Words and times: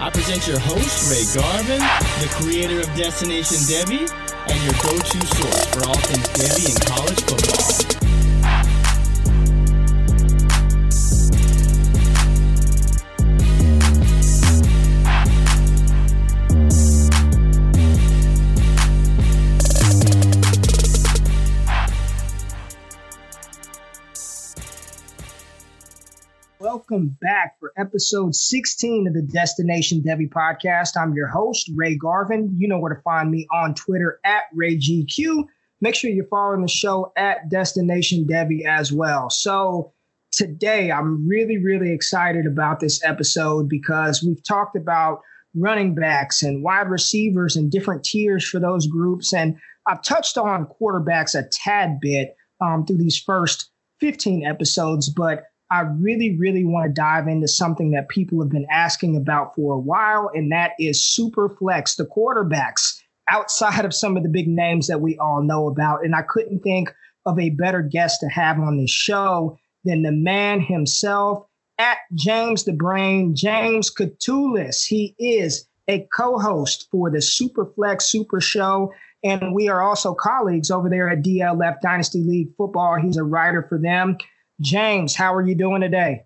I 0.00 0.10
present 0.10 0.46
your 0.46 0.60
host, 0.60 1.10
Ray 1.10 1.26
Garvin, 1.34 1.80
the 2.20 2.28
creator 2.38 2.78
of 2.78 2.86
Destination 2.94 3.56
Devy, 3.66 4.08
and 4.46 4.62
your 4.62 4.74
go-to 4.80 5.26
source 5.26 5.66
for 5.74 5.88
all 5.88 5.98
things 6.06 6.28
Devy 6.38 6.70
and 6.70 6.86
college 6.86 7.20
football. 7.24 8.27
Welcome 26.60 27.16
back 27.20 27.54
for 27.60 27.72
episode 27.76 28.34
16 28.34 29.06
of 29.06 29.14
the 29.14 29.22
Destination 29.22 30.02
Devy 30.02 30.28
podcast. 30.28 31.00
I'm 31.00 31.14
your 31.14 31.28
host, 31.28 31.70
Ray 31.76 31.94
Garvin. 31.94 32.52
You 32.58 32.66
know 32.66 32.80
where 32.80 32.92
to 32.92 33.00
find 33.02 33.30
me 33.30 33.46
on 33.52 33.74
Twitter 33.74 34.18
at 34.24 34.42
RayGQ. 34.56 35.44
Make 35.80 35.94
sure 35.94 36.10
you're 36.10 36.26
following 36.26 36.62
the 36.62 36.68
show 36.68 37.12
at 37.16 37.48
Destination 37.48 38.26
Devy 38.28 38.66
as 38.66 38.92
well. 38.92 39.30
So, 39.30 39.92
today 40.32 40.90
I'm 40.90 41.28
really, 41.28 41.58
really 41.58 41.92
excited 41.92 42.44
about 42.44 42.80
this 42.80 43.04
episode 43.04 43.68
because 43.68 44.24
we've 44.24 44.42
talked 44.42 44.74
about 44.76 45.20
running 45.54 45.94
backs 45.94 46.42
and 46.42 46.64
wide 46.64 46.90
receivers 46.90 47.54
and 47.54 47.70
different 47.70 48.02
tiers 48.02 48.44
for 48.44 48.58
those 48.58 48.88
groups. 48.88 49.32
And 49.32 49.56
I've 49.86 50.02
touched 50.02 50.36
on 50.36 50.66
quarterbacks 50.66 51.38
a 51.38 51.48
tad 51.52 52.00
bit 52.00 52.34
um, 52.60 52.84
through 52.84 52.98
these 52.98 53.16
first 53.16 53.70
15 54.00 54.44
episodes, 54.44 55.08
but 55.08 55.44
I 55.70 55.80
really, 55.80 56.36
really 56.38 56.64
want 56.64 56.86
to 56.86 56.92
dive 56.92 57.28
into 57.28 57.48
something 57.48 57.90
that 57.90 58.08
people 58.08 58.40
have 58.40 58.50
been 58.50 58.66
asking 58.70 59.16
about 59.16 59.54
for 59.54 59.74
a 59.74 59.78
while, 59.78 60.30
and 60.34 60.50
that 60.50 60.72
is 60.78 61.04
super 61.04 61.48
flex, 61.48 61.96
the 61.96 62.06
quarterbacks 62.06 62.98
outside 63.30 63.84
of 63.84 63.94
some 63.94 64.16
of 64.16 64.22
the 64.22 64.28
big 64.28 64.48
names 64.48 64.86
that 64.86 65.00
we 65.00 65.18
all 65.18 65.42
know 65.42 65.68
about. 65.68 66.04
And 66.04 66.14
I 66.14 66.22
couldn't 66.22 66.60
think 66.60 66.94
of 67.26 67.38
a 67.38 67.50
better 67.50 67.82
guest 67.82 68.20
to 68.20 68.28
have 68.28 68.58
on 68.58 68.78
this 68.78 68.90
show 68.90 69.58
than 69.84 70.02
the 70.02 70.12
man 70.12 70.60
himself 70.60 71.44
at 71.78 71.98
James 72.14 72.64
the 72.64 72.72
Brain, 72.72 73.36
James 73.36 73.90
Catullus. 73.90 74.84
He 74.84 75.14
is 75.18 75.66
a 75.86 76.06
co-host 76.14 76.88
for 76.90 77.10
the 77.10 77.18
Superflex 77.18 78.02
Super 78.02 78.40
Show. 78.40 78.92
And 79.24 79.54
we 79.54 79.68
are 79.68 79.82
also 79.82 80.14
colleagues 80.14 80.70
over 80.70 80.88
there 80.88 81.08
at 81.08 81.22
DLF 81.22 81.80
Dynasty 81.80 82.22
League 82.22 82.54
Football. 82.56 82.96
He's 82.96 83.16
a 83.16 83.24
writer 83.24 83.66
for 83.68 83.78
them. 83.78 84.16
James, 84.60 85.14
how 85.14 85.34
are 85.34 85.46
you 85.46 85.54
doing 85.54 85.80
today? 85.80 86.24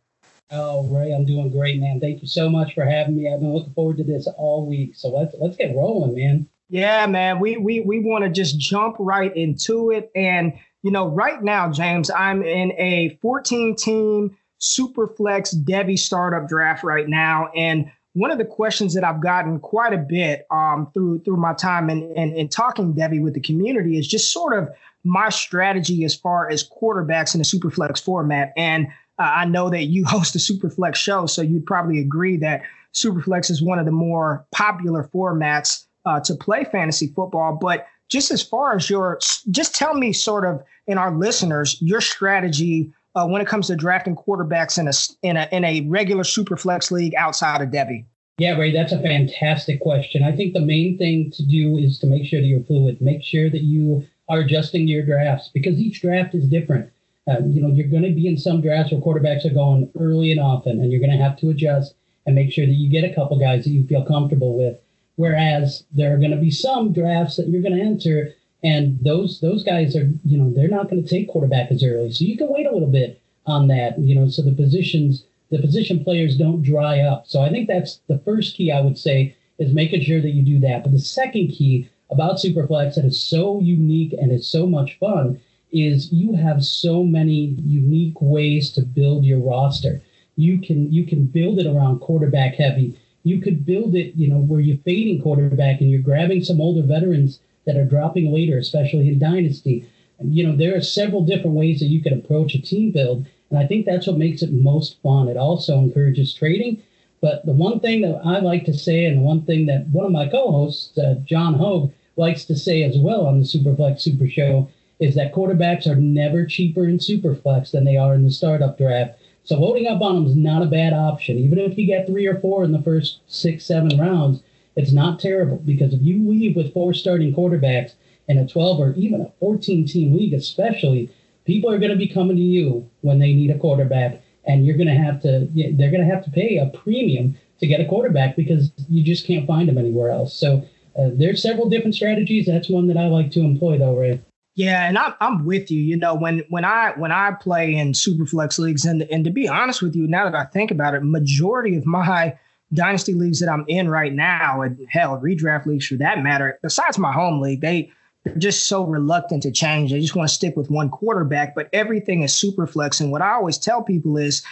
Oh, 0.51 0.87
Ray, 0.89 1.13
I'm 1.13 1.25
doing 1.25 1.51
great, 1.51 1.81
man. 1.81 1.99
Thank 1.99 2.21
you 2.21 2.29
so 2.29 2.49
much 2.49 2.75
for 2.75 2.85
having 2.85 3.17
me. 3.17 3.33
I've 3.33 3.41
been 3.41 3.55
looking 3.55 3.73
forward 3.73 3.97
to 3.99 4.05
this 4.05 4.27
all 4.37 4.67
week. 4.67 4.95
So 4.95 5.09
let's 5.09 5.35
let's 5.39 5.57
get 5.57 5.75
rolling, 5.75 6.15
man. 6.15 6.49
Yeah, 6.69 7.07
man. 7.07 7.41
We 7.41 7.57
we 7.57 7.81
we 7.81 8.01
want 8.01 8.25
to 8.25 8.31
just 8.31 8.59
jump 8.59 8.97
right 8.99 9.35
into 9.35 9.91
it. 9.91 10.11
And 10.15 10.53
you 10.83 10.91
know, 10.91 11.09
right 11.09 11.43
now, 11.43 11.71
James, 11.71 12.11
I'm 12.11 12.43
in 12.43 12.73
a 12.73 13.19
14 13.23 13.77
team 13.77 14.37
super 14.59 15.09
flex 15.09 15.55
Devy 15.55 15.99
startup 15.99 16.49
draft 16.49 16.85
right 16.85 17.09
now. 17.09 17.51
And 17.57 17.91
one 18.15 18.31
of 18.31 18.39
the 18.39 18.45
questions 18.45 18.95
that 18.95 19.05
I've 19.05 19.23
gotten 19.23 19.59
quite 19.59 19.93
a 19.93 19.99
bit 19.99 20.47
um, 20.51 20.91
through 20.93 21.21
through 21.21 21.39
my 21.39 21.55
time 21.55 21.89
and 21.89 22.03
and 22.17 22.33
in, 22.33 22.39
in 22.41 22.49
talking 22.49 22.95
Devy 22.95 23.23
with 23.23 23.35
the 23.35 23.41
community 23.41 23.99
is 23.99 24.07
just 24.07 24.33
sort 24.33 24.57
of 24.57 24.69
my 25.05 25.29
strategy 25.29 26.05
as 26.05 26.15
far 26.15 26.51
as 26.51 26.69
quarterbacks 26.69 27.35
in 27.35 27.41
a 27.41 27.45
superflex 27.45 28.03
format. 28.03 28.53
And 28.57 28.87
uh, 29.19 29.23
I 29.35 29.45
know 29.45 29.71
that 29.71 29.85
you 29.85 30.05
host 30.07 30.35
a 30.35 30.39
superflex 30.39 30.97
show, 30.97 31.27
so 31.27 31.43
you'd 31.43 31.67
probably 31.67 31.99
agree 31.99 32.37
that 32.39 32.63
superflex 32.95 33.51
is 33.51 33.63
one 33.63 33.79
of 33.79 33.87
the 33.87 33.93
more 33.93 34.47
popular 34.53 35.09
formats 35.15 35.85
uh, 36.05 36.21
to 36.21 36.35
play 36.35 36.65
fantasy 36.65 37.09
football. 37.09 37.59
But 37.61 37.87
just 38.09 38.31
as 38.31 38.43
far 38.43 38.77
as 38.77 38.91
your, 38.91 39.19
just 39.51 39.75
tell 39.75 39.95
me 39.95 40.13
sort 40.13 40.45
of 40.45 40.63
in 40.87 40.99
our 40.99 41.17
listeners 41.17 41.79
your 41.81 42.01
strategy 42.01 42.93
uh, 43.15 43.27
when 43.27 43.43
it 43.43 43.49
comes 43.49 43.67
to 43.69 43.77
drafting 43.77 44.17
quarterbacks 44.17 44.79
in 44.79 44.89
a 44.89 44.93
in 45.27 45.37
a 45.37 45.49
in 45.53 45.65
a 45.65 45.83
regular 45.89 46.23
superflex 46.23 46.91
league 46.91 47.15
outside 47.17 47.61
of 47.61 47.69
Devy. 47.69 48.05
Yeah, 48.39 48.57
Ray, 48.57 48.73
that's 48.73 48.93
a 48.93 49.01
fantastic 49.01 49.81
question. 49.81 50.23
I 50.23 50.33
think 50.35 50.55
the 50.55 50.61
main 50.61 50.97
thing 50.97 51.31
to 51.33 51.47
do 51.47 51.77
is 51.77 51.99
to 51.99 52.07
make 52.07 52.25
sure 52.25 52.41
that 52.41 52.47
you're 52.47 52.65
fluid. 52.65 53.01
Make 53.01 53.23
sure 53.23 53.51
that 53.51 53.63
you 53.63 54.07
are 54.29 54.41
adjusting 54.41 54.89
your 54.89 55.05
drafts 55.05 55.51
because 55.53 55.79
each 55.79 56.01
draft 56.01 56.35
is 56.35 56.49
different. 56.49 56.91
Uh, 57.29 57.39
you 57.47 57.63
know, 57.63 57.69
you're 57.69 57.89
going 57.89 58.03
to 58.03 58.11
be 58.11 58.27
in 58.27 58.37
some 58.37 58.61
drafts 58.61 58.93
where 58.93 59.01
quarterbacks 59.01 59.45
are 59.45 59.55
going 59.55 59.91
early 59.99 60.33
and 60.33 60.41
often, 60.41 60.81
and 60.81 60.91
you're 60.91 61.01
going 61.01 61.17
to 61.17 61.23
have 61.23 61.37
to 61.39 61.51
adjust 61.51 61.95
and 62.27 62.35
make 62.35 62.53
sure 62.53 62.67
that 62.67 62.73
you 62.73 62.91
get 62.91 63.09
a 63.09 63.15
couple 63.15 63.39
guys 63.39 63.65
that 63.65 63.71
you 63.71 63.87
feel 63.87 64.05
comfortable 64.05 64.57
with. 64.57 64.77
Whereas 65.17 65.85
there 65.93 66.15
are 66.15 66.19
going 66.19 66.31
to 66.31 66.37
be 66.37 66.51
some 66.51 66.93
drafts 66.93 67.37
that 67.37 67.49
you're 67.49 67.63
going 67.63 67.77
to 67.77 67.83
enter, 67.83 68.33
and 68.65 68.99
those 69.05 69.41
those 69.41 69.63
guys 69.63 69.95
are, 69.95 70.11
you 70.25 70.39
know, 70.39 70.53
they're 70.53 70.69
not 70.69 70.89
going 70.89 71.03
to 71.03 71.09
take 71.09 71.29
quarterback 71.29 71.71
as 71.71 71.85
early, 71.85 72.11
so 72.11 72.25
you 72.25 72.37
can 72.37 72.49
wait 72.49 72.67
a 72.67 72.73
little 72.73 72.91
bit 72.91 73.21
on 73.47 73.69
that. 73.69 73.99
You 73.99 74.15
know, 74.15 74.29
so 74.29 74.43
the 74.43 74.53
positions, 74.53 75.25
the 75.51 75.61
position 75.61 76.03
players 76.03 76.37
don't 76.37 76.63
dry 76.63 77.01
up. 77.01 77.27
So 77.27 77.43
I 77.43 77.51
think 77.51 77.69
that's 77.69 78.01
the 78.09 78.19
first 78.19 78.57
key 78.57 78.73
I 78.73 78.81
would 78.81 78.99
say 78.99 79.37
is 79.59 79.73
making 79.73 80.03
sure 80.03 80.21
that 80.21 80.31
you 80.31 80.43
do 80.43 80.59
that. 80.61 80.83
But 80.83 80.93
the 80.93 80.99
second 80.99 81.49
key 81.49 81.89
about 82.13 82.37
Superflex 82.37 82.95
that 82.95 83.05
is 83.05 83.23
so 83.23 83.61
unique 83.61 84.13
and 84.13 84.31
it's 84.31 84.49
so 84.49 84.67
much 84.67 84.99
fun 84.99 85.41
is 85.73 86.13
you 86.13 86.35
have 86.35 86.65
so 86.65 87.03
many 87.03 87.57
unique 87.65 88.21
ways 88.21 88.71
to 88.73 88.83
build 88.83 89.25
your 89.25 89.41
roster. 89.41 90.03
You 90.37 90.59
can 90.59 90.93
you 90.93 91.07
can 91.07 91.25
build 91.25 91.59
it 91.59 91.67
around 91.67 92.01
quarterback 92.01 92.55
heavy. 92.55 92.99
You 93.25 93.41
could 93.41 93.65
build 93.65 93.95
it, 93.95 94.15
you 94.15 94.29
know, 94.29 94.39
where 94.39 94.61
you're 94.61 94.79
fading 94.79 95.23
quarterback 95.23 95.81
and 95.81 95.91
you're 95.91 96.03
grabbing 96.03 96.45
some 96.45 96.61
older 96.61 96.83
veterans 96.83 97.41
that 97.65 97.77
are 97.77 97.85
dropping 97.85 98.33
later, 98.33 98.59
especially 98.59 99.09
in 99.09 99.19
dynasty. 99.19 99.89
You 100.23 100.47
know, 100.47 100.57
there 100.57 100.77
are 100.77 100.83
several 100.83 101.25
different 101.25 101.57
ways 101.57 101.81
that 101.81 101.87
you 101.87 102.03
can 102.03 102.13
approach 102.13 102.55
a 102.55 102.63
team 102.63 102.91
build, 102.91 103.27
and 103.51 103.59
I 103.59 103.67
think 103.67 103.87
that's 103.87 104.07
what 104.07 104.19
makes 104.19 104.43
it 104.43 104.53
most 104.53 105.01
fun. 105.03 105.29
It 105.29 105.37
also 105.37 105.79
encourages 105.79 106.35
trading. 106.35 106.83
But 107.21 107.47
the 107.47 107.53
one 107.53 107.79
thing 107.79 108.01
that 108.03 108.21
I 108.25 108.41
like 108.41 108.65
to 108.65 108.75
say, 108.75 109.05
and 109.05 109.19
the 109.19 109.23
one 109.23 109.43
thing 109.43 109.67
that 109.67 109.87
one 109.89 110.05
of 110.05 110.13
my 110.13 110.29
co-hosts, 110.29 110.99
uh, 110.99 111.15
John 111.25 111.55
Hogue, 111.55 111.93
likes 112.17 112.45
to 112.47 112.57
say 112.57 112.83
as 112.83 112.99
well 112.99 113.27
on 113.27 113.39
the 113.39 113.45
Superflex 113.45 114.01
Super 114.01 114.29
Show 114.29 114.69
is 115.01 115.15
that 115.15 115.35
quarterbacks 115.35 115.87
are 115.87 115.97
never 115.97 116.47
cheaper 116.47 116.87
in 116.87 116.99
Superflex 116.99 117.71
than 117.73 117.85
they 117.85 117.97
are 117.97 118.15
in 118.15 118.25
the 118.25 118.31
startup 118.31 118.79
draft. 118.79 119.19
So 119.45 119.59
loading 119.59 119.89
up 119.89 120.01
on 120.01 120.15
them 120.15 120.27
is 120.27 120.37
not 120.37 120.63
a 120.63 120.67
bad 120.67 120.93
option. 120.93 121.39
Even 121.39 121.59
if 121.59 121.77
you 121.77 121.87
get 121.87 122.07
three 122.07 122.27
or 122.27 122.39
four 122.39 122.63
in 122.63 122.73
the 122.73 122.83
first 122.83 123.21
six, 123.27 123.65
seven 123.65 123.99
rounds, 123.99 124.43
it's 124.77 124.93
not 124.93 125.19
terrible 125.19 125.57
because 125.59 125.93
if 125.93 126.01
you 126.03 126.29
leave 126.29 126.55
with 126.55 126.73
four 126.73 126.95
starting 126.95 127.35
quarterbacks 127.35 127.95
in 128.29 128.39
a 128.39 128.47
12 128.47 128.81
or 128.81 128.93
even 128.93 129.21
a 129.21 129.33
14 129.41 129.87
team 129.87 130.17
league, 130.17 130.35
especially, 130.35 131.11
people 131.45 131.71
are 131.71 131.79
going 131.79 131.91
to 131.91 131.97
be 131.97 132.09
coming 132.09 132.37
to 132.37 132.43
you 132.43 132.89
when 133.01 133.19
they 133.19 133.33
need 133.33 133.51
a 133.51 133.59
quarterback, 133.59 134.23
and 134.45 134.65
you're 134.65 134.77
going 134.77 134.89
to 134.89 134.95
have 134.95 135.21
to, 135.23 135.49
they're 135.55 135.91
going 135.91 136.07
to 136.07 136.15
have 136.15 136.25
to 136.25 136.31
pay 136.31 136.59
a 136.59 136.67
premium 136.67 137.37
to 137.59 137.67
get 137.67 137.81
a 137.81 137.87
quarterback 137.87 138.37
because 138.37 138.73
you 138.89 139.03
just 139.03 139.27
can't 139.27 139.47
find 139.47 139.69
them 139.69 139.79
anywhere 139.79 140.11
else. 140.11 140.35
So 140.35 140.67
uh, 140.97 141.11
there's 141.15 141.43
several 141.43 141.69
different 141.69 141.95
strategies. 141.95 142.47
That's 142.47 142.69
one 142.69 142.87
that 142.89 142.97
I 142.97 143.07
like 143.07 143.31
to 143.33 143.41
employ, 143.41 143.79
though, 143.79 143.97
Ray. 143.97 144.21
Yeah, 144.55 144.87
and 144.87 144.99
I'm 144.99 145.15
I'm 145.21 145.45
with 145.47 145.71
you. 145.71 145.81
You 145.81 145.97
know, 145.97 146.15
when 146.15 146.45
when 146.51 146.65
I 146.65 146.93
when 146.97 147.11
I 147.11 147.33
play 147.33 147.75
in 147.75 147.93
superflex 147.93 148.59
leagues, 148.59 148.85
and 148.85 149.03
and 149.03 149.25
to 149.25 149.31
be 149.31 149.49
honest 149.49 149.81
with 149.81 149.97
you, 149.97 150.07
now 150.07 150.29
that 150.29 150.35
I 150.35 150.45
think 150.45 150.71
about 150.71 150.95
it, 150.95 151.03
majority 151.03 151.77
of 151.77 151.87
my 151.87 152.37
dynasty 152.75 153.15
leagues 153.15 153.41
that 153.41 153.49
I'm 153.49 153.65
in 153.69 153.89
right 153.89 154.13
now, 154.13 154.61
and 154.61 154.79
hell, 154.91 155.19
redraft 155.21 155.67
leagues 155.67 155.87
for 155.87 155.97
that 155.97 156.23
matter, 156.23 156.59
besides 156.63 156.99
my 156.99 157.13
home 157.13 157.41
league, 157.41 157.63
they 157.63 157.91
they're 158.25 158.37
just 158.37 158.69
so 158.69 158.85
reluctant 158.85 159.43
to 159.45 159.51
change. 159.51 159.91
They 159.91 160.01
just 160.01 160.15
want 160.15 160.29
to 160.29 160.35
stick 160.35 160.57
with 160.57 160.71
one 160.71 160.91
quarterback, 160.91 161.55
but 161.55 161.69
everything 161.73 162.23
is 162.23 162.35
super 162.35 162.67
flex. 162.67 163.01
And 163.01 163.11
what 163.11 163.23
I 163.23 163.33
always 163.33 163.59
tell 163.59 163.83
people 163.83 164.17
is 164.17 164.43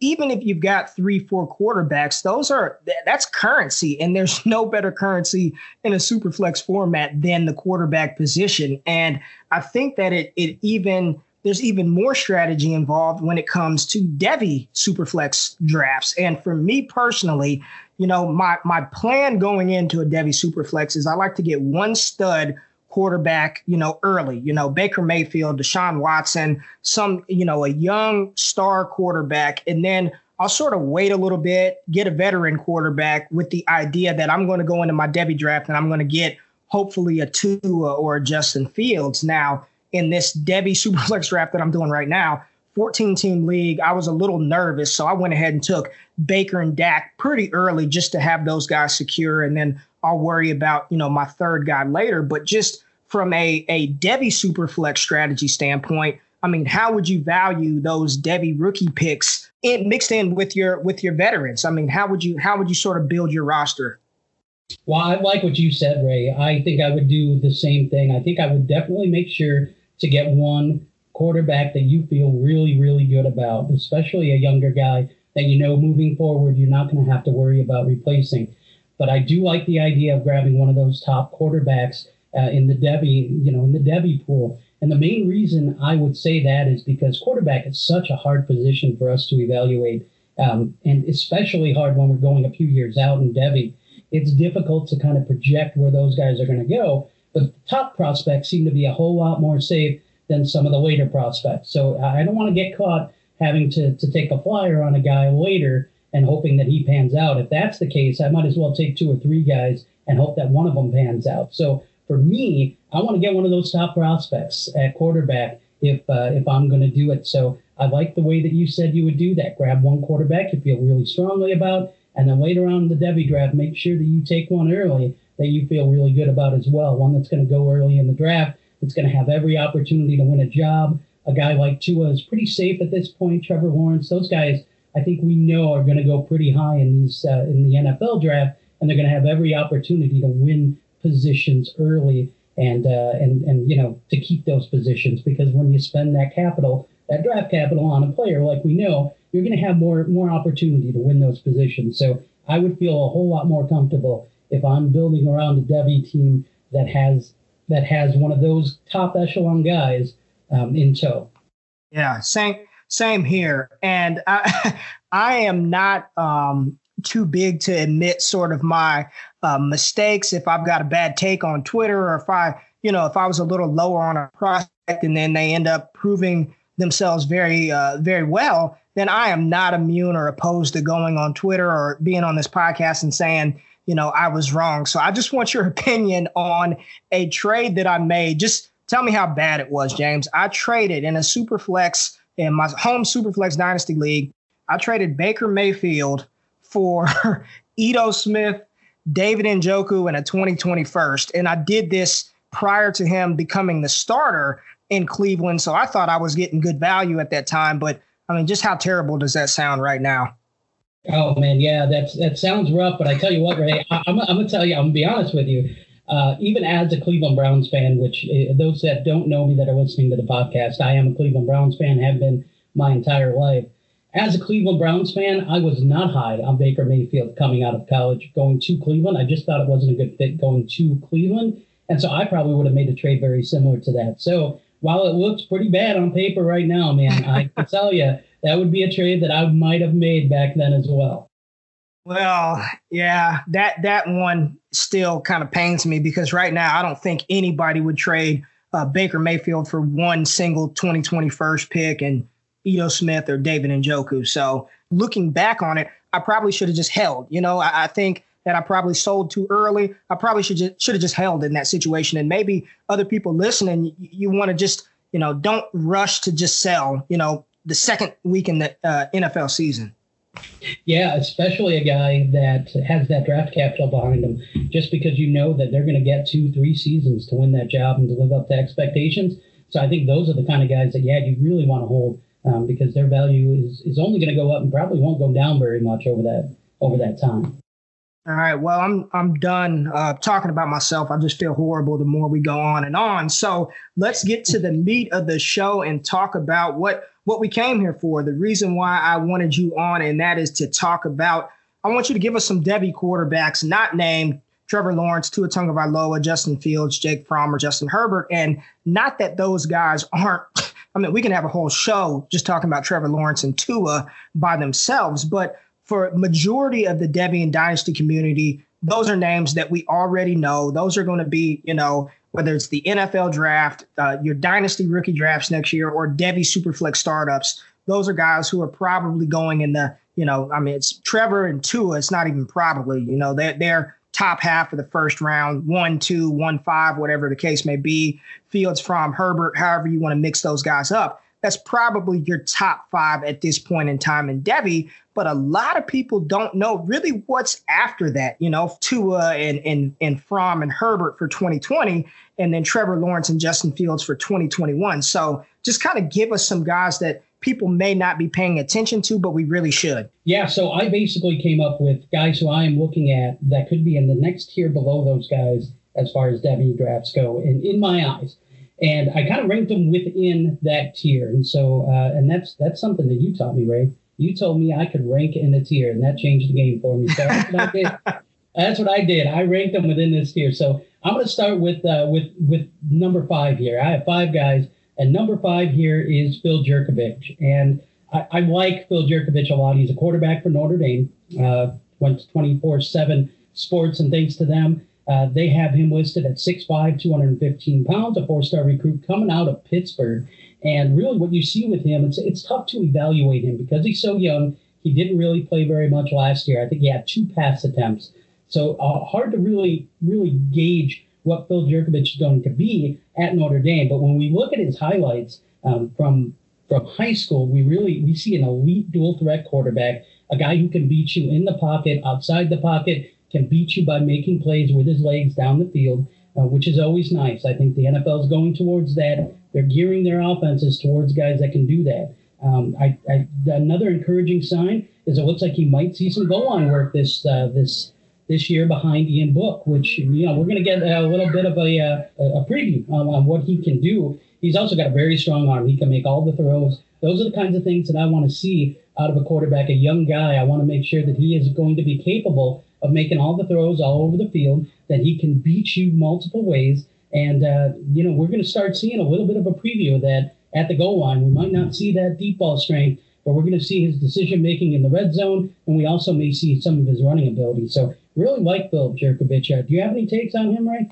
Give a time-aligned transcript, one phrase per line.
[0.00, 4.90] even if you've got three, four quarterbacks, those are that's currency, and there's no better
[4.90, 5.54] currency
[5.84, 8.80] in a super flex format than the quarterback position.
[8.86, 9.20] And
[9.50, 14.02] I think that it it even there's even more strategy involved when it comes to
[14.02, 16.14] Devy Superflex drafts.
[16.18, 17.62] And for me personally,
[17.98, 21.60] you know, my my plan going into a Devy Superflex is I like to get
[21.60, 22.54] one stud
[22.90, 28.32] quarterback, you know, early, you know, Baker Mayfield, Deshaun Watson, some, you know, a young
[28.34, 29.62] star quarterback.
[29.66, 33.64] And then I'll sort of wait a little bit, get a veteran quarterback with the
[33.68, 36.36] idea that I'm going to go into my Devy draft and I'm going to get
[36.66, 39.24] hopefully a Tua or a Justin Fields.
[39.24, 42.42] Now, in this Devy Superflex draft that I'm doing right now,
[42.74, 44.94] 14 team league, I was a little nervous.
[44.94, 45.90] So I went ahead and took
[46.24, 49.42] Baker and Dak pretty early just to have those guys secure.
[49.42, 52.22] And then I'll worry about, you know, my third guy later.
[52.22, 57.80] But just from a, a Devy Superflex strategy standpoint, I mean, how would you value
[57.80, 61.64] those Devy rookie picks in, mixed in with your with your veterans?
[61.64, 64.00] I mean, how would you how would you sort of build your roster?
[64.86, 66.34] Well, I like what you said, Ray.
[66.36, 68.14] I think I would do the same thing.
[68.14, 69.68] I think I would definitely make sure
[69.98, 75.10] to get one quarterback that you feel really, really good about, especially a younger guy
[75.34, 78.54] that you know moving forward you're not going to have to worry about replacing.
[79.00, 82.06] But I do like the idea of grabbing one of those top quarterbacks
[82.36, 84.60] uh, in the Devy, you know, in the Devy pool.
[84.80, 88.46] And the main reason I would say that is because quarterback is such a hard
[88.46, 90.08] position for us to evaluate,
[90.38, 93.74] um, and especially hard when we're going a few years out in Devy.
[94.12, 97.96] It's difficult to kind of project where those guys are going to go but top
[97.96, 101.70] prospects seem to be a whole lot more safe than some of the later prospects.
[101.70, 105.00] So I don't want to get caught having to, to take a flyer on a
[105.00, 107.40] guy later and hoping that he pans out.
[107.40, 110.36] If that's the case, I might as well take two or three guys and hope
[110.36, 111.54] that one of them pans out.
[111.54, 116.00] So for me, I want to get one of those top prospects at quarterback if
[116.10, 117.26] uh, if I'm going to do it.
[117.26, 119.56] So I like the way that you said you would do that.
[119.56, 123.28] Grab one quarterback you feel really strongly about, and then later on in the Devy
[123.28, 126.66] draft, make sure that you take one early that you feel really good about as
[126.68, 126.96] well.
[126.96, 130.18] One that's going to go early in the draft, that's going to have every opportunity
[130.18, 131.00] to win a job.
[131.26, 133.44] A guy like Tua is pretty safe at this point.
[133.44, 134.62] Trevor Lawrence, those guys,
[134.96, 137.76] I think we know are going to go pretty high in these uh, in the
[137.76, 143.12] NFL draft, and they're going to have every opportunity to win positions early and uh,
[143.14, 147.22] and and you know to keep those positions because when you spend that capital, that
[147.22, 150.92] draft capital on a player like we know, you're going to have more more opportunity
[150.92, 151.98] to win those positions.
[151.98, 156.10] So I would feel a whole lot more comfortable if I'm building around a Devy
[156.10, 157.32] team that has
[157.68, 160.14] that has one of those top echelon guys
[160.50, 161.30] um, in tow.
[161.92, 162.56] Yeah, same
[162.90, 163.70] same here.
[163.82, 164.78] And I
[165.12, 169.08] I am not um, too big to admit sort of my
[169.42, 173.06] uh, mistakes if I've got a bad take on Twitter or if I you know
[173.06, 176.54] if I was a little lower on a prospect and then they end up proving
[176.76, 181.32] themselves very uh, very well then I am not immune or opposed to going on
[181.32, 184.86] Twitter or being on this podcast and saying you know, I was wrong.
[184.86, 186.76] So I just want your opinion on
[187.10, 188.38] a trade that I made.
[188.38, 190.28] Just tell me how bad it was, James.
[190.32, 194.32] I traded in a super flex in my home Superflex dynasty league.
[194.68, 196.26] I traded Baker Mayfield
[196.62, 197.06] for
[197.76, 198.62] Ito Smith,
[199.12, 201.30] David Njoku, and a 2020 first.
[201.34, 205.60] And I did this prior to him becoming the starter in Cleveland.
[205.60, 207.78] So I thought I was getting good value at that time.
[207.78, 210.34] But I mean, just how terrible does that sound right now?
[211.08, 212.98] Oh man, yeah, that's that sounds rough.
[212.98, 215.04] But I tell you what, Ray, I, am I'm gonna tell you, I'm gonna be
[215.04, 215.74] honest with you.
[216.10, 219.68] Uh, even as a Cleveland Browns fan, which uh, those that don't know me that
[219.68, 223.32] are listening to the podcast, I am a Cleveland Browns fan, have been my entire
[223.32, 223.64] life.
[224.12, 227.88] As a Cleveland Browns fan, I was not high on Baker Mayfield coming out of
[227.88, 229.18] college, going to Cleveland.
[229.18, 232.54] I just thought it wasn't a good fit going to Cleveland, and so I probably
[232.54, 234.16] would have made a trade very similar to that.
[234.18, 238.18] So while it looks pretty bad on paper right now, man, I can tell you
[238.42, 241.29] that would be a trade that I might have made back then as well.
[242.04, 247.00] Well, yeah, that that one still kind of pains me because right now I don't
[247.00, 252.26] think anybody would trade uh, Baker Mayfield for one single 2020 first pick and
[252.64, 254.26] Ito Smith or David Njoku.
[254.26, 257.26] So looking back on it, I probably should have just held.
[257.30, 259.94] You know, I, I think that I probably sold too early.
[260.08, 262.18] I probably should just, should have just held in that situation.
[262.18, 266.32] And maybe other people listening, you, you want to just you know don't rush to
[266.32, 267.04] just sell.
[267.08, 269.94] You know, the second week in the uh, NFL season.
[270.84, 275.52] Yeah, especially a guy that has that draft capital behind him, just because you know
[275.56, 278.32] that they're going to get two, three seasons to win that job and to live
[278.32, 279.34] up to expectations.
[279.70, 281.86] So I think those are the kind of guys that, yeah, you really want to
[281.86, 285.18] hold um, because their value is, is only going to go up and probably won't
[285.18, 287.56] go down very much over that over that time.
[288.26, 288.54] All right.
[288.54, 291.10] Well, I'm I'm done uh, talking about myself.
[291.10, 293.28] I just feel horrible the more we go on and on.
[293.28, 297.48] So let's get to the meat of the show and talk about what what we
[297.48, 301.04] came here for, the reason why I wanted you on, and that is to talk
[301.04, 301.50] about.
[301.82, 306.20] I want you to give us some Devy quarterbacks not named Trevor Lawrence, Tua Tagovailoa,
[306.20, 310.42] Justin Fields, Jake Fromm, or Justin Herbert, and not that those guys aren't.
[310.94, 314.10] I mean, we can have a whole show just talking about Trevor Lawrence and Tua
[314.34, 319.84] by themselves, but for majority of the Debian Dynasty community, those are names that we
[319.88, 320.70] already know.
[320.70, 324.86] Those are going to be, you know, whether it's the NFL draft, uh, your dynasty
[324.86, 327.62] rookie drafts next year, or Devy Superflex startups.
[327.86, 331.46] Those are guys who are probably going in the, you know, I mean, it's Trevor
[331.46, 331.98] and Tua.
[331.98, 335.98] It's not even probably, you know, they're they're top half of the first round, one,
[335.98, 338.20] two, one, five, whatever the case may be.
[338.48, 341.22] Fields Fromm Herbert, however you want to mix those guys up.
[341.42, 344.90] That's probably your top five at this point in time in Devy
[345.20, 348.36] but a lot of people don't know really what's after that.
[348.38, 352.06] You know, Tua and and and Fromm and Herbert for 2020,
[352.38, 355.02] and then Trevor Lawrence and Justin Fields for 2021.
[355.02, 359.02] So just kind of give us some guys that people may not be paying attention
[359.02, 360.08] to, but we really should.
[360.24, 363.84] Yeah, so I basically came up with guys who I am looking at that could
[363.84, 367.62] be in the next tier below those guys as far as Devy drafts go, in,
[367.62, 368.38] in my eyes.
[368.80, 372.80] And I kind of ranked them within that tier, and so uh, and that's that's
[372.80, 375.90] something that you taught me, Ray you told me I could rank in a tier,
[375.90, 377.08] and that changed the game for me.
[377.08, 377.92] So that's what I did.
[378.56, 379.28] That's what I did.
[379.28, 380.50] I ranked them within this tier.
[380.50, 383.80] So I'm going to start with uh, with with number five here.
[383.80, 384.66] I have five guys,
[384.98, 387.80] and number five here is Phil Jurkovec, and
[388.12, 389.76] I, I like Phil Jurkovec a lot.
[389.76, 391.12] He's a quarterback for Notre Dame.
[391.40, 391.68] Uh,
[392.00, 397.84] went 24/7 Sports, and thanks to them, uh, they have him listed at 6'5", 215
[397.84, 400.26] pounds, a four-star recruit coming out of Pittsburgh.
[400.62, 404.02] And really, what you see with him, it's it's tough to evaluate him because he's
[404.02, 404.56] so young.
[404.82, 406.62] He didn't really play very much last year.
[406.62, 408.12] I think he had two pass attempts,
[408.48, 413.34] so uh, hard to really really gauge what Phil Jurkovec is going to be at
[413.34, 413.88] Notre Dame.
[413.88, 416.34] But when we look at his highlights um, from
[416.68, 420.68] from high school, we really we see an elite dual threat quarterback, a guy who
[420.68, 424.72] can beat you in the pocket, outside the pocket, can beat you by making plays
[424.72, 427.44] with his legs down the field, uh, which is always nice.
[427.44, 429.32] I think the NFL is going towards that.
[429.52, 432.14] They're gearing their offenses towards guys that can do that.
[432.42, 436.50] Um, I, I, another encouraging sign is it looks like he might see some goal
[436.50, 437.92] line work this uh, this
[438.28, 441.44] this year behind Ian Book, which you know we're going to get a little bit
[441.44, 444.18] of a uh, a preview on, what he can do.
[444.40, 445.68] He's also got a very strong arm.
[445.68, 446.80] He can make all the throws.
[447.02, 449.68] Those are the kinds of things that I want to see out of a quarterback,
[449.68, 450.36] a young guy.
[450.36, 453.36] I want to make sure that he is going to be capable of making all
[453.36, 457.70] the throws all over the field, that he can beat you multiple ways, and, uh,
[457.92, 460.36] you know, we're going to start seeing a little bit of a preview of that
[460.54, 461.22] at the goal line.
[461.22, 464.42] We might not see that deep ball strength, but we're going to see his decision
[464.42, 467.68] making in the red zone, and we also may see some of his running ability.
[467.68, 469.50] So, really like Phil Jurkovec.
[469.50, 470.90] Uh, do you have any takes on him, Ray?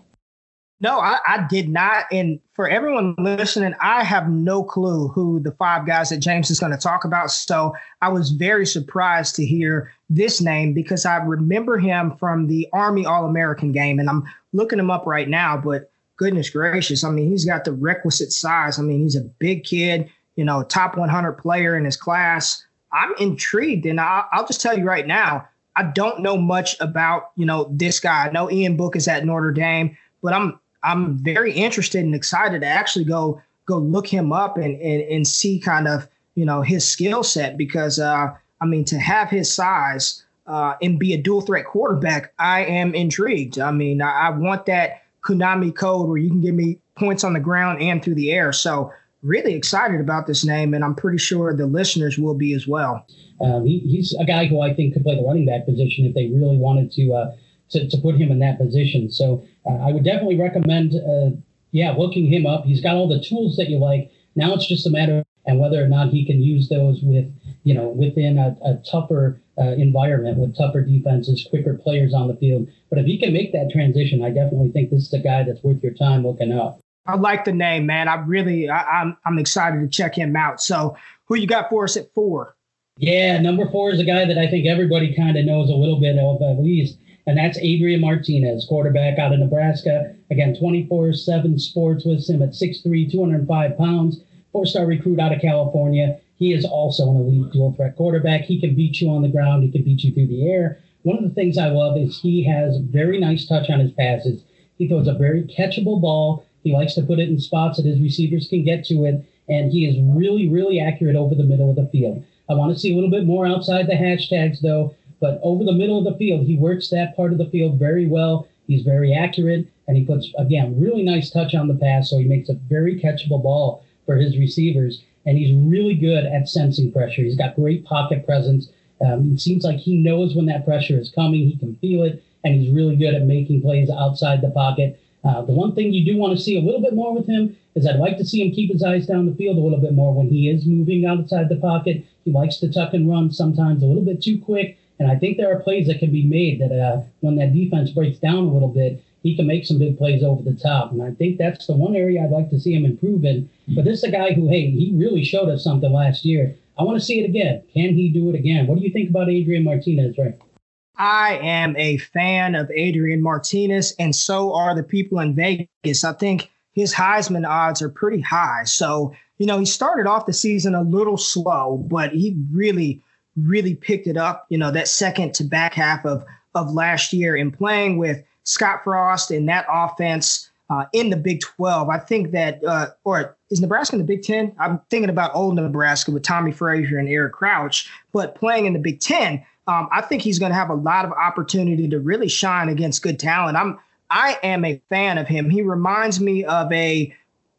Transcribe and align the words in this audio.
No, 0.81 1.01
I, 1.01 1.19
I, 1.27 1.47
did 1.51 1.69
not. 1.69 2.05
And 2.13 2.39
for 2.55 2.69
everyone 2.69 3.17
listening, 3.19 3.75
I 3.81 4.05
have 4.05 4.31
no 4.31 4.63
clue 4.63 5.09
who 5.09 5.41
the 5.41 5.51
five 5.53 5.87
guys 5.87 6.11
that 6.11 6.19
James 6.19 6.51
is 6.51 6.61
going 6.61 6.71
to 6.71 6.79
talk 6.79 7.05
about. 7.05 7.33
So 7.33 7.75
I 8.01 8.09
was 8.09 8.31
very 8.31 8.65
surprised 8.65 9.35
to 9.37 9.45
hear 9.45 9.93
this 10.09 10.41
name 10.41 10.75
because 10.75 11.05
I 11.05 11.17
remember 11.17 11.79
him 11.79 12.17
from 12.19 12.47
the 12.47 12.69
Army 12.73 13.05
All 13.05 13.27
American 13.27 13.73
game. 13.73 13.99
And 13.99 14.09
I'm 14.09 14.23
looking 14.53 14.79
him 14.79 14.91
up 14.91 15.05
right 15.05 15.29
now, 15.29 15.57
but 15.57 15.91
goodness 16.17 16.51
gracious. 16.51 17.03
I 17.03 17.11
mean, 17.11 17.29
he's 17.29 17.45
got 17.45 17.65
the 17.65 17.73
requisite 17.73 18.33
size. 18.33 18.79
I 18.79 18.83
mean, 18.83 19.03
he's 19.03 19.17
a 19.17 19.23
big 19.23 19.65
kid, 19.65 20.09
you 20.37 20.45
know, 20.45 20.63
top 20.63 20.97
100 20.97 21.33
player 21.33 21.77
in 21.77 21.85
his 21.85 21.97
class. 21.97 22.65
I'm 22.93 23.15
intrigued. 23.19 23.85
And 23.85 24.01
I'll, 24.01 24.29
I'll 24.31 24.47
just 24.47 24.61
tell 24.61 24.79
you 24.79 24.85
right 24.85 25.09
now, 25.09 25.49
I 25.75 25.83
don't 25.83 26.21
know 26.21 26.37
much 26.37 26.77
about, 26.81 27.31
you 27.35 27.47
know, 27.47 27.69
this 27.73 27.99
guy. 27.99 28.27
I 28.27 28.31
know 28.31 28.49
Ian 28.49 28.77
Book 28.77 28.95
is 28.95 29.09
at 29.09 29.25
Notre 29.25 29.53
Dame, 29.53 29.97
but 30.23 30.33
I'm 30.33 30.59
I'm 30.83 31.19
very 31.19 31.53
interested 31.53 32.05
and 32.05 32.15
excited 32.15 32.61
to 32.63 32.67
actually 32.67 33.05
go 33.05 33.41
go 33.67 33.79
look 33.79 34.07
him 34.07 34.33
up 34.33 34.57
and 34.57 34.81
and, 34.81 35.03
and 35.03 35.27
see 35.27 35.59
kind 35.59 35.89
of, 35.89 36.09
you 36.35 36.45
know, 36.45 36.63
his 36.63 36.89
skill 36.89 37.23
set 37.23 37.57
because 37.57 37.99
uh 37.99 38.29
I 38.61 38.67
mean 38.67 38.85
to 38.87 38.99
have 38.99 39.31
his 39.31 39.53
size 39.53 40.25
uh, 40.49 40.75
and 40.81 40.99
be 40.99 41.13
a 41.13 41.19
dual 41.19 41.43
threat 41.43 41.67
quarterback, 41.67 42.33
I 42.39 42.65
am 42.65 42.95
intrigued. 42.95 43.59
I 43.59 43.71
mean, 43.71 44.01
I, 44.01 44.29
I 44.29 44.31
want 44.31 44.65
that 44.67 45.03
Konami 45.23 45.77
code 45.77 46.09
where 46.09 46.17
you 46.17 46.31
can 46.31 46.41
give 46.41 46.55
me 46.55 46.79
points 46.97 47.23
on 47.23 47.35
the 47.35 47.41
ground 47.41 47.83
and 47.83 48.03
through 48.03 48.15
the 48.15 48.33
air. 48.33 48.53
So 48.53 48.91
really 49.23 49.55
excited 49.55 50.01
about 50.01 50.27
this 50.27 50.45
name, 50.45 50.75
and 50.75 50.85
I'm 50.85 50.95
pretty 50.95 51.19
sure 51.19 51.55
the 51.55 51.67
listeners 51.67 52.19
will 52.19 52.35
be 52.35 52.55
as 52.55 52.67
well. 52.67 53.07
Um, 53.41 53.67
he, 53.67 53.81
he's 53.81 54.15
a 54.19 54.25
guy 54.25 54.47
who 54.47 54.61
I 54.61 54.75
think 54.75 54.95
could 54.95 55.05
play 55.05 55.17
the 55.17 55.23
running 55.23 55.47
back 55.47 55.67
position 55.67 56.07
if 56.07 56.15
they 56.15 56.29
really 56.29 56.57
wanted 56.57 56.91
to 56.93 57.13
uh, 57.13 57.33
to, 57.71 57.87
to, 57.87 57.99
put 57.99 58.17
him 58.17 58.31
in 58.31 58.39
that 58.39 58.59
position. 58.59 59.11
So 59.11 59.45
I 59.69 59.93
would 59.93 60.05
definitely 60.05 60.39
recommend, 60.39 60.95
uh, 60.95 61.37
yeah, 61.73 61.93
looking 61.93 62.27
him 62.27 62.47
up. 62.47 62.65
He's 62.65 62.81
got 62.81 62.97
all 62.97 63.09
the 63.09 63.23
tools 63.23 63.57
that 63.57 63.69
you 63.69 63.79
like. 63.79 64.11
Now 64.35 64.55
it's 64.55 64.67
just 64.67 64.87
a 64.87 64.91
matter 64.91 65.19
of 65.19 65.25
and 65.49 65.59
whether 65.59 65.83
or 65.83 65.89
not 65.89 66.11
he 66.11 66.25
can 66.25 66.43
use 66.43 66.69
those 66.69 67.01
with 67.03 67.33
you 67.65 67.75
know 67.75 67.89
within 67.89 68.39
a, 68.39 68.57
a 68.65 68.75
tougher 68.89 69.41
uh, 69.59 69.73
environment 69.73 70.39
with 70.39 70.57
tougher 70.57 70.83
defenses, 70.83 71.47
quicker 71.51 71.75
players 71.75 72.15
on 72.15 72.29
the 72.29 72.37
field. 72.37 72.69
But 72.91 73.01
if 73.01 73.07
he 73.07 73.19
can 73.19 73.33
make 73.33 73.53
that 73.53 73.71
transition, 73.73 74.23
I 74.23 74.29
definitely 74.29 74.71
think 74.71 74.91
this 74.91 75.07
is 75.07 75.13
a 75.13 75.19
guy 75.19 75.43
that's 75.43 75.63
worth 75.65 75.83
your 75.83 75.95
time 75.95 76.25
looking 76.25 76.53
up. 76.53 76.81
I 77.07 77.17
like 77.17 77.47
the 77.47 77.53
name, 77.53 77.87
man. 77.87 78.07
I 78.07 78.17
really, 78.17 78.69
I, 78.69 79.01
I'm, 79.01 79.17
I'm 79.25 79.39
excited 79.39 79.81
to 79.81 79.89
check 79.89 80.15
him 80.15 80.37
out. 80.37 80.61
So, 80.61 80.97
who 81.25 81.37
you 81.37 81.47
got 81.47 81.71
for 81.71 81.85
us 81.85 81.97
at 81.97 82.13
four? 82.15 82.55
Yeah, 82.99 83.41
number 83.41 83.69
four 83.71 83.91
is 83.91 84.01
a 84.01 84.05
guy 84.05 84.27
that 84.27 84.37
I 84.37 84.47
think 84.49 84.67
everybody 84.67 85.17
kind 85.17 85.37
of 85.37 85.45
knows 85.47 85.71
a 85.71 85.75
little 85.75 85.99
bit 85.99 86.19
of 86.19 86.43
at 86.43 86.63
least, 86.63 86.99
and 87.29 87.37
that's 87.37 87.59
Adrian 87.59 88.01
Martinez, 88.01 88.65
quarterback 88.67 89.19
out 89.19 89.35
of 89.35 89.39
Nebraska. 89.39 90.15
Again, 90.31 90.57
24/7 90.57 91.59
Sports 91.59 92.07
with 92.07 92.27
him 92.27 92.41
at 92.41 92.55
6'3", 92.55 93.05
205 93.05 93.77
pounds, 93.77 94.23
four-star 94.51 94.87
recruit 94.87 95.21
out 95.21 95.35
of 95.35 95.43
California. 95.43 96.19
He 96.39 96.55
is 96.55 96.65
also 96.65 97.11
an 97.11 97.17
elite 97.19 97.53
dual 97.53 97.73
threat 97.73 97.97
quarterback. 97.97 98.45
He 98.45 98.59
can 98.59 98.75
beat 98.75 99.03
you 99.03 99.11
on 99.11 99.21
the 99.21 99.29
ground. 99.29 99.63
He 99.63 99.71
can 99.71 99.83
beat 99.83 100.05
you 100.05 100.11
through 100.11 100.29
the 100.29 100.49
air. 100.51 100.79
One 101.03 101.19
of 101.19 101.23
the 101.23 101.35
things 101.35 101.59
I 101.59 101.69
love 101.69 101.99
is 101.99 102.19
he 102.19 102.43
has 102.45 102.79
very 102.79 103.21
nice 103.21 103.45
touch 103.47 103.69
on 103.69 103.81
his 103.81 103.93
passes. 103.93 104.43
He 104.79 104.89
throws 104.89 105.07
a 105.07 105.13
very 105.13 105.43
catchable 105.43 106.01
ball. 106.01 106.45
He 106.65 106.73
likes 106.73 106.95
to 106.95 107.03
put 107.03 107.19
it 107.19 107.29
in 107.29 107.39
spots 107.39 107.77
that 107.77 107.85
his 107.85 108.01
receivers 108.01 108.49
can 108.49 108.65
get 108.65 108.85
to 108.87 109.05
it, 109.05 109.23
and 109.51 109.71
he 109.71 109.85
is 109.85 110.01
really, 110.01 110.49
really 110.49 110.81
accurate 110.81 111.17
over 111.17 111.35
the 111.35 111.45
middle 111.45 111.69
of 111.69 111.77
the 111.77 111.87
field. 111.89 112.23
I 112.49 112.55
want 112.55 112.73
to 112.73 112.79
see 112.79 112.93
a 112.93 112.95
little 112.95 113.11
bit 113.11 113.27
more 113.27 113.47
outside 113.47 113.87
the 113.87 113.93
hashtags, 113.93 114.61
though, 114.61 114.95
but 115.21 115.41
over 115.43 115.65
the 115.65 115.73
middle 115.73 115.99
of 115.99 116.05
the 116.05 116.19
field, 116.19 116.47
he 116.47 116.57
works 116.57 116.89
that 116.91 117.17
part 117.17 117.33
of 117.33 117.39
the 117.39 117.51
field 117.51 117.79
very 117.79 118.07
well. 118.07 118.47
He's 118.67 118.83
very 118.85 119.15
accurate, 119.15 119.67
and 119.87 119.97
he 119.97 120.05
puts, 120.05 120.31
again, 120.39 120.79
really 120.81 121.03
nice 121.03 121.31
touch 121.31 121.55
on 121.55 121.69
the 121.69 121.75
pass, 121.75 122.11
so 122.11 122.19
he 122.19 122.25
makes 122.25 122.49
a 122.49 122.55
very 122.55 123.01
catchable 123.01 123.43
ball 123.43 123.83
for 124.07 124.17
his 124.17 124.39
receivers. 124.39 125.03
and 125.29 125.37
he's 125.37 125.55
really 125.55 125.95
good 125.95 126.25
at 126.25 126.49
sensing 126.49 126.91
pressure. 126.91 127.23
He's 127.23 127.37
got 127.37 127.55
great 127.55 127.85
pocket 127.85 128.25
presence. 128.25 128.71
Um, 129.05 129.33
it 129.35 129.41
seems 129.41 129.63
like 129.63 129.77
he 129.77 129.95
knows 129.95 130.35
when 130.35 130.47
that 130.47 130.65
pressure 130.65 130.99
is 130.99 131.11
coming. 131.11 131.41
He 131.41 131.57
can 131.57 131.77
feel 131.77 132.03
it, 132.03 132.23
and 132.45 132.55
he's 132.55 132.71
really 132.71 132.97
good 132.97 133.15
at 133.15 133.25
making 133.25 133.61
plays 133.61 133.91
outside 133.91 134.41
the 134.41 134.51
pocket. 134.51 134.99
Uh, 135.25 135.43
the 135.43 135.53
one 135.53 135.75
thing 135.75 135.93
you 135.93 136.11
do 136.11 136.19
want 136.19 136.35
to 136.35 136.43
see 136.43 136.57
a 136.57 136.63
little 136.63 136.81
bit 136.81 136.95
more 136.95 137.15
with 137.15 137.27
him 137.27 137.55
is 137.75 137.87
I'd 137.87 137.97
like 137.97 138.17
to 138.19 138.25
see 138.25 138.41
him 138.41 138.55
keep 138.55 138.73
his 138.73 138.83
eyes 138.83 139.07
down 139.07 139.27
the 139.27 139.35
field 139.35 139.59
a 139.59 139.61
little 139.61 139.81
bit 139.81 139.93
more 139.93 140.15
when 140.15 140.29
he 140.29 140.49
is 140.49 140.65
moving 140.65 141.05
outside 141.05 141.51
the 141.51 141.57
pocket. 141.57 142.07
He 142.25 142.33
likes 142.33 142.57
to 142.59 142.73
tuck 142.73 142.95
and 142.95 143.09
run 143.09 143.31
sometimes 143.31 143.83
a 143.83 143.87
little 143.87 144.05
bit 144.05 144.23
too 144.23 144.41
quick. 144.41 144.79
And 144.99 145.11
I 145.11 145.17
think 145.17 145.37
there 145.37 145.55
are 145.55 145.61
plays 145.61 145.87
that 145.87 145.99
can 145.99 146.11
be 146.11 146.25
made 146.25 146.61
that 146.61 146.73
uh, 146.73 147.03
when 147.21 147.37
that 147.37 147.55
defense 147.55 147.91
breaks 147.91 148.19
down 148.19 148.45
a 148.45 148.53
little 148.53 148.69
bit, 148.69 149.03
he 149.23 149.37
can 149.37 149.47
make 149.47 149.67
some 149.67 149.79
big 149.79 149.99
plays 149.99 150.23
over 150.23 150.43
the 150.43 150.55
top. 150.55 150.93
And 150.93 151.03
I 151.03 151.13
think 151.13 151.39
that's 151.39 151.67
the 151.67 151.77
one 151.77 151.95
area 151.95 152.23
I'd 152.23 152.31
like 152.31 152.51
to 152.51 152.61
see 152.61 152.75
him 152.75 152.85
improve 152.85 153.25
in. 153.25 153.49
But 153.69 153.85
this 153.85 153.99
is 153.99 154.05
a 154.05 154.11
guy 154.11 154.33
who, 154.33 154.49
hey, 154.49 154.71
he 154.71 154.93
really 154.95 155.25
showed 155.25 155.49
us 155.49 155.63
something 155.63 155.93
last 155.93 156.25
year. 156.25 156.55
I 156.79 156.85
want 156.85 156.99
to 156.99 157.05
see 157.05 157.21
it 157.21 157.29
again. 157.29 157.63
Can 157.73 157.95
he 157.95 158.09
do 158.09 158.29
it 158.31 158.37
again? 158.37 158.67
What 158.67 158.79
do 158.79 158.85
you 158.85 158.93
think 158.93 159.11
about 159.11 159.29
Adrian 159.29 159.65
Martinez, 159.65 160.17
Ray? 160.17 160.35
I 160.97 161.39
am 161.43 161.77
a 161.77 161.99
fan 161.99 162.55
of 162.57 162.71
Adrian 162.73 163.23
Martinez, 163.23 163.95
and 164.01 164.15
so 164.15 164.55
are 164.55 164.75
the 164.75 164.83
people 164.83 165.21
in 165.21 165.35
Vegas. 165.35 166.05
I 166.05 166.13
think 166.13 166.51
his 166.73 166.93
Heisman 166.95 167.49
odds 167.49 167.83
are 167.83 167.89
pretty 167.89 168.21
high. 168.21 168.65
So, 168.65 169.15
you 169.39 169.47
know, 169.47 169.59
he 169.59 169.65
started 169.65 170.09
off 170.09 170.27
the 170.27 170.33
season 170.33 170.75
a 170.75 170.83
little 170.83 171.17
slow, 171.17 171.85
but 171.89 172.13
he 172.13 172.37
really, 172.53 173.01
really 173.47 173.75
picked 173.75 174.07
it 174.07 174.17
up, 174.17 174.47
you 174.49 174.59
know, 174.59 174.71
that 174.71 174.89
second 174.89 175.35
to 175.35 175.45
back 175.45 175.75
half 175.75 176.05
of, 176.05 176.25
of 176.55 176.73
last 176.73 177.13
year 177.13 177.37
in 177.37 177.51
playing 177.51 177.99
with 177.99 178.23
Scott 178.45 178.83
Frost 178.85 179.31
and 179.31 179.49
that 179.49 179.67
offense 179.71 180.51
uh, 180.71 180.85
in 180.93 181.11
the 181.11 181.17
Big 181.17 181.41
12. 181.41 181.89
I 181.89 181.99
think 181.99 182.33
that, 182.33 182.63
uh, 182.65 182.89
or 183.05 183.37
is 183.51 183.61
Nebraska 183.61 183.97
in 183.97 184.01
the 184.01 184.07
Big 184.07 184.23
10? 184.23 184.55
I'm 184.59 184.81
thinking 184.91 185.11
about 185.11 185.35
old 185.35 185.55
Nebraska 185.55 186.11
with 186.11 186.23
Tommie 186.23 186.53
Frazier 186.53 186.99
and 186.99 187.09
Eric 187.09 187.33
Crouch, 187.33 187.91
but 188.13 188.35
playing 188.35 188.67
in 188.67 188.73
the 188.73 188.79
Big 188.79 189.01
10, 189.01 189.45
um, 189.67 189.89
I 189.93 190.01
think 190.01 190.23
he's 190.23 190.39
going 190.39 190.51
to 190.51 190.57
have 190.57 190.71
a 190.71 190.75
lot 190.75 191.05
of 191.05 191.13
opportunity 191.13 191.89
to 191.89 192.01
really 192.01 192.29
shine 192.29 192.69
against 192.69 193.03
good 193.03 193.19
talent. 193.19 193.57
I'm, 193.57 193.79
I 194.11 194.39
am 194.43 194.65
a 194.65 194.81
fan 194.89 195.19
of 195.19 195.27
him. 195.27 195.51
He 195.51 195.63
reminds 195.63 196.21
me 196.21 196.45
of 196.45 196.73
a, 196.73 197.15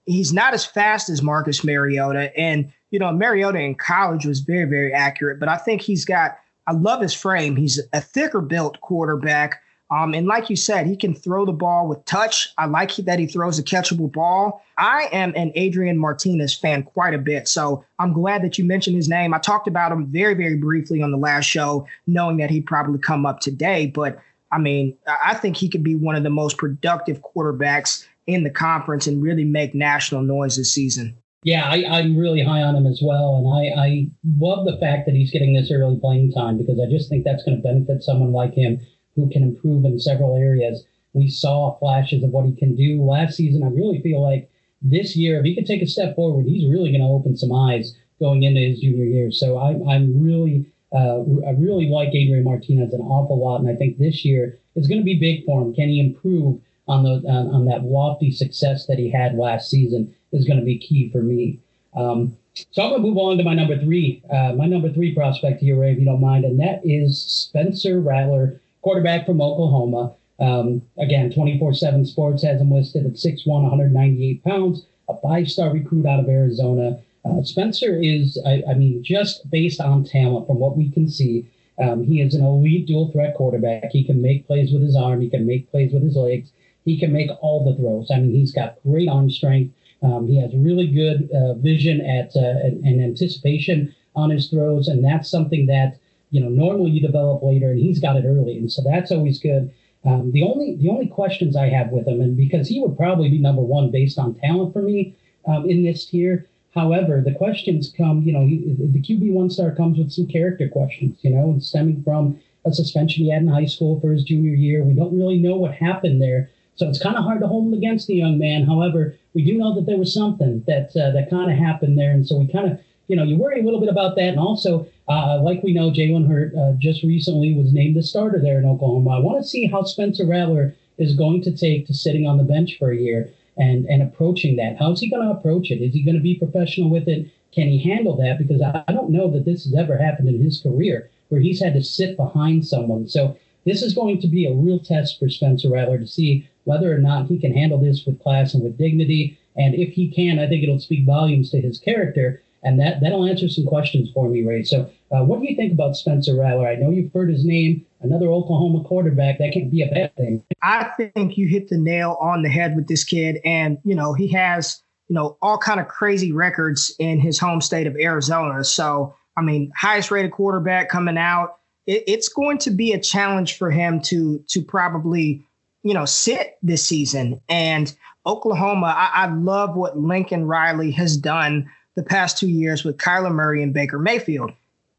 he's 0.06 0.34
not 0.34 0.54
as 0.54 0.66
fast 0.66 1.10
as 1.10 1.22
Marcus 1.22 1.64
Mariota. 1.64 2.36
And, 2.38 2.74
you 2.92 3.00
know, 3.00 3.12
Mariota 3.12 3.60
in 3.60 3.76
college 3.76 4.26
was 4.26 4.40
very, 4.40 4.66
very 4.66 4.94
accurate, 4.94 5.40
but 5.40 5.50
I 5.50 5.58
think 5.58 5.82
he's 5.82 6.06
got, 6.06 6.38
I 6.68 6.74
love 6.74 7.02
his 7.02 7.14
frame. 7.14 7.56
He's 7.56 7.80
a 7.94 8.02
thicker 8.02 8.42
built 8.42 8.82
quarterback 8.82 9.62
um, 9.92 10.14
and 10.14 10.28
like 10.28 10.50
you 10.50 10.56
said, 10.56 10.86
he 10.86 10.96
can 10.96 11.16
throw 11.16 11.46
the 11.46 11.52
ball 11.52 11.88
with 11.88 12.06
touch. 12.06 12.54
I 12.58 12.68
like 12.68 12.96
that 12.98 13.18
he 13.18 13.26
throws 13.26 13.58
a 13.58 13.64
catchable 13.64 14.12
ball. 14.12 14.64
I 14.78 15.10
am 15.12 15.34
an 15.36 15.52
Adrian 15.56 15.98
Martinez 15.98 16.54
fan 16.54 16.84
quite 16.84 17.16
a 17.16 17.18
bit. 17.18 17.48
So 17.48 17.84
I'm 17.98 18.14
glad 18.14 18.44
that 18.44 18.58
you 18.58 18.66
mentioned 18.66 18.96
his 18.96 19.10
name. 19.10 19.34
I 19.34 19.40
talked 19.40 19.68
about 19.68 19.92
him 19.92 20.06
very, 20.06 20.36
very 20.36 20.58
briefly 20.58 21.02
on 21.02 21.12
the 21.12 21.18
last 21.18 21.46
show, 21.46 21.88
knowing 22.06 22.38
that 22.38 22.52
he'd 22.52 22.68
probably 22.68 23.00
come 23.00 23.26
up 23.26 23.40
today. 23.40 23.88
But 23.88 24.20
I 24.52 24.60
mean, 24.60 24.96
I 25.08 25.34
think 25.34 25.58
he 25.58 25.70
could 25.70 25.84
be 25.84 25.96
one 25.96 26.16
of 26.16 26.24
the 26.24 26.30
most 26.30 26.58
productive 26.58 27.22
quarterbacks 27.22 28.06
in 28.28 28.44
the 28.44 28.50
conference 28.52 29.08
and 29.08 29.24
really 29.24 29.44
make 29.44 29.74
national 29.74 30.22
noise 30.22 30.56
this 30.58 30.72
season. 30.72 31.18
Yeah, 31.44 31.70
I, 31.70 32.00
am 32.00 32.18
really 32.18 32.44
high 32.44 32.62
on 32.62 32.76
him 32.76 32.86
as 32.86 33.00
well. 33.02 33.38
And 33.38 33.48
I, 33.48 33.82
I 33.82 34.08
love 34.38 34.66
the 34.66 34.78
fact 34.78 35.06
that 35.06 35.16
he's 35.16 35.32
getting 35.32 35.54
this 35.54 35.72
early 35.72 35.98
playing 35.98 36.34
time 36.34 36.58
because 36.58 36.80
I 36.80 36.90
just 36.90 37.10
think 37.10 37.24
that's 37.24 37.44
going 37.44 37.58
to 37.58 37.64
benefit 37.64 38.04
someone 38.04 38.34
like 38.34 38.54
him 38.54 38.80
who 39.16 39.30
can 39.30 39.44
improve 39.44 39.86
in 39.86 40.00
several 40.00 40.36
areas. 40.36 40.84
We 41.14 41.30
saw 41.30 41.78
flashes 41.80 42.24
of 42.24 42.32
what 42.32 42.46
he 42.46 42.56
can 42.56 42.76
do 42.76 43.02
last 43.02 43.36
season. 43.38 43.64
I 43.64 43.68
really 43.68 44.02
feel 44.02 44.22
like 44.22 44.52
this 44.82 45.16
year, 45.16 45.40
if 45.40 45.46
he 45.46 45.56
could 45.56 45.66
take 45.66 45.82
a 45.82 45.88
step 45.88 46.16
forward, 46.16 46.46
he's 46.46 46.70
really 46.70 46.92
going 46.92 47.02
to 47.02 47.08
open 47.08 47.38
some 47.38 47.54
eyes 47.54 47.96
going 48.20 48.44
into 48.44 48.60
his 48.60 48.82
junior 48.82 49.06
year. 49.06 49.32
So 49.32 49.60
I'm, 49.60 49.88
I'm 49.88 50.22
really, 50.22 50.66
uh, 50.94 51.22
I 51.48 51.52
really 51.52 51.88
like 51.88 52.10
Adrian 52.10 52.44
Martinez 52.44 52.94
an 52.94 53.02
awful 53.02 53.40
lot, 53.40 53.62
and 53.62 53.70
I 53.70 53.76
think 53.76 53.98
this 53.98 54.26
year 54.26 54.60
is 54.76 54.88
going 54.88 55.00
to 55.00 55.06
be 55.06 55.20
big 55.20 55.46
for 55.46 55.62
him. 55.62 55.74
Can 55.74 55.88
he 55.88 56.02
improve 56.02 56.62
on 56.90 57.04
the 57.04 57.30
on, 57.30 57.48
on 57.54 57.66
that 57.66 57.84
lofty 57.84 58.32
success 58.32 58.86
that 58.88 59.00
he 59.00 59.10
had 59.10 59.36
last 59.36 59.70
season? 59.70 60.14
Is 60.32 60.46
going 60.46 60.60
to 60.60 60.66
be 60.66 60.78
key 60.78 61.10
for 61.10 61.22
me. 61.22 61.60
Um, 61.96 62.38
so 62.72 62.84
I'm 62.84 62.90
going 62.90 63.02
to 63.02 63.08
move 63.08 63.18
on 63.18 63.38
to 63.38 63.44
my 63.44 63.54
number 63.54 63.80
three, 63.80 64.22
uh, 64.30 64.54
my 64.54 64.66
number 64.66 64.92
three 64.92 65.14
prospect 65.16 65.62
here, 65.62 65.80
Ray, 65.80 65.94
if 65.94 66.00
you 66.00 66.06
don't 66.06 66.22
mind, 66.22 66.46
and 66.46 66.60
that 66.60 66.82
is 66.84 67.20
Spencer 67.20 68.00
Rattler 68.00 68.62
quarterback 68.82 69.26
from 69.26 69.42
Oklahoma. 69.42 70.14
Um, 70.40 70.82
again, 70.98 71.32
24 71.32 71.74
7 71.74 72.06
Sports 72.06 72.44
has 72.44 72.62
him 72.62 72.72
listed 72.72 73.06
at 73.06 73.14
6'1, 73.14 73.46
198 73.46 74.44
pounds, 74.44 74.86
a 75.10 75.18
five 75.18 75.50
star 75.50 75.72
recruit 75.72 76.06
out 76.06 76.20
of 76.20 76.30
Arizona. 76.30 77.00
Uh, 77.26 77.44
Spencer 77.44 78.00
is, 78.02 78.42
I, 78.46 78.64
I, 78.70 78.74
mean, 78.76 79.04
just 79.04 79.50
based 79.52 79.82
on 79.82 80.06
talent 80.06 80.48
from 80.48 80.60
what 80.60 80.78
we 80.78 80.90
can 80.90 81.10
see, 81.10 81.46
um, 81.78 82.04
he 82.04 82.22
is 82.22 82.34
an 82.34 82.46
elite 82.46 82.88
dual 82.88 83.12
threat 83.12 83.36
quarterback. 83.36 83.92
He 83.92 84.04
can 84.04 84.22
make 84.22 84.48
plays 84.48 84.72
with 84.72 84.82
his 84.82 84.96
arm, 84.96 85.22
he 85.22 85.30
can 85.30 85.46
make 85.46 85.70
plays 85.72 85.94
with 85.94 86.04
his 86.04 86.16
legs, 86.16 86.52
he 86.90 87.00
can 87.00 87.12
make 87.14 87.30
all 87.42 87.64
the 87.64 87.76
throws. 87.80 88.10
I 88.12 88.20
mean, 88.20 88.34
he's 88.34 88.52
got 88.52 88.82
great 88.84 89.10
arm 89.10 89.30
strength. 89.30 89.76
Um, 90.02 90.28
he 90.28 90.42
has 90.42 90.52
really 90.56 90.88
good 90.88 91.30
uh, 91.32 91.54
vision 91.56 92.02
at 92.02 92.36
uh, 92.36 92.66
and 92.88 93.04
anticipation 93.04 93.94
on 94.16 94.30
his 94.30 94.50
throws, 94.50 94.88
and 94.88 95.04
that's 95.04 95.30
something 95.30 95.66
that 95.68 96.00
you 96.32 96.42
know, 96.42 96.50
normally 96.50 96.92
you 96.92 97.02
develop 97.02 97.42
later, 97.44 97.72
and 97.72 97.80
he's 97.80 98.00
got 98.00 98.16
it 98.16 98.26
early, 98.26 98.58
and 98.58 98.72
so 98.72 98.82
that's 98.84 99.12
always 99.12 99.40
good. 99.40 99.72
Um, 100.06 100.32
the 100.32 100.44
only 100.44 100.78
the 100.78 100.90
only 100.90 101.08
questions 101.08 101.56
I 101.56 101.70
have 101.70 101.90
with 101.90 102.08
him, 102.08 102.22
and 102.22 102.38
because 102.38 102.68
he 102.68 102.80
would 102.80 102.98
probably 102.98 103.30
be 103.30 103.40
number 103.40 103.62
one 103.62 103.92
based 103.92 104.18
on 104.18 104.36
talent 104.36 104.74
for 104.74 104.82
me 104.82 105.16
um, 105.48 105.70
in 105.70 105.84
this 105.84 106.06
tier. 106.06 106.48
However, 106.76 107.22
the 107.26 107.34
questions 107.34 107.92
come, 107.98 108.22
you 108.22 108.32
know, 108.32 108.46
he, 108.46 108.76
the 108.78 109.02
QB 109.02 109.34
one 109.34 109.50
star 109.50 109.74
comes 109.76 109.98
with 109.98 110.12
some 110.12 110.28
character 110.28 110.70
questions, 110.70 111.18
you 111.24 111.32
know, 111.32 111.58
stemming 111.60 112.04
from 112.04 112.40
a 112.64 112.72
suspension 112.72 113.24
he 113.24 113.32
had 113.32 113.42
in 113.42 113.48
high 113.48 113.66
school 113.66 114.00
for 114.00 114.12
his 114.12 114.24
junior 114.24 114.54
year. 114.54 114.84
We 114.84 114.94
don't 114.94 115.18
really 115.18 115.40
know 115.40 115.58
what 115.58 115.74
happened 115.74 116.22
there, 116.22 116.52
so 116.80 116.88
it's 116.88 117.04
kind 117.04 117.18
of 117.18 117.26
hard 117.26 117.42
to 117.42 117.48
hold 117.48 117.68
him 117.68 117.74
against 117.74 118.08
the 118.08 118.16
young 118.16 118.38
man. 118.38 118.66
However, 118.66 119.18
we 119.34 119.44
do 119.44 119.58
know 119.58 119.76
that 119.76 119.86
there 119.86 119.98
was 119.98 120.14
something 120.14 120.64
that 120.66 120.96
uh, 120.96 121.12
that 121.12 121.30
kind 121.30 121.52
of 121.52 121.58
happened 121.58 122.00
there, 122.00 122.12
and 122.12 122.26
so 122.26 122.38
we 122.38 122.48
kind 122.48 122.72
of, 122.72 122.80
you 123.10 123.18
know, 123.18 123.24
you 123.24 123.36
worry 123.38 123.60
a 123.60 123.64
little 123.64 123.82
bit 123.82 123.90
about 123.90 124.16
that, 124.16 124.30
and 124.30 124.40
also 124.40 124.88
uh, 125.10 125.42
like 125.42 125.62
we 125.62 125.74
know, 125.74 125.92
Jalen 125.92 126.28
Hurts 126.28 126.56
uh, 126.56 126.74
just 126.80 127.04
recently 127.04 127.54
was 127.54 127.74
named 127.74 127.98
the 127.98 128.04
starter 128.04 128.40
there 128.40 128.60
in 128.60 128.66
Oklahoma. 128.66 129.10
I 129.10 129.20
want 129.20 129.42
to 129.44 129.48
see 129.48 129.68
how 129.68 129.84
Spencer 129.84 130.26
Rattler 130.26 130.74
is 130.98 131.16
going 131.16 131.42
to 131.44 131.56
take 131.56 131.86
to 131.88 131.94
sitting 131.94 132.26
on 132.26 132.38
the 132.38 132.44
bench 132.44 132.78
for 132.80 132.92
a 132.92 132.98
year 132.98 133.30
and, 133.58 133.86
and 133.88 134.02
approaching 134.02 134.56
that. 134.58 134.78
How's 134.78 135.02
he 135.02 135.10
going 135.10 135.28
to 135.28 135.34
approach 135.34 135.72
it? 135.72 135.82
Is 135.82 135.94
he 135.94 136.04
going 136.04 136.16
to 136.16 136.22
be 136.22 136.36
professional 136.36 136.90
with 136.90 137.08
it? 137.08 137.30
Can 137.54 137.68
he 137.68 137.80
handle 137.80 138.16
that? 138.18 138.38
Because 138.38 138.62
I, 138.62 138.84
I 138.88 138.94
don't 138.94 139.10
know 139.10 139.30
that 139.32 139.46
this 139.46 139.66
has 139.66 139.74
ever 139.74 139.98
happened 139.98 140.30
in 140.30 140.42
his 140.42 140.62
career 140.62 141.10
where 141.30 141.42
he's 141.42 141.62
had 141.62 141.74
to 141.74 141.84
sit 141.84 142.16
behind 142.16 142.66
someone. 142.66 143.08
So 143.08 143.38
this 143.66 143.82
is 143.82 143.94
going 143.94 144.22
to 144.22 144.28
be 144.28 144.46
a 144.46 144.54
real 144.54 144.80
test 144.80 145.20
for 145.20 145.30
Spencer 145.30 145.70
Rattler 145.70 145.98
to 145.98 146.08
see 146.08 146.49
whether 146.70 146.94
or 146.94 147.00
not 147.00 147.26
he 147.26 147.40
can 147.40 147.54
handle 147.54 147.80
this 147.80 148.06
with 148.06 148.22
class 148.22 148.54
and 148.54 148.64
with 148.64 148.78
dignity. 148.78 149.38
And 149.58 149.76
if 149.76 149.94
he 149.94 150.10
can, 150.10 150.40
I 150.40 150.48
think 150.48 150.64
it'll 150.64 150.80
speak 150.80 151.06
volumes 151.06 151.50
to 151.52 151.60
his 151.60 151.80
character 151.80 152.42
and 152.64 152.80
that 152.80 153.02
that'll 153.02 153.26
answer 153.26 153.48
some 153.48 153.66
questions 153.66 154.10
for 154.14 154.30
me, 154.30 154.44
Ray. 154.44 154.64
So, 154.64 154.90
uh, 155.12 155.24
what 155.24 155.42
do 155.42 155.50
you 155.50 155.56
think 155.56 155.74
about 155.74 155.96
Spencer 155.96 156.36
Rattler? 156.36 156.68
I 156.68 156.76
know 156.76 156.90
you've 156.90 157.12
heard 157.14 157.30
his 157.30 157.46
name, 157.46 157.86
another 158.02 158.28
Oklahoma 158.28 158.84
quarterback. 158.84 159.40
That 159.40 159.54
can't 159.54 159.72
be 159.72 159.82
a 159.82 159.88
bad 159.88 160.16
thing. 160.16 160.44
I 160.62 160.90
think 160.98 161.38
you 161.38 161.48
hit 161.48 161.70
the 161.70 161.78
nail 161.78 162.18
on 162.20 162.44
the 162.44 162.50
head 162.50 162.76
with 162.76 162.88
this 162.88 163.04
kid, 163.04 163.40
and 163.46 163.78
you 163.84 163.96
know 163.96 164.14
he 164.14 164.28
has 164.30 164.82
you 165.08 165.16
know 165.16 165.38
all 165.42 165.58
kind 165.58 165.80
of 165.80 165.88
crazy 165.88 166.32
records 166.32 166.94
in 167.00 167.20
his 167.20 167.40
home 167.40 167.62
state 167.62 167.88
of 167.88 167.96
Arizona. 167.96 168.64
So, 168.64 169.16
I 169.38 169.42
mean, 169.42 169.72
highest 169.78 170.12
rated 170.12 170.32
quarterback 170.32 170.90
coming 170.90 171.18
out. 171.18 171.58
It, 171.88 172.04
it's 172.08 172.28
going 172.28 172.58
to 172.60 172.72
be 172.72 172.92
a 172.92 173.00
challenge 173.00 173.58
for 173.58 173.72
him 173.72 174.02
to 174.02 174.44
to 174.50 174.62
probably 174.62 175.46
you 175.84 175.94
know 175.94 176.06
sit 176.06 176.58
this 176.62 176.86
season 176.86 177.42
and. 177.50 177.96
Oklahoma, 178.26 178.88
I, 178.96 179.24
I 179.24 179.34
love 179.34 179.76
what 179.76 179.98
Lincoln 179.98 180.46
Riley 180.46 180.92
has 180.92 181.18
done 181.18 181.70
the 181.96 182.04
past 182.04 182.38
two 182.38 182.48
years 182.48 182.84
with 182.84 182.98
Kyler 182.98 183.34
Murray 183.34 183.64
and 183.64 183.74
Baker 183.74 183.98
Mayfield. 183.98 184.52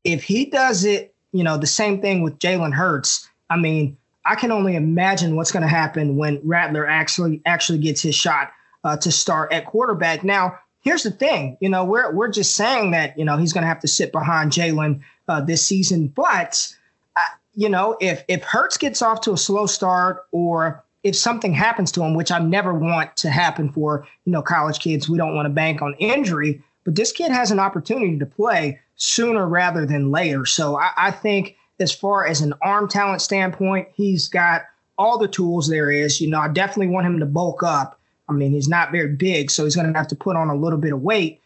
If 0.04 0.24
he 0.24 0.46
does 0.46 0.84
it, 0.84 1.14
you 1.32 1.44
know, 1.44 1.56
the 1.56 1.66
same 1.66 2.00
thing 2.00 2.22
with 2.22 2.38
Jalen 2.38 2.72
Hurts, 2.72 3.28
I 3.48 3.56
mean, 3.56 3.96
I 4.24 4.34
can 4.34 4.50
only 4.50 4.74
imagine 4.74 5.36
what's 5.36 5.52
going 5.52 5.62
to 5.62 5.68
happen 5.68 6.16
when 6.16 6.40
Rattler 6.44 6.86
actually 6.86 7.40
actually 7.46 7.78
gets 7.78 8.02
his 8.02 8.14
shot 8.14 8.52
uh, 8.84 8.96
to 8.98 9.12
start 9.12 9.52
at 9.52 9.66
quarterback. 9.66 10.24
Now, 10.24 10.58
here's 10.80 11.04
the 11.04 11.10
thing, 11.10 11.56
you 11.60 11.68
know, 11.68 11.84
we're 11.84 12.12
we're 12.12 12.28
just 12.28 12.54
saying 12.54 12.90
that 12.92 13.18
you 13.18 13.24
know 13.24 13.36
he's 13.36 13.52
going 13.52 13.62
to 13.62 13.68
have 13.68 13.80
to 13.80 13.88
sit 13.88 14.12
behind 14.12 14.52
Jalen 14.52 15.00
uh, 15.28 15.40
this 15.40 15.64
season, 15.64 16.08
but 16.08 16.74
you 17.54 17.68
know, 17.68 17.96
if 18.00 18.24
if 18.28 18.42
Hurts 18.42 18.76
gets 18.76 19.02
off 19.02 19.20
to 19.22 19.32
a 19.32 19.38
slow 19.38 19.66
start 19.66 20.26
or 20.32 20.82
if 21.02 21.16
something 21.16 21.54
happens 21.54 21.90
to 21.92 22.02
him, 22.02 22.14
which 22.14 22.30
I 22.30 22.38
never 22.38 22.74
want 22.74 23.16
to 23.18 23.30
happen 23.30 23.70
for 23.70 24.06
you 24.24 24.32
know 24.32 24.42
college 24.42 24.78
kids, 24.78 25.08
we 25.08 25.18
don't 25.18 25.34
want 25.34 25.46
to 25.46 25.50
bank 25.50 25.82
on 25.82 25.94
injury. 25.98 26.62
But 26.84 26.94
this 26.96 27.12
kid 27.12 27.30
has 27.30 27.50
an 27.50 27.58
opportunity 27.58 28.18
to 28.18 28.26
play 28.26 28.80
sooner 28.96 29.46
rather 29.46 29.86
than 29.86 30.10
later. 30.10 30.46
So 30.46 30.78
I, 30.78 30.90
I 30.96 31.10
think 31.10 31.56
as 31.78 31.92
far 31.92 32.26
as 32.26 32.40
an 32.40 32.54
arm 32.62 32.88
talent 32.88 33.22
standpoint, 33.22 33.88
he's 33.94 34.28
got 34.28 34.62
all 34.98 35.18
the 35.18 35.28
tools 35.28 35.68
there 35.68 35.90
is. 35.90 36.20
You 36.20 36.28
know, 36.28 36.38
I 36.38 36.48
definitely 36.48 36.88
want 36.88 37.06
him 37.06 37.18
to 37.20 37.26
bulk 37.26 37.62
up. 37.62 37.98
I 38.28 38.32
mean, 38.32 38.52
he's 38.52 38.68
not 38.68 38.92
very 38.92 39.08
big, 39.08 39.50
so 39.50 39.64
he's 39.64 39.74
going 39.74 39.90
to 39.90 39.98
have 39.98 40.08
to 40.08 40.16
put 40.16 40.36
on 40.36 40.48
a 40.48 40.54
little 40.54 40.78
bit 40.78 40.92
of 40.92 41.02
weight. 41.02 41.40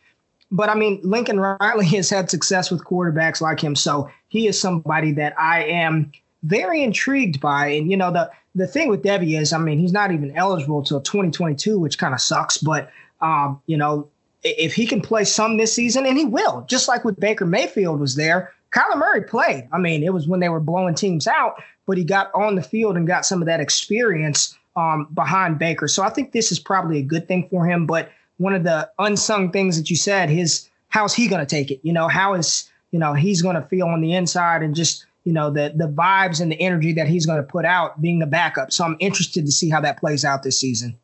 but 0.50 0.68
I 0.68 0.74
mean, 0.74 1.00
Lincoln 1.02 1.40
Riley 1.40 1.86
has 1.96 2.10
had 2.10 2.30
success 2.30 2.70
with 2.70 2.84
quarterbacks 2.84 3.40
like 3.40 3.60
him, 3.60 3.74
so 3.74 4.10
he 4.34 4.48
is 4.48 4.60
somebody 4.60 5.12
that 5.12 5.32
I 5.38 5.62
am 5.62 6.10
very 6.42 6.82
intrigued 6.82 7.40
by. 7.40 7.68
And 7.68 7.88
you 7.88 7.96
know, 7.96 8.10
the 8.12 8.28
the 8.56 8.66
thing 8.66 8.88
with 8.88 9.02
Devy 9.02 9.40
is, 9.40 9.52
I 9.52 9.58
mean, 9.58 9.78
he's 9.78 9.92
not 9.92 10.10
even 10.10 10.36
eligible 10.36 10.82
till 10.82 11.00
2022, 11.00 11.78
which 11.78 11.98
kind 11.98 12.12
of 12.12 12.20
sucks. 12.20 12.58
But 12.58 12.90
um, 13.20 13.62
you 13.66 13.76
know, 13.76 14.08
if 14.42 14.74
he 14.74 14.86
can 14.86 15.00
play 15.00 15.24
some 15.24 15.56
this 15.56 15.72
season, 15.72 16.04
and 16.04 16.18
he 16.18 16.24
will, 16.24 16.66
just 16.68 16.88
like 16.88 17.04
with 17.04 17.18
Baker 17.20 17.46
Mayfield 17.46 18.00
was 18.00 18.16
there. 18.16 18.52
Kyler 18.72 18.96
Murray 18.96 19.22
played. 19.22 19.68
I 19.72 19.78
mean, 19.78 20.02
it 20.02 20.12
was 20.12 20.26
when 20.26 20.40
they 20.40 20.48
were 20.48 20.58
blowing 20.58 20.96
teams 20.96 21.28
out, 21.28 21.62
but 21.86 21.96
he 21.96 22.02
got 22.02 22.34
on 22.34 22.56
the 22.56 22.62
field 22.62 22.96
and 22.96 23.06
got 23.06 23.24
some 23.24 23.40
of 23.40 23.46
that 23.46 23.60
experience 23.60 24.58
um, 24.74 25.06
behind 25.14 25.60
Baker. 25.60 25.86
So 25.86 26.02
I 26.02 26.10
think 26.10 26.32
this 26.32 26.50
is 26.50 26.58
probably 26.58 26.98
a 26.98 27.02
good 27.02 27.28
thing 27.28 27.46
for 27.48 27.64
him. 27.64 27.86
But 27.86 28.10
one 28.38 28.52
of 28.52 28.64
the 28.64 28.90
unsung 28.98 29.52
things 29.52 29.76
that 29.76 29.90
you 29.90 29.96
said, 29.96 30.28
his 30.28 30.68
how's 30.88 31.14
he 31.14 31.28
going 31.28 31.46
to 31.46 31.46
take 31.46 31.70
it? 31.70 31.78
You 31.84 31.92
know, 31.92 32.08
how 32.08 32.34
is 32.34 32.68
you 32.94 33.00
know 33.00 33.12
he's 33.12 33.42
going 33.42 33.56
to 33.56 33.62
feel 33.62 33.88
on 33.88 34.00
the 34.00 34.14
inside 34.14 34.62
and 34.62 34.72
just 34.72 35.04
you 35.24 35.32
know 35.32 35.50
the 35.50 35.72
the 35.74 35.88
vibes 35.88 36.40
and 36.40 36.52
the 36.52 36.60
energy 36.60 36.92
that 36.92 37.08
he's 37.08 37.26
going 37.26 37.38
to 37.38 37.46
put 37.46 37.64
out 37.64 38.00
being 38.00 38.22
a 38.22 38.26
backup. 38.26 38.70
So 38.70 38.84
I'm 38.84 38.96
interested 39.00 39.44
to 39.46 39.50
see 39.50 39.68
how 39.68 39.80
that 39.80 39.98
plays 39.98 40.24
out 40.24 40.44
this 40.44 40.60
season. 40.60 40.96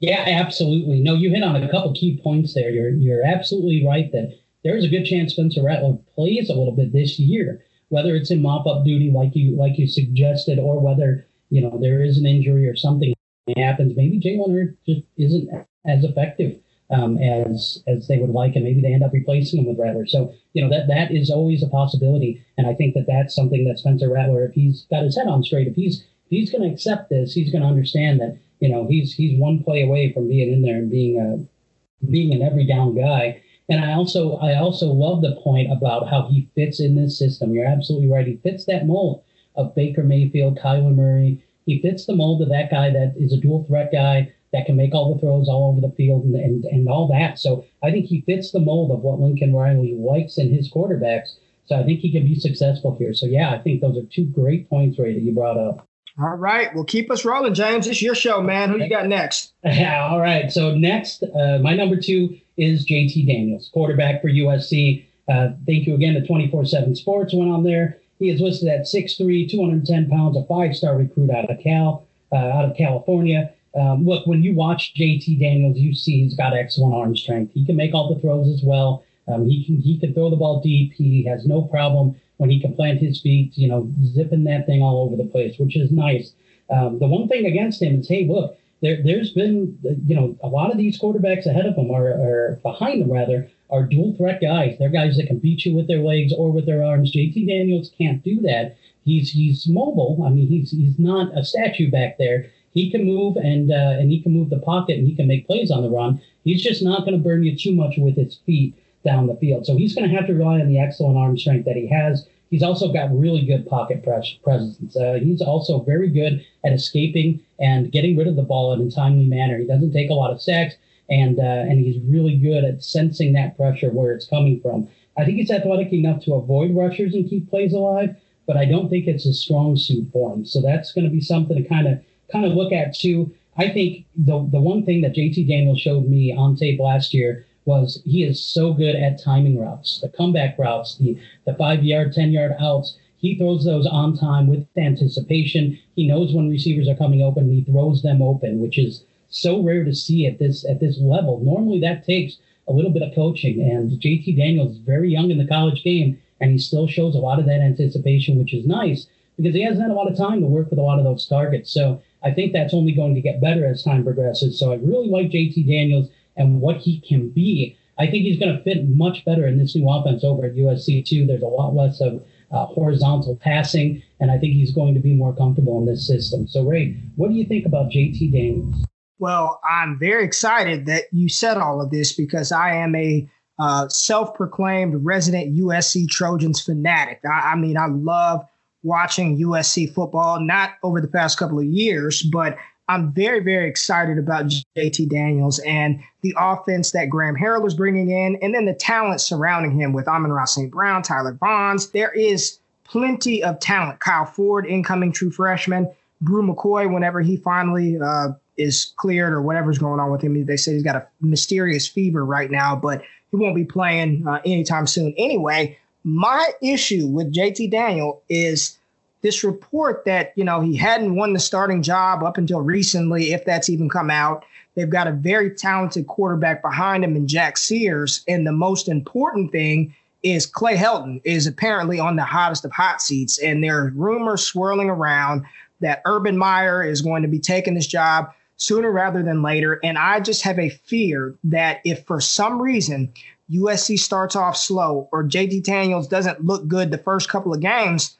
Yeah, 0.00 0.24
absolutely. 0.26 1.00
No, 1.00 1.12
you 1.12 1.28
hit 1.28 1.42
on 1.42 1.54
a 1.54 1.70
couple 1.70 1.92
key 1.92 2.18
points 2.24 2.54
there. 2.54 2.70
You're 2.70 2.88
you're 2.88 3.26
absolutely 3.26 3.86
right 3.86 4.10
that 4.12 4.38
there's 4.64 4.86
a 4.86 4.88
good 4.88 5.04
chance 5.04 5.34
Spencer 5.34 5.62
Rattler 5.62 5.98
plays 6.14 6.48
a 6.48 6.54
little 6.54 6.74
bit 6.74 6.94
this 6.94 7.18
year, 7.18 7.62
whether 7.90 8.16
it's 8.16 8.30
in 8.30 8.40
mop 8.40 8.66
up 8.66 8.86
duty 8.86 9.10
like 9.10 9.36
you 9.36 9.54
like 9.54 9.78
you 9.78 9.86
suggested, 9.86 10.58
or 10.58 10.80
whether 10.80 11.26
you 11.50 11.60
know 11.60 11.78
there 11.78 12.02
is 12.02 12.16
an 12.16 12.24
injury 12.24 12.66
or 12.66 12.74
something 12.74 13.12
happens. 13.58 13.94
Maybe 13.94 14.18
Jay 14.18 14.38
Leonard 14.38 14.78
just 14.86 15.02
isn't 15.18 15.50
as 15.86 16.04
effective 16.04 16.58
um, 16.90 17.18
as 17.18 17.82
as 17.86 18.06
they 18.06 18.18
would 18.18 18.30
like, 18.30 18.54
and 18.54 18.64
maybe 18.64 18.80
they 18.80 18.92
end 18.92 19.02
up 19.02 19.12
replacing 19.12 19.60
him 19.60 19.66
with 19.66 19.78
Rattler. 19.78 20.06
So 20.06 20.32
you 20.52 20.62
know 20.62 20.70
that 20.70 20.86
that 20.88 21.10
is 21.10 21.30
always 21.30 21.62
a 21.62 21.68
possibility, 21.68 22.44
and 22.56 22.66
I 22.66 22.74
think 22.74 22.94
that 22.94 23.06
that's 23.06 23.34
something 23.34 23.66
that 23.66 23.78
Spencer 23.78 24.08
Rattler, 24.08 24.44
if 24.44 24.54
he's 24.54 24.86
got 24.90 25.04
his 25.04 25.16
head 25.16 25.26
on 25.26 25.42
straight, 25.42 25.66
if 25.66 25.74
he's 25.74 26.00
if 26.00 26.30
he's 26.30 26.50
going 26.50 26.62
to 26.62 26.72
accept 26.72 27.10
this, 27.10 27.34
he's 27.34 27.50
going 27.50 27.62
to 27.62 27.68
understand 27.68 28.20
that 28.20 28.38
you 28.60 28.68
know 28.68 28.86
he's 28.86 29.12
he's 29.12 29.38
one 29.38 29.62
play 29.62 29.82
away 29.82 30.12
from 30.12 30.28
being 30.28 30.52
in 30.52 30.62
there 30.62 30.76
and 30.76 30.90
being 30.90 31.18
a 31.18 32.06
being 32.06 32.32
an 32.32 32.42
every 32.42 32.66
down 32.66 32.94
guy. 32.94 33.42
And 33.68 33.84
I 33.84 33.94
also 33.94 34.36
I 34.36 34.54
also 34.54 34.86
love 34.86 35.22
the 35.22 35.40
point 35.42 35.72
about 35.72 36.08
how 36.08 36.28
he 36.28 36.48
fits 36.54 36.78
in 36.80 36.94
this 36.94 37.18
system. 37.18 37.52
You're 37.52 37.66
absolutely 37.66 38.08
right. 38.08 38.26
He 38.26 38.36
fits 38.36 38.64
that 38.66 38.86
mold 38.86 39.24
of 39.56 39.74
Baker 39.74 40.04
Mayfield, 40.04 40.58
Kyler 40.58 40.94
Murray. 40.94 41.42
He 41.64 41.82
fits 41.82 42.06
the 42.06 42.14
mold 42.14 42.42
of 42.42 42.48
that 42.50 42.70
guy 42.70 42.90
that 42.90 43.14
is 43.16 43.32
a 43.32 43.40
dual 43.40 43.64
threat 43.64 43.90
guy 43.90 44.32
that 44.52 44.66
can 44.66 44.76
make 44.76 44.94
all 44.94 45.14
the 45.14 45.20
throws 45.20 45.48
all 45.48 45.70
over 45.70 45.80
the 45.80 45.94
field 45.94 46.24
and, 46.24 46.34
and, 46.34 46.64
and 46.64 46.88
all 46.88 47.08
that. 47.08 47.38
So 47.38 47.64
I 47.82 47.90
think 47.90 48.06
he 48.06 48.22
fits 48.22 48.52
the 48.52 48.60
mold 48.60 48.90
of 48.90 49.00
what 49.00 49.20
Lincoln 49.20 49.54
Riley 49.54 49.94
likes 49.94 50.38
in 50.38 50.52
his 50.52 50.70
quarterbacks. 50.70 51.36
So 51.66 51.76
I 51.76 51.82
think 51.82 52.00
he 52.00 52.12
can 52.12 52.24
be 52.24 52.38
successful 52.38 52.96
here. 52.96 53.12
So 53.12 53.26
yeah, 53.26 53.52
I 53.52 53.58
think 53.58 53.80
those 53.80 53.96
are 53.96 54.06
two 54.06 54.26
great 54.26 54.70
points, 54.70 54.98
Ray, 54.98 55.14
that 55.14 55.22
you 55.22 55.32
brought 55.32 55.58
up. 55.58 55.86
All 56.18 56.36
right. 56.36 56.74
Well, 56.74 56.84
keep 56.84 57.10
us 57.10 57.24
rolling, 57.24 57.52
James. 57.52 57.86
It's 57.86 58.00
your 58.00 58.14
show, 58.14 58.40
man. 58.40 58.70
Who 58.70 58.78
you 58.78 58.88
got 58.88 59.06
next? 59.06 59.52
Yeah, 59.62 60.06
all 60.10 60.20
right. 60.20 60.50
So 60.50 60.74
next, 60.74 61.22
uh, 61.22 61.58
my 61.60 61.74
number 61.74 61.96
two 62.00 62.38
is 62.56 62.86
JT 62.86 63.26
Daniels, 63.26 63.68
quarterback 63.72 64.22
for 64.22 64.28
USC. 64.28 65.04
Uh, 65.28 65.48
thank 65.66 65.86
you 65.86 65.94
again 65.94 66.14
to 66.14 66.20
24-7 66.20 66.96
Sports 66.96 67.34
went 67.34 67.50
on 67.50 67.64
there. 67.64 67.98
He 68.18 68.30
is 68.30 68.40
listed 68.40 68.68
at 68.68 68.82
6'3", 68.82 69.50
210 69.50 70.08
pounds, 70.08 70.36
a 70.38 70.44
five-star 70.44 70.96
recruit 70.96 71.30
out 71.30 71.50
of 71.50 71.58
Cal, 71.60 72.06
uh, 72.32 72.36
out 72.36 72.64
of 72.64 72.76
California. 72.76 73.52
Um, 73.76 74.06
look, 74.06 74.26
when 74.26 74.42
you 74.42 74.54
watch 74.54 74.94
JT 74.94 75.38
Daniels, 75.38 75.76
you 75.76 75.94
see 75.94 76.22
he's 76.22 76.34
got 76.34 76.56
excellent 76.56 76.94
arm 76.94 77.16
strength. 77.16 77.52
He 77.52 77.64
can 77.64 77.76
make 77.76 77.94
all 77.94 78.14
the 78.14 78.20
throws 78.20 78.48
as 78.48 78.62
well. 78.62 79.04
Um, 79.28 79.48
he 79.48 79.64
can 79.64 79.80
he 79.80 79.98
can 79.98 80.14
throw 80.14 80.30
the 80.30 80.36
ball 80.36 80.60
deep. 80.60 80.92
He 80.94 81.24
has 81.24 81.46
no 81.46 81.62
problem 81.62 82.14
when 82.38 82.50
he 82.50 82.60
can 82.60 82.74
plant 82.74 83.00
his 83.00 83.20
feet, 83.20 83.56
you 83.56 83.68
know, 83.68 83.90
zipping 84.04 84.44
that 84.44 84.66
thing 84.66 84.82
all 84.82 85.04
over 85.04 85.16
the 85.16 85.28
place, 85.28 85.58
which 85.58 85.76
is 85.76 85.90
nice. 85.90 86.32
Um, 86.70 86.98
the 86.98 87.06
one 87.06 87.28
thing 87.28 87.46
against 87.46 87.82
him 87.82 88.00
is, 88.00 88.08
hey, 88.08 88.26
look, 88.26 88.58
there, 88.82 89.02
there's 89.02 89.32
been, 89.32 89.78
you 90.06 90.14
know, 90.14 90.36
a 90.42 90.48
lot 90.48 90.70
of 90.70 90.76
these 90.76 91.00
quarterbacks 91.00 91.46
ahead 91.46 91.66
of 91.66 91.76
him 91.76 91.90
are, 91.90 92.08
are 92.08 92.60
behind 92.62 93.00
them 93.00 93.10
rather 93.10 93.50
are 93.70 93.84
dual 93.84 94.14
threat 94.16 94.40
guys. 94.40 94.76
They're 94.78 94.90
guys 94.90 95.16
that 95.16 95.26
can 95.26 95.38
beat 95.38 95.64
you 95.64 95.74
with 95.74 95.88
their 95.88 96.00
legs 96.00 96.32
or 96.32 96.52
with 96.52 96.66
their 96.66 96.84
arms. 96.84 97.12
JT 97.12 97.48
Daniels 97.48 97.90
can't 97.96 98.22
do 98.22 98.40
that. 98.42 98.76
He's 99.04 99.30
he's 99.30 99.66
mobile. 99.66 100.22
I 100.26 100.30
mean, 100.30 100.48
he's 100.48 100.70
he's 100.70 100.98
not 100.98 101.36
a 101.36 101.44
statue 101.44 101.90
back 101.90 102.18
there 102.18 102.50
he 102.76 102.90
can 102.90 103.04
move 103.04 103.36
and 103.38 103.72
uh, 103.72 103.96
and 103.98 104.12
he 104.12 104.20
can 104.20 104.32
move 104.32 104.50
the 104.50 104.58
pocket 104.58 104.98
and 104.98 105.08
he 105.08 105.16
can 105.16 105.26
make 105.26 105.46
plays 105.46 105.70
on 105.70 105.82
the 105.82 105.88
run. 105.88 106.20
He's 106.44 106.62
just 106.62 106.82
not 106.82 107.00
going 107.00 107.16
to 107.16 107.24
burn 107.24 107.42
you 107.42 107.56
too 107.56 107.74
much 107.74 107.94
with 107.96 108.16
his 108.16 108.36
feet 108.44 108.74
down 109.02 109.26
the 109.26 109.34
field. 109.36 109.64
So 109.64 109.76
he's 109.76 109.94
going 109.94 110.08
to 110.08 110.14
have 110.14 110.26
to 110.26 110.34
rely 110.34 110.60
on 110.60 110.68
the 110.68 110.78
excellent 110.78 111.16
arm 111.16 111.38
strength 111.38 111.64
that 111.64 111.76
he 111.76 111.86
has. 111.86 112.26
He's 112.50 112.62
also 112.62 112.92
got 112.92 113.18
really 113.18 113.46
good 113.46 113.66
pocket 113.66 114.04
presence. 114.04 114.94
Uh, 114.94 115.18
he's 115.22 115.40
also 115.40 115.80
very 115.80 116.10
good 116.10 116.44
at 116.64 116.74
escaping 116.74 117.40
and 117.58 117.90
getting 117.90 118.14
rid 118.16 118.28
of 118.28 118.36
the 118.36 118.42
ball 118.42 118.74
in 118.74 118.86
a 118.86 118.90
timely 118.90 119.24
manner. 119.24 119.56
He 119.58 119.66
doesn't 119.66 119.92
take 119.92 120.10
a 120.10 120.14
lot 120.14 120.30
of 120.30 120.42
sacks, 120.42 120.74
and 121.08 121.38
uh, 121.38 121.64
and 121.68 121.78
he's 121.80 121.98
really 122.04 122.36
good 122.36 122.62
at 122.62 122.84
sensing 122.84 123.32
that 123.32 123.56
pressure 123.56 123.90
where 123.90 124.12
it's 124.12 124.28
coming 124.28 124.60
from. 124.60 124.86
I 125.16 125.24
think 125.24 125.38
he's 125.38 125.50
athletic 125.50 125.94
enough 125.94 126.22
to 126.24 126.34
avoid 126.34 126.76
rushers 126.76 127.14
and 127.14 127.28
keep 127.28 127.48
plays 127.48 127.72
alive, 127.72 128.14
but 128.46 128.58
I 128.58 128.66
don't 128.66 128.90
think 128.90 129.06
it's 129.06 129.24
a 129.24 129.32
strong 129.32 129.78
suit 129.78 130.08
for 130.12 130.34
him. 130.34 130.44
So 130.44 130.60
that's 130.60 130.92
going 130.92 131.06
to 131.06 131.10
be 131.10 131.22
something 131.22 131.56
to 131.56 131.66
kind 131.66 131.88
of 131.88 132.00
kind 132.30 132.44
of 132.44 132.52
look 132.52 132.72
at 132.72 132.94
too. 132.94 133.32
I 133.56 133.68
think 133.68 134.04
the 134.16 134.46
the 134.52 134.60
one 134.60 134.84
thing 134.84 135.00
that 135.02 135.14
JT 135.14 135.48
Daniels 135.48 135.80
showed 135.80 136.08
me 136.08 136.32
on 136.32 136.56
tape 136.56 136.80
last 136.80 137.14
year 137.14 137.46
was 137.64 138.00
he 138.04 138.22
is 138.22 138.40
so 138.40 138.72
good 138.72 138.94
at 138.94 139.22
timing 139.22 139.58
routes, 139.58 140.00
the 140.00 140.08
comeback 140.08 140.58
routes, 140.58 140.96
the 140.98 141.18
the 141.44 141.54
five 141.54 141.82
yard, 141.82 142.12
ten 142.12 142.30
yard 142.30 142.54
outs. 142.60 142.96
He 143.18 143.36
throws 143.36 143.64
those 143.64 143.86
on 143.86 144.16
time 144.16 144.46
with 144.46 144.66
anticipation. 144.76 145.78
He 145.96 146.06
knows 146.06 146.34
when 146.34 146.50
receivers 146.50 146.88
are 146.88 146.94
coming 146.94 147.22
open. 147.22 147.50
he 147.50 147.62
throws 147.62 148.02
them 148.02 148.20
open, 148.22 148.60
which 148.60 148.78
is 148.78 149.02
so 149.30 149.62
rare 149.62 149.84
to 149.84 149.94
see 149.94 150.26
at 150.26 150.38
this 150.38 150.64
at 150.68 150.80
this 150.80 151.00
level. 151.00 151.40
Normally 151.40 151.80
that 151.80 152.04
takes 152.04 152.38
a 152.68 152.72
little 152.72 152.90
bit 152.90 153.02
of 153.02 153.14
coaching. 153.14 153.60
And 153.62 153.90
JT 154.00 154.36
Daniels 154.36 154.72
is 154.72 154.78
very 154.78 155.10
young 155.10 155.30
in 155.30 155.38
the 155.38 155.46
college 155.46 155.82
game, 155.82 156.18
and 156.40 156.52
he 156.52 156.58
still 156.58 156.86
shows 156.86 157.14
a 157.14 157.18
lot 157.18 157.38
of 157.38 157.46
that 157.46 157.60
anticipation, 157.60 158.38
which 158.38 158.54
is 158.54 158.66
nice 158.66 159.06
because 159.36 159.54
he 159.54 159.62
hasn't 159.62 159.82
had 159.82 159.90
a 159.90 159.94
lot 159.94 160.10
of 160.10 160.16
time 160.16 160.40
to 160.40 160.46
work 160.46 160.70
with 160.70 160.78
a 160.78 160.82
lot 160.82 160.98
of 160.98 161.04
those 161.04 161.26
targets. 161.26 161.70
So 161.70 162.00
I 162.26 162.34
think 162.34 162.52
that's 162.52 162.74
only 162.74 162.92
going 162.92 163.14
to 163.14 163.20
get 163.20 163.40
better 163.40 163.64
as 163.64 163.84
time 163.84 164.02
progresses. 164.02 164.58
So 164.58 164.72
I 164.72 164.76
really 164.76 165.08
like 165.08 165.30
JT 165.30 165.64
Daniels 165.64 166.08
and 166.36 166.60
what 166.60 166.78
he 166.78 167.00
can 167.00 167.28
be. 167.28 167.78
I 167.98 168.06
think 168.06 168.24
he's 168.24 168.38
going 168.38 168.56
to 168.56 168.62
fit 168.64 168.88
much 168.88 169.24
better 169.24 169.46
in 169.46 169.58
this 169.58 169.76
new 169.76 169.88
offense 169.88 170.24
over 170.24 170.44
at 170.44 170.56
USC 170.56 171.06
too. 171.06 171.24
There's 171.24 171.42
a 171.42 171.46
lot 171.46 171.74
less 171.74 172.00
of 172.00 172.24
uh, 172.50 172.66
horizontal 172.66 173.36
passing, 173.36 174.02
and 174.18 174.32
I 174.32 174.38
think 174.38 174.54
he's 174.54 174.72
going 174.72 174.94
to 174.94 175.00
be 175.00 175.14
more 175.14 175.34
comfortable 175.36 175.78
in 175.78 175.86
this 175.86 176.04
system. 176.04 176.48
So 176.48 176.64
Ray, 176.64 177.00
what 177.14 177.28
do 177.28 177.34
you 177.34 177.46
think 177.46 177.64
about 177.64 177.90
JT 177.90 178.32
Daniels? 178.32 178.74
Well, 179.20 179.60
I'm 179.64 179.96
very 179.96 180.24
excited 180.24 180.86
that 180.86 181.04
you 181.12 181.28
said 181.28 181.56
all 181.56 181.80
of 181.80 181.90
this 181.90 182.12
because 182.12 182.50
I 182.50 182.74
am 182.74 182.96
a 182.96 183.30
uh, 183.60 183.88
self-proclaimed 183.88 185.04
resident 185.04 185.56
USC 185.56 186.08
Trojans 186.08 186.60
fanatic. 186.60 187.20
I, 187.24 187.52
I 187.52 187.56
mean, 187.56 187.78
I 187.78 187.86
love 187.86 188.46
watching 188.86 189.38
USC 189.38 189.92
football, 189.92 190.40
not 190.40 190.74
over 190.82 191.00
the 191.00 191.08
past 191.08 191.38
couple 191.38 191.58
of 191.58 191.64
years, 191.64 192.22
but 192.22 192.56
I'm 192.88 193.12
very, 193.12 193.40
very 193.40 193.68
excited 193.68 194.16
about 194.16 194.46
JT 194.76 195.08
Daniels 195.10 195.58
and 195.60 196.00
the 196.22 196.34
offense 196.38 196.92
that 196.92 197.10
Graham 197.10 197.34
Harrell 197.34 197.66
is 197.66 197.74
bringing 197.74 198.10
in, 198.10 198.36
and 198.40 198.54
then 198.54 198.64
the 198.64 198.74
talent 198.74 199.20
surrounding 199.20 199.72
him 199.72 199.92
with 199.92 200.06
Amon-Ra 200.06 200.44
St. 200.44 200.70
Brown, 200.70 201.02
Tyler 201.02 201.34
Vaughns. 201.34 201.90
There 201.90 202.12
is 202.12 202.60
plenty 202.84 203.42
of 203.42 203.58
talent. 203.58 203.98
Kyle 203.98 204.24
Ford, 204.24 204.66
incoming 204.66 205.10
true 205.10 205.32
freshman. 205.32 205.90
Bru 206.20 206.42
McCoy, 206.42 206.92
whenever 206.92 207.20
he 207.20 207.36
finally 207.36 207.98
uh, 208.00 208.28
is 208.56 208.92
cleared 208.96 209.32
or 209.32 209.42
whatever's 209.42 209.78
going 209.78 209.98
on 209.98 210.12
with 210.12 210.22
him, 210.22 210.46
they 210.46 210.56
say 210.56 210.72
he's 210.72 210.84
got 210.84 210.96
a 210.96 211.06
mysterious 211.20 211.88
fever 211.88 212.24
right 212.24 212.50
now, 212.50 212.76
but 212.76 213.02
he 213.32 213.36
won't 213.36 213.56
be 213.56 213.64
playing 213.64 214.26
uh, 214.28 214.40
anytime 214.44 214.86
soon 214.86 215.12
anyway. 215.18 215.76
My 216.08 216.50
issue 216.62 217.08
with 217.08 217.34
JT 217.34 217.72
Daniel 217.72 218.22
is 218.28 218.78
this 219.22 219.42
report 219.42 220.04
that, 220.04 220.32
you 220.36 220.44
know, 220.44 220.60
he 220.60 220.76
hadn't 220.76 221.16
won 221.16 221.32
the 221.32 221.40
starting 221.40 221.82
job 221.82 222.22
up 222.22 222.38
until 222.38 222.60
recently, 222.60 223.32
if 223.32 223.44
that's 223.44 223.68
even 223.68 223.88
come 223.88 224.08
out. 224.08 224.44
They've 224.76 224.88
got 224.88 225.08
a 225.08 225.12
very 225.12 225.50
talented 225.50 226.06
quarterback 226.06 226.62
behind 226.62 227.02
him 227.02 227.16
in 227.16 227.26
Jack 227.26 227.56
Sears. 227.58 228.22
And 228.28 228.46
the 228.46 228.52
most 228.52 228.88
important 228.88 229.50
thing 229.50 229.96
is 230.22 230.46
Clay 230.46 230.76
Helton 230.76 231.20
is 231.24 231.44
apparently 231.48 231.98
on 231.98 232.14
the 232.14 232.22
hottest 232.22 232.64
of 232.64 232.70
hot 232.70 233.02
seats. 233.02 233.38
And 233.40 233.64
there 233.64 233.76
are 233.76 233.90
rumors 233.96 234.44
swirling 234.44 234.88
around 234.88 235.44
that 235.80 236.02
Urban 236.06 236.38
Meyer 236.38 236.84
is 236.84 237.02
going 237.02 237.22
to 237.22 237.28
be 237.28 237.40
taking 237.40 237.74
this 237.74 237.88
job 237.88 238.32
sooner 238.58 238.92
rather 238.92 239.24
than 239.24 239.42
later. 239.42 239.80
And 239.82 239.98
I 239.98 240.20
just 240.20 240.42
have 240.42 240.60
a 240.60 240.68
fear 240.68 241.34
that 241.42 241.80
if 241.84 242.06
for 242.06 242.20
some 242.20 242.62
reason 242.62 243.12
USC 243.50 243.98
starts 243.98 244.34
off 244.34 244.56
slow 244.56 245.08
or 245.12 245.24
JT 245.24 245.62
Daniels 245.62 246.08
doesn't 246.08 246.44
look 246.44 246.66
good 246.66 246.90
the 246.90 246.98
first 246.98 247.28
couple 247.28 247.54
of 247.54 247.60
games, 247.60 248.16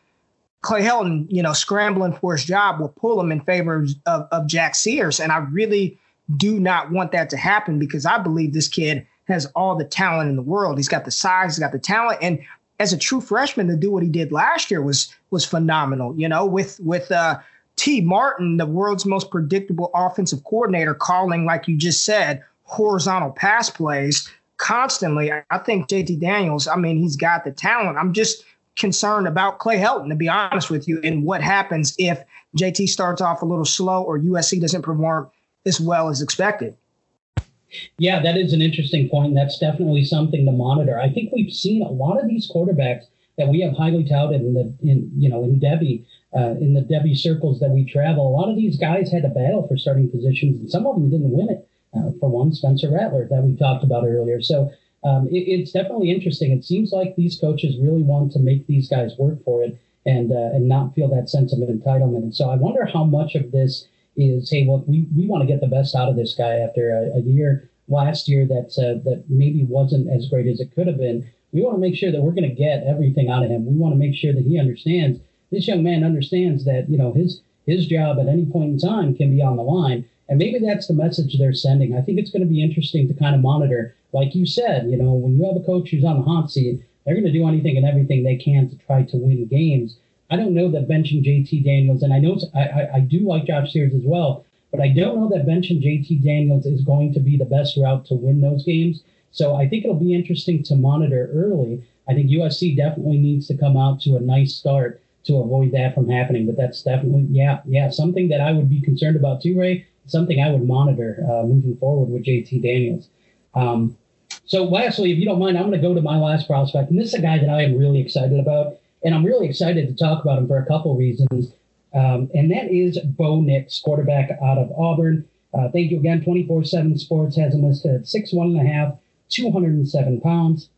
Clay 0.63 0.83
Helton, 0.83 1.27
you 1.29 1.43
know, 1.43 1.53
scrambling 1.53 2.13
for 2.13 2.35
his 2.37 2.45
job 2.45 2.81
will 2.81 2.89
pull 2.89 3.21
him 3.21 3.33
in 3.33 3.41
favor 3.41 3.87
of, 4.07 4.29
of 4.31 4.47
Jack 4.47 4.75
Sears. 4.75 5.21
And 5.21 5.33
I 5.33 5.39
really 5.39 5.99
do 6.37 6.59
not 6.59 6.91
want 6.91 7.13
that 7.13 7.31
to 7.31 7.37
happen 7.37 7.79
because 7.79 8.07
I 8.07 8.19
believe 8.19 8.53
this 8.53 8.69
kid 8.69 9.07
has 9.29 9.47
all 9.55 9.77
the 9.77 9.85
talent 9.85 10.29
in 10.29 10.37
the 10.37 10.43
world. 10.43 10.77
He's 10.77 10.89
got 10.89 11.05
the 11.05 11.11
size, 11.11 11.55
he's 11.55 11.61
got 11.61 11.73
the 11.73 11.79
talent, 11.79 12.19
and 12.23 12.41
as 12.79 12.93
a 12.93 12.99
true 12.99 13.21
freshman 13.21 13.69
to 13.69 13.77
do 13.77 13.91
what 13.91 14.03
he 14.03 14.09
did 14.09 14.33
last 14.33 14.71
year 14.71 14.83
was 14.83 15.15
was 15.31 15.45
phenomenal. 15.45 16.15
You 16.17 16.29
know, 16.29 16.45
with 16.45 16.79
with 16.81 17.11
uh, 17.11 17.39
Tee 17.77 18.01
Martin, 18.01 18.57
the 18.57 18.67
world's 18.67 19.07
most 19.07 19.31
predictable 19.31 19.91
offensive 19.95 20.45
coordinator, 20.45 20.95
calling 20.95 21.45
like 21.45 21.69
you 21.69 21.77
just 21.77 22.05
said 22.05 22.43
horizontal 22.65 23.31
pass 23.31 23.71
plays 23.71 24.29
constantly. 24.59 25.31
I 25.33 25.59
think 25.59 25.89
JT 25.89 26.21
Daniels. 26.21 26.69
I 26.69 26.77
mean, 26.77 26.99
he's 26.99 27.17
got 27.17 27.45
the 27.45 27.53
talent. 27.53 27.99
I'm 27.99 28.13
just 28.13 28.45
concerned 28.77 29.27
about 29.27 29.59
Clay 29.59 29.79
Helton, 29.79 30.09
to 30.09 30.15
be 30.15 30.29
honest 30.29 30.71
with 30.71 30.87
you, 30.87 31.01
and 31.03 31.25
what 31.25 31.43
happens 31.43 31.95
if 31.99 32.23
JT 32.57 32.89
starts 32.89 33.21
off 33.21 33.43
a 33.43 33.47
little 33.47 33.65
slow 33.65 34.03
or 34.03 34.19
USC 34.19 34.61
doesn't 34.61 34.83
perform 34.83 35.31
as 35.65 35.81
well 35.81 36.09
as 36.09 36.23
expected. 36.23 36.77
Yeah, 37.99 38.23
that 38.23 38.37
is 38.37 38.53
an 38.53 38.63
interesting 38.63 39.09
point. 39.09 39.35
That's 39.35 39.59
definitely 39.59 40.05
something 40.05 40.45
to 40.47 40.53
monitor. 40.53 41.01
I 41.01 41.11
think 41.11 41.33
we've 41.33 41.53
seen 41.53 41.83
a 41.83 41.91
lot 41.91 42.19
of 42.19 42.29
these 42.29 42.51
quarterbacks 42.51 43.05
that 43.39 43.49
we 43.49 43.61
have 43.61 43.77
highly 43.77 44.05
touted 44.09 44.41
in 44.41 44.55
the 44.55 44.73
in 44.83 45.11
you 45.17 45.29
know 45.29 45.43
in 45.45 45.61
Devy 45.61 46.05
uh, 46.35 46.57
in 46.61 46.75
the 46.75 46.81
Devy 46.81 47.17
circles 47.17 47.61
that 47.61 47.71
we 47.71 47.85
travel. 47.85 48.27
A 48.27 48.35
lot 48.37 48.49
of 48.49 48.57
these 48.57 48.79
guys 48.79 49.11
had 49.11 49.23
to 49.23 49.29
battle 49.29 49.67
for 49.67 49.77
starting 49.77 50.11
positions, 50.11 50.61
and 50.61 50.71
some 50.71 50.87
of 50.87 50.95
them 50.95 51.11
didn't 51.11 51.31
win 51.31 51.51
it. 51.51 51.69
Uh, 51.97 52.11
for 52.21 52.29
one, 52.29 52.53
Spencer 52.53 52.91
Rattler 52.91 53.27
that 53.31 53.43
we 53.43 53.57
talked 53.57 53.85
about 53.85 54.05
earlier. 54.05 54.43
So 54.43 54.73
um, 55.05 55.29
it, 55.29 55.45
it's 55.49 55.73
definitely 55.73 56.11
interesting. 56.11 56.53
It 56.53 56.65
seems 56.65 56.93
like 56.93 57.17
these 57.17 57.39
coaches 57.41 57.77
really 57.79 58.03
want 58.03 58.33
to 58.33 58.39
make 58.39 58.67
these 58.67 58.89
guys 58.89 59.13
work 59.19 59.43
for 59.45 59.63
it 59.63 59.79
and 60.05 60.33
uh, 60.33 60.55
and 60.55 60.69
not 60.69 60.95
feel 60.95 61.09
that 61.15 61.29
sense 61.29 61.53
of 61.53 61.59
entitlement. 61.59 62.23
And 62.23 62.35
so 62.35 62.51
I 62.51 62.57
wonder 62.57 62.85
how 62.87 63.05
much 63.05 63.35
of 63.35 63.53
this 63.53 63.87
is, 64.17 64.51
hey, 64.51 64.67
look, 64.67 64.85
we, 64.87 65.07
we 65.17 65.27
want 65.27 65.43
to 65.43 65.47
get 65.47 65.61
the 65.61 65.67
best 65.67 65.95
out 65.95 66.09
of 66.09 66.17
this 66.17 66.35
guy 66.35 66.59
after 66.59 66.91
a, 66.91 67.19
a 67.19 67.21
year 67.21 67.71
last 67.89 68.29
year 68.29 68.47
that 68.47 68.73
uh, 68.79 69.03
that 69.09 69.25
maybe 69.29 69.65
wasn't 69.65 70.09
as 70.11 70.29
great 70.29 70.47
as 70.47 70.61
it 70.61 70.75
could 70.75 70.87
have 70.87 70.99
been. 70.99 71.29
We 71.53 71.63
want 71.63 71.77
to 71.77 71.81
make 71.81 71.97
sure 71.97 72.11
that 72.13 72.21
we're 72.21 72.33
going 72.33 72.49
to 72.49 72.55
get 72.55 72.85
everything 72.85 73.31
out 73.31 73.45
of 73.45 73.51
him. 73.51 73.67
We 73.67 73.77
want 73.77 73.95
to 73.95 73.99
make 73.99 74.15
sure 74.15 74.33
that 74.33 74.45
he 74.45 74.59
understands. 74.59 75.21
This 75.51 75.69
young 75.69 75.83
man 75.83 76.03
understands 76.03 76.65
that 76.65 76.89
you 76.89 76.99
know 76.99 77.13
his 77.13 77.41
his 77.67 77.87
job 77.87 78.19
at 78.19 78.29
any 78.29 78.47
point 78.47 78.71
in 78.71 78.79
time 78.79 79.15
can 79.15 79.35
be 79.35 79.43
on 79.43 79.57
the 79.57 79.63
line, 79.63 80.05
and 80.29 80.39
maybe 80.39 80.59
that's 80.59 80.89
the 80.89 80.95
message 80.95 81.39
they're 81.39 81.53
sending. 81.53 81.97
I 81.97 82.03
think 82.03 82.19
it's 82.19 82.31
going 82.31 82.43
to 82.43 82.49
be 82.49 82.63
interesting 82.63 83.07
to 83.09 83.15
kind 83.15 83.35
of 83.35 83.41
monitor, 83.41 83.95
like 84.13 84.35
you 84.35 84.47
said. 84.47 84.91
You 84.91 84.97
know, 84.97 85.13
when 85.13 85.37
you 85.37 85.45
have 85.45 85.57
a 85.57 85.65
coach 85.65 85.91
who's 85.91 86.05
on 86.05 86.19
the 86.19 86.25
hot 86.25 86.51
seat, 86.51 86.83
they're 87.05 87.15
going 87.15 87.27
to 87.27 87.33
do 87.33 87.47
anything 87.47 87.77
and 87.77 87.87
everything 87.87 88.25
they 88.25 88.37
can 88.37 88.69
to 88.69 88.77
try 88.87 89.05
to 89.05 89.17
win 89.17 89.47
games. 89.47 89.99
I 90.31 90.37
don't 90.37 90.55
know 90.55 90.71
that 90.73 90.89
benching 90.89 91.25
JT 91.25 91.65
Daniels, 91.65 92.03
and 92.03 92.13
I 92.13 92.19
know 92.19 92.39
I, 92.55 92.63
I, 92.63 92.95
I 92.95 93.01
do 93.01 93.21
like 93.21 93.47
Josh 93.47 93.73
Sears 93.73 93.95
as 93.95 94.03
well, 94.05 94.45
but 94.73 94.81
I 94.81 94.89
don't 94.89 95.21
know 95.21 95.29
that 95.29 95.47
benching 95.47 95.83
JT 95.83 96.25
Daniels 96.25 96.67
is 96.67 96.83
going 96.83 97.15
to 97.15 97.21
be 97.21 97.37
the 97.37 97.45
best 97.45 97.77
route 97.77 98.05
to 98.07 98.15
win 98.15 98.41
those 98.41 98.65
games. 98.65 99.05
So 99.31 99.55
I 99.55 99.69
think 99.69 99.85
it'll 99.85 100.01
be 100.01 100.15
interesting 100.15 100.63
to 100.65 100.75
monitor 100.75 101.31
early. 101.33 101.85
I 102.09 102.15
think 102.15 102.31
USC 102.31 102.77
definitely 102.77 103.19
needs 103.19 103.47
to 103.49 103.57
come 103.57 103.77
out 103.77 104.01
to 104.01 104.17
a 104.17 104.21
nice 104.21 104.55
start 104.55 105.01
to 105.25 105.37
avoid 105.37 105.73
that 105.73 105.95
from 105.95 106.09
happening. 106.09 106.47
But 106.47 106.57
that's 106.57 106.83
definitely, 106.83 107.27
yeah, 107.31 107.61
yeah, 107.67 107.91
something 107.91 108.29
that 108.29 108.41
I 108.41 108.53
would 108.53 108.71
be 108.71 108.81
concerned 108.81 109.17
about 109.17 109.43
too, 109.43 109.59
Ray. 109.59 109.87
Something 110.07 110.41
I 110.41 110.51
would 110.51 110.67
monitor 110.67 111.19
uh, 111.25 111.43
moving 111.45 111.77
forward 111.77 112.11
with 112.11 112.25
JT 112.25 112.63
Daniels. 112.63 113.09
Um, 113.55 113.97
so, 114.45 114.65
lastly, 114.65 115.13
if 115.13 115.19
you 115.19 115.25
don't 115.25 115.39
mind, 115.39 115.57
I'm 115.57 115.69
going 115.69 115.81
to 115.81 115.89
go 115.89 115.95
to 115.95 116.01
my 116.01 116.19
last 116.19 116.47
prospect, 116.47 116.91
and 116.91 116.99
this 116.99 117.09
is 117.09 117.15
a 117.15 117.23
guy 117.23 117.39
that 117.39 117.49
I 117.49 117.63
am 117.63 117.77
really 117.77 118.01
excited 118.01 118.39
about, 118.39 118.77
and 119.03 119.15
I'm 119.15 119.25
really 119.25 119.49
excited 119.49 119.89
to 119.89 119.95
talk 119.95 120.23
about 120.23 120.39
him 120.39 120.47
for 120.47 120.59
a 120.59 120.67
couple 120.67 120.97
reasons. 120.97 121.53
Um, 121.95 122.31
and 122.35 122.51
that 122.51 122.71
is 122.71 122.99
Bo 122.99 123.41
Nix, 123.41 123.81
quarterback 123.81 124.31
out 124.43 124.59
of 124.59 124.71
Auburn. 124.79 125.27
Uh, 125.55 125.69
thank 125.71 125.91
you 125.91 125.99
again. 125.99 126.23
24 126.23 126.65
7 126.65 126.99
Sports 126.99 127.37
has 127.37 127.55
him 127.55 127.65
listed 127.65 127.95
at 127.95 128.03
6'1.5, 128.03 128.99
207 129.31 130.21
pounds. 130.21 130.69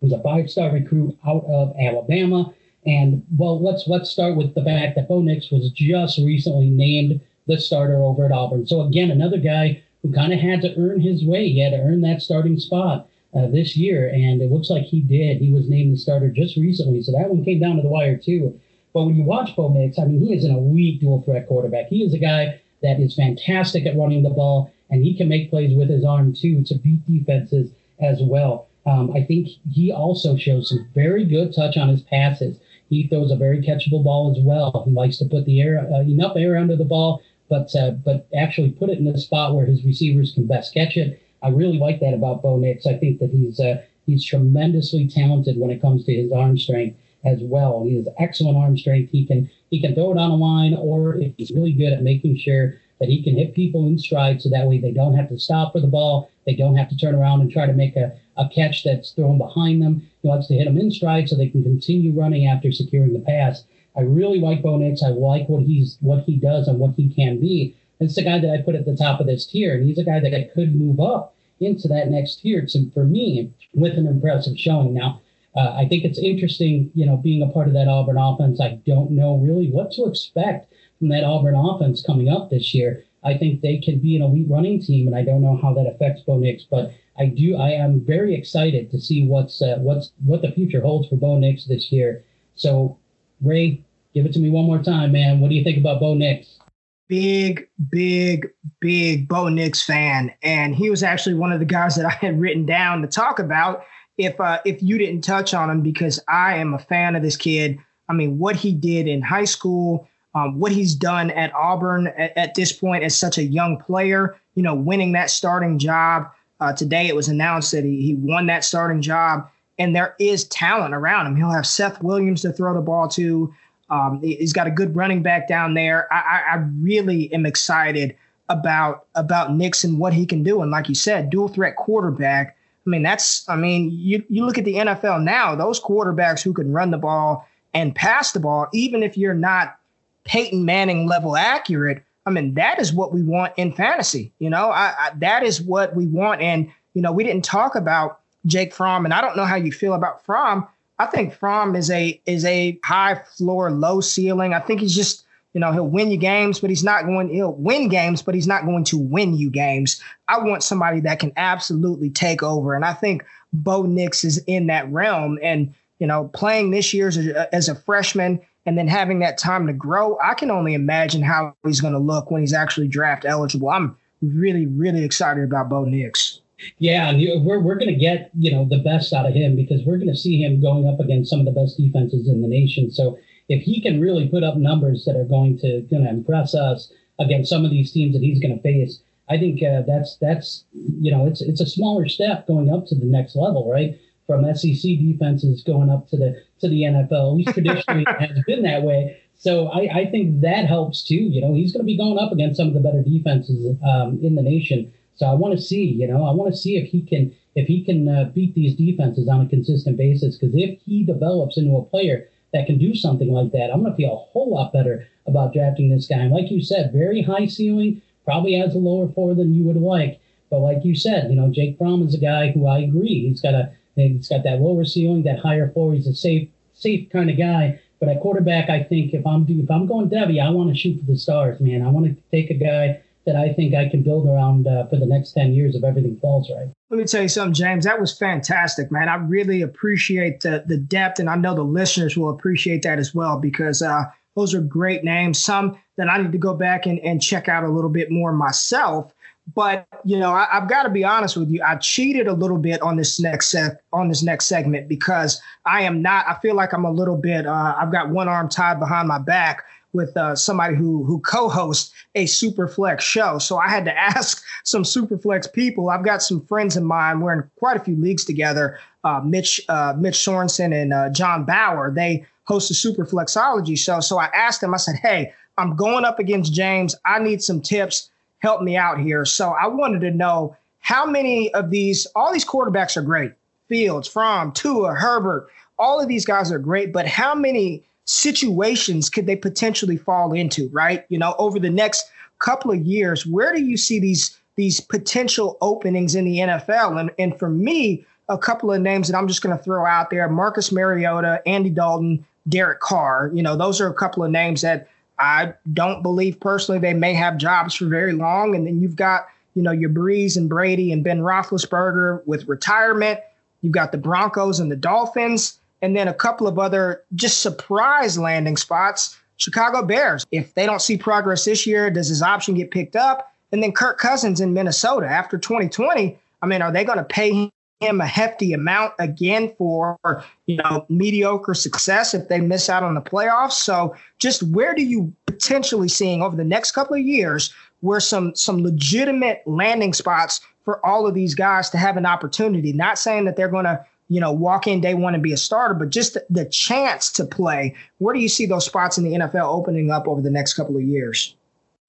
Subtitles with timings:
[0.00, 2.52] He was a five star recruit out of Alabama.
[2.84, 7.20] And well, let's let's start with the fact that Bo Nix was just recently named
[7.46, 8.66] the starter over at Auburn.
[8.66, 11.48] So again, another guy who kind of had to earn his way.
[11.48, 15.00] He had to earn that starting spot uh, this year, and it looks like he
[15.00, 15.38] did.
[15.38, 18.16] He was named the starter just recently, so that one came down to the wire
[18.16, 18.58] too.
[18.92, 21.88] But when you watch Bo Nix, I mean, he is an elite dual threat quarterback.
[21.88, 25.50] He is a guy that is fantastic at running the ball, and he can make
[25.50, 28.68] plays with his arm too to beat defenses as well.
[28.86, 32.58] Um, I think he also shows some very good touch on his passes.
[32.88, 34.84] He throws a very catchable ball as well.
[34.86, 38.26] He likes to put the air uh, enough air under the ball, but uh, but
[38.36, 41.22] actually put it in the spot where his receivers can best catch it.
[41.42, 42.86] I really like that about Bo Nix.
[42.86, 46.98] I think that he's uh, he's tremendously talented when it comes to his arm strength
[47.24, 47.84] as well.
[47.84, 49.10] He has excellent arm strength.
[49.10, 52.02] He can he can throw it on a line, or if he's really good at
[52.02, 55.28] making sure that he can hit people in stride, so that way they don't have
[55.28, 57.94] to stop for the ball, they don't have to turn around and try to make
[57.94, 60.08] a, a catch that's thrown behind them.
[60.22, 63.20] He wants to hit them in stride so they can continue running after securing the
[63.20, 63.64] pass.
[63.96, 65.02] I really like Bo Nix.
[65.02, 67.76] I like what he's what he does and what he can be.
[67.98, 70.04] It's the guy that I put at the top of this tier, and he's a
[70.04, 72.68] guy that I could move up into that next tier.
[72.68, 74.94] So for me, with an impressive showing.
[74.94, 75.20] Now,
[75.56, 78.60] uh, I think it's interesting, you know, being a part of that Auburn offense.
[78.60, 83.04] I don't know really what to expect from that Auburn offense coming up this year.
[83.24, 85.86] I think they can be an elite running team, and I don't know how that
[85.86, 87.56] affects Bo Nix, but I do.
[87.56, 91.38] I am very excited to see what's uh, what's what the future holds for Bo
[91.38, 92.22] Nix this year.
[92.54, 92.98] So,
[93.40, 93.82] Ray,
[94.16, 95.40] give it to me one more time, man.
[95.40, 96.58] What do you think about Bo Nix?
[97.06, 98.48] Big, big,
[98.80, 102.40] big Bo Nix fan, and he was actually one of the guys that I had
[102.40, 103.84] written down to talk about
[104.16, 107.36] if uh, if you didn't touch on him because I am a fan of this
[107.36, 107.78] kid.
[108.08, 112.36] I mean, what he did in high school, um, what he's done at Auburn at,
[112.38, 116.30] at, this point as such a young player, you know, winning that starting job.
[116.60, 119.46] Uh, today it was announced that he, he won that starting job,
[119.78, 121.36] and there is talent around him.
[121.36, 123.52] He'll have Seth Williams to throw the ball to.
[123.88, 126.12] Um, he's got a good running back down there.
[126.12, 128.16] I, I, really am excited
[128.48, 132.90] about about Nixon, what he can do, and like you said, dual threat quarterback I
[132.90, 136.72] mean, that's, I mean, you, you look at the NFL now, those quarterbacks who can
[136.72, 139.76] run the ball and pass the ball, even if you're not
[140.24, 144.32] Peyton Manning level accurate, I mean, that is what we want in fantasy.
[144.38, 146.40] You know, I, I, that is what we want.
[146.40, 149.72] And, you know, we didn't talk about Jake Fromm, and I don't know how you
[149.72, 150.66] feel about Fromm.
[150.98, 154.54] I think Fromm is a is a high floor, low ceiling.
[154.54, 157.54] I think he's just you know, he'll win you games, but he's not going, he'll
[157.54, 160.02] win games, but he's not going to win you games.
[160.28, 162.74] I want somebody that can absolutely take over.
[162.74, 165.38] And I think Bo Nix is in that realm.
[165.42, 169.38] And, you know, playing this year as a, as a freshman and then having that
[169.38, 172.88] time to grow, I can only imagine how he's going to look when he's actually
[172.88, 173.70] draft eligible.
[173.70, 176.42] I'm really, really excited about Bo Nix.
[176.78, 179.82] Yeah, and we're we're going to get you know the best out of him because
[179.84, 182.48] we're going to see him going up against some of the best defenses in the
[182.48, 182.90] nation.
[182.90, 186.54] So if he can really put up numbers that are going to going to impress
[186.54, 190.16] us against some of these teams that he's going to face, I think uh, that's
[190.16, 193.98] that's you know it's it's a smaller step going up to the next level, right?
[194.26, 197.32] From SEC defenses going up to the to the NFL.
[197.32, 199.20] At least traditionally has been that way.
[199.38, 201.14] So I, I think that helps too.
[201.14, 204.18] You know, he's going to be going up against some of the better defenses um,
[204.22, 204.92] in the nation.
[205.16, 207.66] So I want to see, you know, I want to see if he can if
[207.66, 210.36] he can uh, beat these defenses on a consistent basis.
[210.36, 213.92] Because if he develops into a player that can do something like that, I'm going
[213.92, 216.18] to feel a whole lot better about drafting this guy.
[216.18, 219.76] And like you said, very high ceiling, probably has a lower floor than you would
[219.76, 220.20] like.
[220.50, 223.40] But like you said, you know, Jake Fromm is a guy who I agree he's
[223.40, 225.94] got a he's got that lower ceiling, that higher floor.
[225.94, 227.80] He's a safe safe kind of guy.
[227.98, 231.00] But at quarterback, I think if I'm if I'm going Devy, I want to shoot
[231.00, 231.82] for the stars, man.
[231.82, 234.96] I want to take a guy that I think I can build around uh, for
[234.96, 236.68] the next 10 years if everything falls right.
[236.90, 237.84] Let me tell you something, James.
[237.84, 239.08] That was fantastic, man.
[239.08, 243.14] I really appreciate the, the depth, and I know the listeners will appreciate that as
[243.14, 244.04] well because uh,
[244.36, 245.42] those are great names.
[245.42, 248.32] Some that I need to go back and, and check out a little bit more
[248.32, 249.12] myself.
[249.54, 251.62] But you know, I, have got to be honest with you.
[251.64, 255.82] I cheated a little bit on this next set on this next segment because I
[255.82, 256.26] am not.
[256.28, 257.46] I feel like I'm a little bit.
[257.46, 259.62] Uh, I've got one arm tied behind my back
[259.96, 263.38] with uh, somebody who who co-hosts a Superflex show.
[263.38, 265.88] So I had to ask some Superflex people.
[265.90, 267.20] I've got some friends of mine.
[267.20, 268.78] We're in quite a few leagues together.
[269.02, 271.92] Uh, Mitch uh, Mitch Sorensen and uh, John Bauer.
[271.92, 274.00] They host a Superflexology show.
[274.00, 274.74] So I asked them.
[274.74, 276.94] I said, "Hey, I'm going up against James.
[277.04, 278.10] I need some tips.
[278.38, 282.06] Help me out here." So I wanted to know how many of these.
[282.14, 283.32] All these quarterbacks are great.
[283.68, 285.48] Fields, Fromm, Tua, Herbert.
[285.78, 290.68] All of these guys are great, but how many situations could they potentially fall into,
[290.72, 291.04] right?
[291.08, 295.58] You know, over the next couple of years, where do you see these these potential
[295.60, 296.98] openings in the NFL?
[296.98, 300.10] And and for me, a couple of names that I'm just going to throw out
[300.10, 303.30] there: Marcus Mariota, Andy Dalton, Derek Carr.
[303.34, 304.88] You know, those are a couple of names that
[305.18, 308.54] I don't believe personally they may have jobs for very long.
[308.54, 313.20] And then you've got you know your Brees and Brady and Ben Roethlisberger with retirement.
[313.62, 318.18] You've got the Broncos and the Dolphins and then a couple of other just surprise
[318.18, 319.18] landing spots.
[319.36, 320.24] Chicago Bears.
[320.30, 323.32] If they don't see progress this year, does his option get picked up?
[323.52, 326.18] And then Kirk Cousins in Minnesota after 2020.
[326.42, 329.98] I mean, are they going to pay him a hefty amount again for
[330.46, 333.52] you know mediocre success if they miss out on the playoffs?
[333.52, 338.34] So, just where do you potentially seeing over the next couple of years where some
[338.34, 342.72] some legitimate landing spots for all of these guys to have an opportunity?
[342.72, 345.36] Not saying that they're going to you know, walk in day one and be a
[345.36, 347.74] starter, but just the, chance to play.
[347.98, 350.76] Where do you see those spots in the NFL opening up over the next couple
[350.76, 351.34] of years?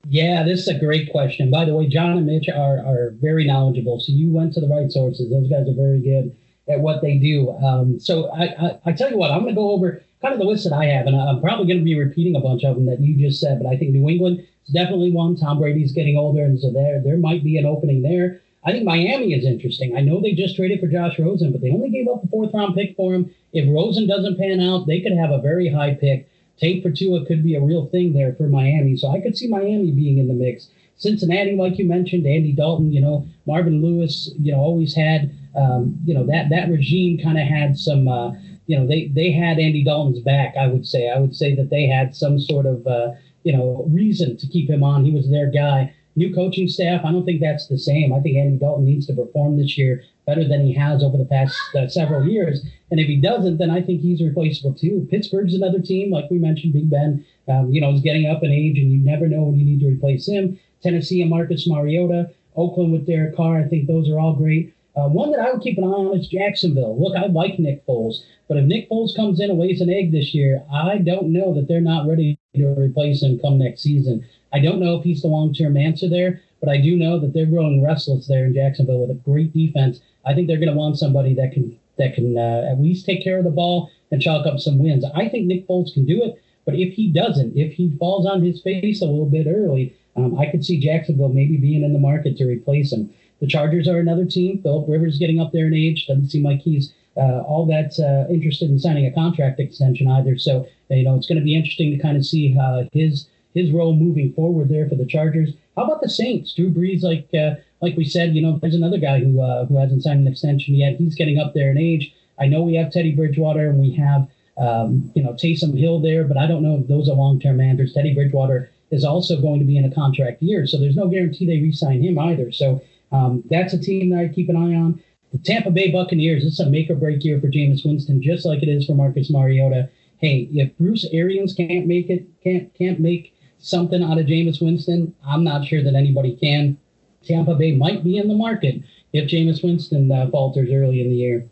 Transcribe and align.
Yeah, 0.09 0.43
this 0.43 0.61
is 0.61 0.67
a 0.67 0.79
great 0.79 1.11
question. 1.11 1.51
By 1.51 1.65
the 1.65 1.75
way, 1.75 1.87
John 1.87 2.17
and 2.17 2.25
Mitch 2.25 2.47
are, 2.49 2.79
are 2.79 3.13
very 3.21 3.45
knowledgeable. 3.45 3.99
So 3.99 4.13
you 4.13 4.31
went 4.31 4.53
to 4.53 4.61
the 4.61 4.67
right 4.67 4.91
sources. 4.91 5.29
Those 5.29 5.49
guys 5.49 5.67
are 5.67 5.75
very 5.75 5.99
good 5.99 6.35
at 6.69 6.79
what 6.79 7.01
they 7.01 7.17
do. 7.17 7.51
Um, 7.63 7.99
so 7.99 8.29
I, 8.31 8.45
I, 8.45 8.79
I, 8.87 8.91
tell 8.93 9.09
you 9.09 9.17
what, 9.17 9.31
I'm 9.31 9.41
going 9.41 9.55
to 9.55 9.59
go 9.59 9.71
over 9.71 10.01
kind 10.21 10.33
of 10.33 10.39
the 10.39 10.45
list 10.45 10.63
that 10.63 10.75
I 10.75 10.85
have, 10.85 11.07
and 11.07 11.15
I'm 11.15 11.41
probably 11.41 11.67
going 11.67 11.79
to 11.79 11.85
be 11.85 11.97
repeating 11.97 12.35
a 12.35 12.41
bunch 12.41 12.63
of 12.63 12.75
them 12.75 12.85
that 12.87 12.99
you 12.99 13.15
just 13.17 13.39
said. 13.39 13.59
But 13.61 13.69
I 13.69 13.77
think 13.77 13.91
New 13.91 14.09
England 14.09 14.39
is 14.65 14.73
definitely 14.73 15.11
one. 15.11 15.35
Tom 15.35 15.59
Brady's 15.59 15.91
getting 15.91 16.17
older, 16.17 16.43
and 16.43 16.59
so 16.59 16.71
there 16.71 17.01
there 17.03 17.17
might 17.17 17.43
be 17.43 17.57
an 17.57 17.65
opening 17.65 18.01
there. 18.01 18.41
I 18.65 18.71
think 18.71 18.83
Miami 18.83 19.33
is 19.33 19.45
interesting. 19.45 19.95
I 19.95 20.01
know 20.01 20.19
they 20.19 20.33
just 20.33 20.55
traded 20.55 20.79
for 20.79 20.87
Josh 20.87 21.17
Rosen, 21.19 21.51
but 21.51 21.61
they 21.61 21.71
only 21.71 21.89
gave 21.89 22.07
up 22.07 22.23
a 22.23 22.27
fourth 22.27 22.53
round 22.53 22.75
pick 22.75 22.95
for 22.95 23.13
him. 23.13 23.33
If 23.53 23.69
Rosen 23.73 24.07
doesn't 24.07 24.37
pan 24.37 24.59
out, 24.59 24.87
they 24.87 24.99
could 24.99 25.13
have 25.13 25.31
a 25.31 25.41
very 25.41 25.69
high 25.69 25.93
pick. 25.93 26.27
Tate 26.57 26.81
for 26.81 26.91
Tua 26.91 27.25
could 27.25 27.43
be 27.43 27.55
a 27.55 27.61
real 27.61 27.85
thing 27.85 28.13
there 28.13 28.33
for 28.33 28.47
Miami. 28.47 28.97
So 28.97 29.09
I 29.09 29.21
could 29.21 29.37
see 29.37 29.47
Miami 29.47 29.91
being 29.91 30.17
in 30.17 30.27
the 30.27 30.33
mix. 30.33 30.69
Cincinnati, 30.97 31.55
like 31.55 31.77
you 31.77 31.87
mentioned, 31.87 32.25
Andy 32.25 32.51
Dalton, 32.51 32.91
you 32.91 32.99
know, 32.99 33.27
Marvin 33.45 33.81
Lewis, 33.81 34.31
you 34.39 34.51
know, 34.51 34.59
always 34.59 34.95
had, 34.95 35.31
um, 35.55 35.95
you 36.05 36.13
know, 36.13 36.25
that 36.25 36.49
that 36.49 36.69
regime 36.69 37.19
kind 37.19 37.37
of 37.37 37.47
had 37.47 37.77
some, 37.77 38.07
uh, 38.07 38.31
you 38.65 38.77
know, 38.77 38.87
they 38.87 39.07
they 39.13 39.31
had 39.31 39.59
Andy 39.59 39.83
Dalton's 39.83 40.19
back. 40.19 40.55
I 40.59 40.67
would 40.67 40.87
say. 40.87 41.09
I 41.09 41.19
would 41.19 41.35
say 41.35 41.53
that 41.55 41.69
they 41.69 41.85
had 41.85 42.15
some 42.15 42.39
sort 42.39 42.65
of, 42.65 42.85
uh, 42.87 43.11
you 43.43 43.55
know, 43.55 43.85
reason 43.89 44.35
to 44.37 44.47
keep 44.47 44.69
him 44.69 44.83
on. 44.83 45.05
He 45.05 45.11
was 45.11 45.29
their 45.29 45.51
guy. 45.51 45.93
New 46.17 46.33
coaching 46.33 46.67
staff, 46.67 47.05
I 47.05 47.11
don't 47.11 47.25
think 47.25 47.41
that's 47.41 47.67
the 47.67 47.77
same. 47.77 48.11
I 48.11 48.19
think 48.19 48.37
Andy 48.37 48.57
Dalton 48.57 48.85
needs 48.85 49.05
to 49.05 49.13
perform 49.13 49.55
this 49.55 49.77
year 49.77 50.03
better 50.25 50.47
than 50.47 50.65
he 50.65 50.73
has 50.73 51.03
over 51.03 51.15
the 51.15 51.25
past 51.25 51.55
uh, 51.75 51.87
several 51.87 52.27
years. 52.27 52.65
And 52.89 52.99
if 52.99 53.05
he 53.05 53.21
doesn't, 53.21 53.57
then 53.57 53.69
I 53.69 53.83
think 53.83 54.01
he's 54.01 54.23
replaceable 54.23 54.73
too. 54.73 55.07
Pittsburgh's 55.11 55.53
another 55.53 55.79
team, 55.79 56.11
like 56.11 56.25
we 56.31 56.39
mentioned, 56.39 56.73
Big 56.73 56.89
Ben, 56.89 57.23
um, 57.47 57.71
you 57.71 57.79
know, 57.79 57.93
is 57.93 58.01
getting 58.01 58.25
up 58.25 58.43
in 58.43 58.51
age, 58.51 58.79
and 58.79 58.91
you 58.91 58.97
never 58.97 59.27
know 59.27 59.43
when 59.43 59.59
you 59.59 59.65
need 59.65 59.79
to 59.81 59.87
replace 59.87 60.27
him. 60.27 60.59
Tennessee 60.81 61.21
and 61.21 61.29
Marcus 61.29 61.67
Mariota, 61.67 62.31
Oakland 62.55 62.91
with 62.91 63.05
Derek 63.05 63.35
Carr, 63.35 63.59
I 63.59 63.67
think 63.67 63.85
those 63.87 64.09
are 64.09 64.19
all 64.19 64.33
great. 64.33 64.73
Uh, 64.95 65.07
one 65.07 65.31
that 65.31 65.39
I 65.39 65.51
would 65.51 65.61
keep 65.61 65.77
an 65.77 65.83
eye 65.83 65.87
on 65.87 66.17
is 66.17 66.27
Jacksonville. 66.27 66.99
Look, 66.99 67.15
I 67.15 67.27
like 67.27 67.59
Nick 67.59 67.85
Foles, 67.85 68.23
but 68.47 68.57
if 68.57 68.65
Nick 68.65 68.89
Foles 68.89 69.15
comes 69.15 69.39
in 69.39 69.51
and 69.51 69.59
lays 69.59 69.81
an 69.81 69.91
egg 69.91 70.11
this 70.11 70.33
year, 70.33 70.63
I 70.73 70.97
don't 70.97 71.31
know 71.31 71.53
that 71.53 71.67
they're 71.67 71.79
not 71.79 72.07
ready 72.07 72.39
to 72.57 72.79
replace 72.79 73.23
him 73.23 73.39
come 73.39 73.59
next 73.59 73.81
season. 73.81 74.25
I 74.53 74.59
don't 74.59 74.79
know 74.79 74.97
if 74.97 75.03
he's 75.03 75.21
the 75.21 75.27
long 75.27 75.53
term 75.53 75.77
answer 75.77 76.09
there, 76.09 76.41
but 76.59 76.69
I 76.69 76.77
do 76.77 76.95
know 76.95 77.19
that 77.19 77.33
they're 77.33 77.45
growing 77.45 77.83
restless 77.83 78.27
there 78.27 78.45
in 78.45 78.53
Jacksonville 78.53 79.01
with 79.01 79.11
a 79.11 79.21
great 79.21 79.53
defense. 79.53 79.99
I 80.25 80.33
think 80.33 80.47
they're 80.47 80.57
going 80.57 80.69
to 80.69 80.75
want 80.75 80.97
somebody 80.97 81.33
that 81.35 81.53
can 81.53 81.77
that 81.97 82.13
can 82.13 82.37
uh, 82.37 82.67
at 82.71 82.79
least 82.79 83.05
take 83.05 83.23
care 83.23 83.39
of 83.39 83.43
the 83.43 83.49
ball 83.49 83.89
and 84.11 84.21
chalk 84.21 84.45
up 84.45 84.59
some 84.59 84.79
wins. 84.79 85.03
I 85.15 85.27
think 85.27 85.47
Nick 85.47 85.67
Foles 85.67 85.93
can 85.93 86.05
do 86.05 86.23
it, 86.23 86.41
but 86.65 86.75
if 86.75 86.93
he 86.93 87.11
doesn't, 87.11 87.57
if 87.57 87.73
he 87.73 87.95
falls 87.97 88.25
on 88.25 88.43
his 88.43 88.61
face 88.61 89.01
a 89.01 89.05
little 89.05 89.25
bit 89.25 89.47
early, 89.47 89.95
um, 90.15 90.37
I 90.37 90.47
could 90.47 90.65
see 90.65 90.79
Jacksonville 90.79 91.29
maybe 91.29 91.57
being 91.57 91.83
in 91.83 91.93
the 91.93 91.99
market 91.99 92.37
to 92.37 92.45
replace 92.45 92.91
him. 92.91 93.13
The 93.39 93.47
Chargers 93.47 93.87
are 93.87 93.99
another 93.99 94.25
team. 94.25 94.61
Philip 94.61 94.87
Rivers 94.87 95.19
getting 95.19 95.39
up 95.39 95.51
there 95.51 95.67
in 95.67 95.73
age 95.73 96.07
doesn't 96.07 96.29
seem 96.29 96.43
like 96.43 96.59
he's 96.59 96.93
uh, 97.17 97.41
all 97.41 97.65
that 97.67 97.99
uh, 97.99 98.31
interested 98.31 98.69
in 98.69 98.79
signing 98.79 99.05
a 99.05 99.11
contract 99.11 99.59
extension 99.59 100.07
either. 100.07 100.37
So 100.37 100.67
you 100.89 101.03
know 101.03 101.15
it's 101.15 101.27
going 101.27 101.39
to 101.39 101.43
be 101.43 101.55
interesting 101.55 101.91
to 101.91 102.01
kind 102.01 102.17
of 102.17 102.25
see 102.25 102.57
uh, 102.59 102.83
his 102.93 103.27
his 103.53 103.71
role 103.71 103.95
moving 103.95 104.33
forward 104.33 104.69
there 104.69 104.87
for 104.87 104.95
the 104.95 105.05
Chargers. 105.05 105.53
How 105.75 105.85
about 105.85 106.01
the 106.01 106.09
Saints? 106.09 106.53
Drew 106.53 106.69
Brees, 106.69 107.03
like 107.03 107.27
uh, 107.33 107.55
like 107.81 107.97
we 107.97 108.05
said, 108.05 108.35
you 108.35 108.41
know, 108.41 108.57
there's 108.57 108.75
another 108.75 108.97
guy 108.97 109.19
who 109.19 109.41
uh, 109.41 109.65
who 109.65 109.77
hasn't 109.77 110.03
signed 110.03 110.21
an 110.21 110.31
extension 110.31 110.75
yet. 110.75 110.97
He's 110.97 111.15
getting 111.15 111.39
up 111.39 111.53
there 111.53 111.71
in 111.71 111.77
age. 111.77 112.13
I 112.39 112.47
know 112.47 112.63
we 112.63 112.75
have 112.75 112.91
Teddy 112.91 113.13
Bridgewater 113.15 113.69
and 113.69 113.79
we 113.79 113.93
have 113.95 114.27
um, 114.57 115.11
you 115.15 115.23
know 115.23 115.33
Taysom 115.33 115.77
Hill 115.77 115.99
there, 115.99 116.23
but 116.23 116.37
I 116.37 116.47
don't 116.47 116.63
know 116.63 116.79
if 116.79 116.87
those 116.87 117.09
are 117.09 117.15
long 117.15 117.39
term 117.39 117.59
answers. 117.59 117.93
Teddy 117.93 118.13
Bridgewater 118.13 118.69
is 118.91 119.03
also 119.03 119.41
going 119.41 119.59
to 119.59 119.65
be 119.65 119.77
in 119.77 119.85
a 119.85 119.93
contract 119.93 120.41
year, 120.41 120.65
so 120.65 120.79
there's 120.79 120.95
no 120.95 121.07
guarantee 121.07 121.45
they 121.45 121.61
re-sign 121.61 122.01
him 122.01 122.17
either. 122.17 122.51
So 122.51 122.81
Um, 123.11 123.43
that's 123.49 123.73
a 123.73 123.79
team 123.79 124.09
that 124.09 124.19
I 124.19 124.27
keep 124.27 124.49
an 124.49 124.57
eye 124.57 124.75
on. 124.75 125.01
The 125.31 125.39
Tampa 125.39 125.71
Bay 125.71 125.91
Buccaneers, 125.91 126.43
is 126.43 126.59
a 126.59 126.69
make 126.69 126.89
or 126.89 126.95
break 126.95 127.23
year 127.23 127.39
for 127.39 127.47
Jameis 127.47 127.85
Winston, 127.85 128.21
just 128.21 128.45
like 128.45 128.63
it 128.63 128.69
is 128.69 128.85
for 128.85 128.95
Marcus 128.95 129.29
Mariota. 129.29 129.89
Hey, 130.17 130.49
if 130.51 130.75
Bruce 130.77 131.05
Arians 131.11 131.53
can't 131.53 131.87
make 131.87 132.09
it, 132.09 132.27
can't 132.43 132.73
can't 132.73 132.99
make 132.99 133.33
something 133.59 134.03
out 134.03 134.17
of 134.17 134.25
Jameis 134.25 134.61
Winston, 134.61 135.13
I'm 135.25 135.43
not 135.43 135.65
sure 135.65 135.83
that 135.83 135.95
anybody 135.95 136.35
can. 136.35 136.77
Tampa 137.23 137.55
Bay 137.55 137.75
might 137.75 138.03
be 138.03 138.17
in 138.17 138.27
the 138.27 138.35
market 138.35 138.81
if 139.13 139.29
Jameis 139.29 139.63
Winston 139.63 140.11
uh, 140.11 140.29
falters 140.29 140.69
early 140.71 141.01
in 141.01 141.09
the 141.09 141.15
year. 141.15 141.45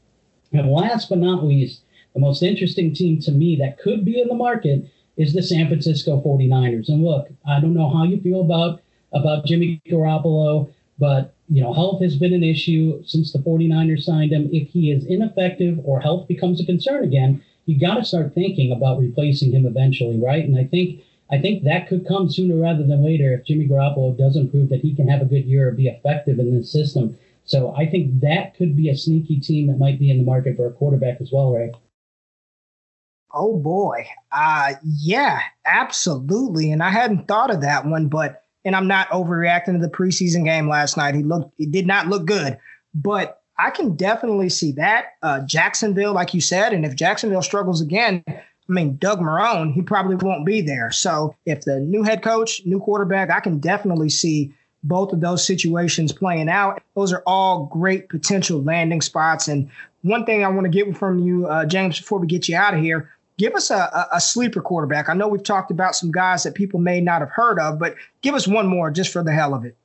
And 0.53 0.71
last 0.71 1.09
but 1.09 1.17
not 1.17 1.43
least, 1.43 1.81
the 2.13 2.19
most 2.19 2.43
interesting 2.43 2.93
team 2.93 3.19
to 3.21 3.31
me 3.31 3.55
that 3.57 3.79
could 3.79 4.05
be 4.05 4.21
in 4.21 4.27
the 4.27 4.35
market 4.35 4.89
is 5.17 5.33
the 5.33 5.43
San 5.43 5.67
Francisco 5.67 6.21
49ers. 6.21 6.89
And 6.89 7.03
look, 7.03 7.27
I 7.47 7.59
don't 7.59 7.73
know 7.73 7.89
how 7.89 8.03
you 8.03 8.19
feel 8.21 8.41
about 8.41 8.81
about 9.13 9.45
Jimmy 9.45 9.81
Garoppolo, 9.87 10.71
but 10.99 11.33
you 11.49 11.61
know, 11.61 11.73
health 11.73 12.01
has 12.01 12.15
been 12.15 12.33
an 12.33 12.43
issue 12.43 13.01
since 13.05 13.31
the 13.31 13.39
49ers 13.39 14.03
signed 14.03 14.31
him. 14.31 14.49
If 14.51 14.69
he 14.69 14.91
is 14.91 15.05
ineffective 15.05 15.79
or 15.83 15.99
health 15.99 16.27
becomes 16.27 16.59
a 16.59 16.65
concern 16.65 17.03
again, 17.03 17.41
you 17.65 17.79
got 17.79 17.95
to 17.95 18.05
start 18.05 18.33
thinking 18.33 18.71
about 18.71 18.99
replacing 18.99 19.51
him 19.51 19.65
eventually, 19.65 20.19
right? 20.19 20.43
And 20.43 20.57
I 20.57 20.65
think 20.65 21.01
I 21.31 21.39
think 21.39 21.63
that 21.63 21.87
could 21.87 22.07
come 22.07 22.29
sooner 22.29 22.55
rather 22.55 22.83
than 22.83 23.03
later 23.03 23.33
if 23.33 23.45
Jimmy 23.45 23.67
Garoppolo 23.67 24.15
doesn't 24.15 24.51
prove 24.51 24.69
that 24.69 24.81
he 24.81 24.95
can 24.95 25.07
have 25.07 25.21
a 25.21 25.25
good 25.25 25.45
year 25.45 25.69
or 25.69 25.71
be 25.71 25.87
effective 25.87 26.37
in 26.39 26.55
this 26.55 26.71
system. 26.71 27.17
So 27.45 27.75
I 27.75 27.87
think 27.87 28.21
that 28.21 28.55
could 28.55 28.75
be 28.75 28.89
a 28.89 28.97
sneaky 28.97 29.39
team 29.39 29.67
that 29.67 29.79
might 29.79 29.99
be 29.99 30.11
in 30.11 30.17
the 30.17 30.23
market 30.23 30.55
for 30.55 30.67
a 30.67 30.71
quarterback 30.71 31.21
as 31.21 31.31
well, 31.31 31.53
Ray. 31.53 31.71
Oh 33.33 33.57
boy. 33.57 34.07
Uh 34.31 34.73
yeah, 34.83 35.39
absolutely. 35.65 36.71
And 36.71 36.83
I 36.83 36.89
hadn't 36.89 37.27
thought 37.27 37.51
of 37.51 37.61
that 37.61 37.85
one, 37.85 38.07
but 38.07 38.43
and 38.63 38.75
I'm 38.75 38.87
not 38.87 39.09
overreacting 39.09 39.73
to 39.73 39.79
the 39.79 39.89
preseason 39.89 40.43
game 40.45 40.69
last 40.69 40.97
night. 40.97 41.15
He 41.15 41.23
looked 41.23 41.53
he 41.57 41.65
did 41.65 41.87
not 41.87 42.07
look 42.07 42.25
good, 42.25 42.57
but 42.93 43.41
I 43.57 43.69
can 43.69 43.95
definitely 43.95 44.49
see 44.49 44.71
that. 44.73 45.13
Uh 45.21 45.41
Jacksonville, 45.41 46.13
like 46.13 46.33
you 46.33 46.41
said, 46.41 46.73
and 46.73 46.85
if 46.85 46.95
Jacksonville 46.95 47.41
struggles 47.41 47.81
again, 47.81 48.23
I 48.27 48.33
mean, 48.67 48.97
Doug 48.97 49.19
Marrone, 49.19 49.73
he 49.73 49.81
probably 49.81 50.15
won't 50.15 50.45
be 50.45 50.61
there. 50.61 50.91
So 50.91 51.35
if 51.45 51.61
the 51.61 51.79
new 51.79 52.03
head 52.03 52.23
coach, 52.23 52.61
new 52.65 52.79
quarterback, 52.79 53.29
I 53.29 53.39
can 53.39 53.59
definitely 53.59 54.09
see 54.09 54.53
both 54.83 55.13
of 55.13 55.21
those 55.21 55.45
situations 55.45 56.11
playing 56.11 56.49
out. 56.49 56.81
Those 56.95 57.11
are 57.11 57.23
all 57.25 57.65
great 57.65 58.09
potential 58.09 58.61
landing 58.61 59.01
spots. 59.01 59.47
And 59.47 59.69
one 60.01 60.25
thing 60.25 60.43
I 60.43 60.47
want 60.47 60.65
to 60.65 60.69
get 60.69 60.95
from 60.95 61.19
you, 61.19 61.47
uh, 61.47 61.65
James, 61.65 61.99
before 61.99 62.19
we 62.19 62.27
get 62.27 62.47
you 62.47 62.55
out 62.55 62.73
of 62.73 62.81
here, 62.81 63.09
give 63.37 63.53
us 63.55 63.71
a, 63.71 64.07
a, 64.11 64.21
sleeper 64.21 64.61
quarterback. 64.61 65.09
I 65.09 65.13
know 65.13 65.27
we've 65.27 65.43
talked 65.43 65.71
about 65.71 65.95
some 65.95 66.11
guys 66.11 66.43
that 66.43 66.53
people 66.53 66.79
may 66.79 67.01
not 67.01 67.21
have 67.21 67.31
heard 67.31 67.59
of, 67.59 67.79
but 67.79 67.95
give 68.21 68.35
us 68.35 68.47
one 68.47 68.67
more 68.67 68.91
just 68.91 69.11
for 69.11 69.23
the 69.23 69.33
hell 69.33 69.53
of 69.53 69.65
it. 69.65 69.75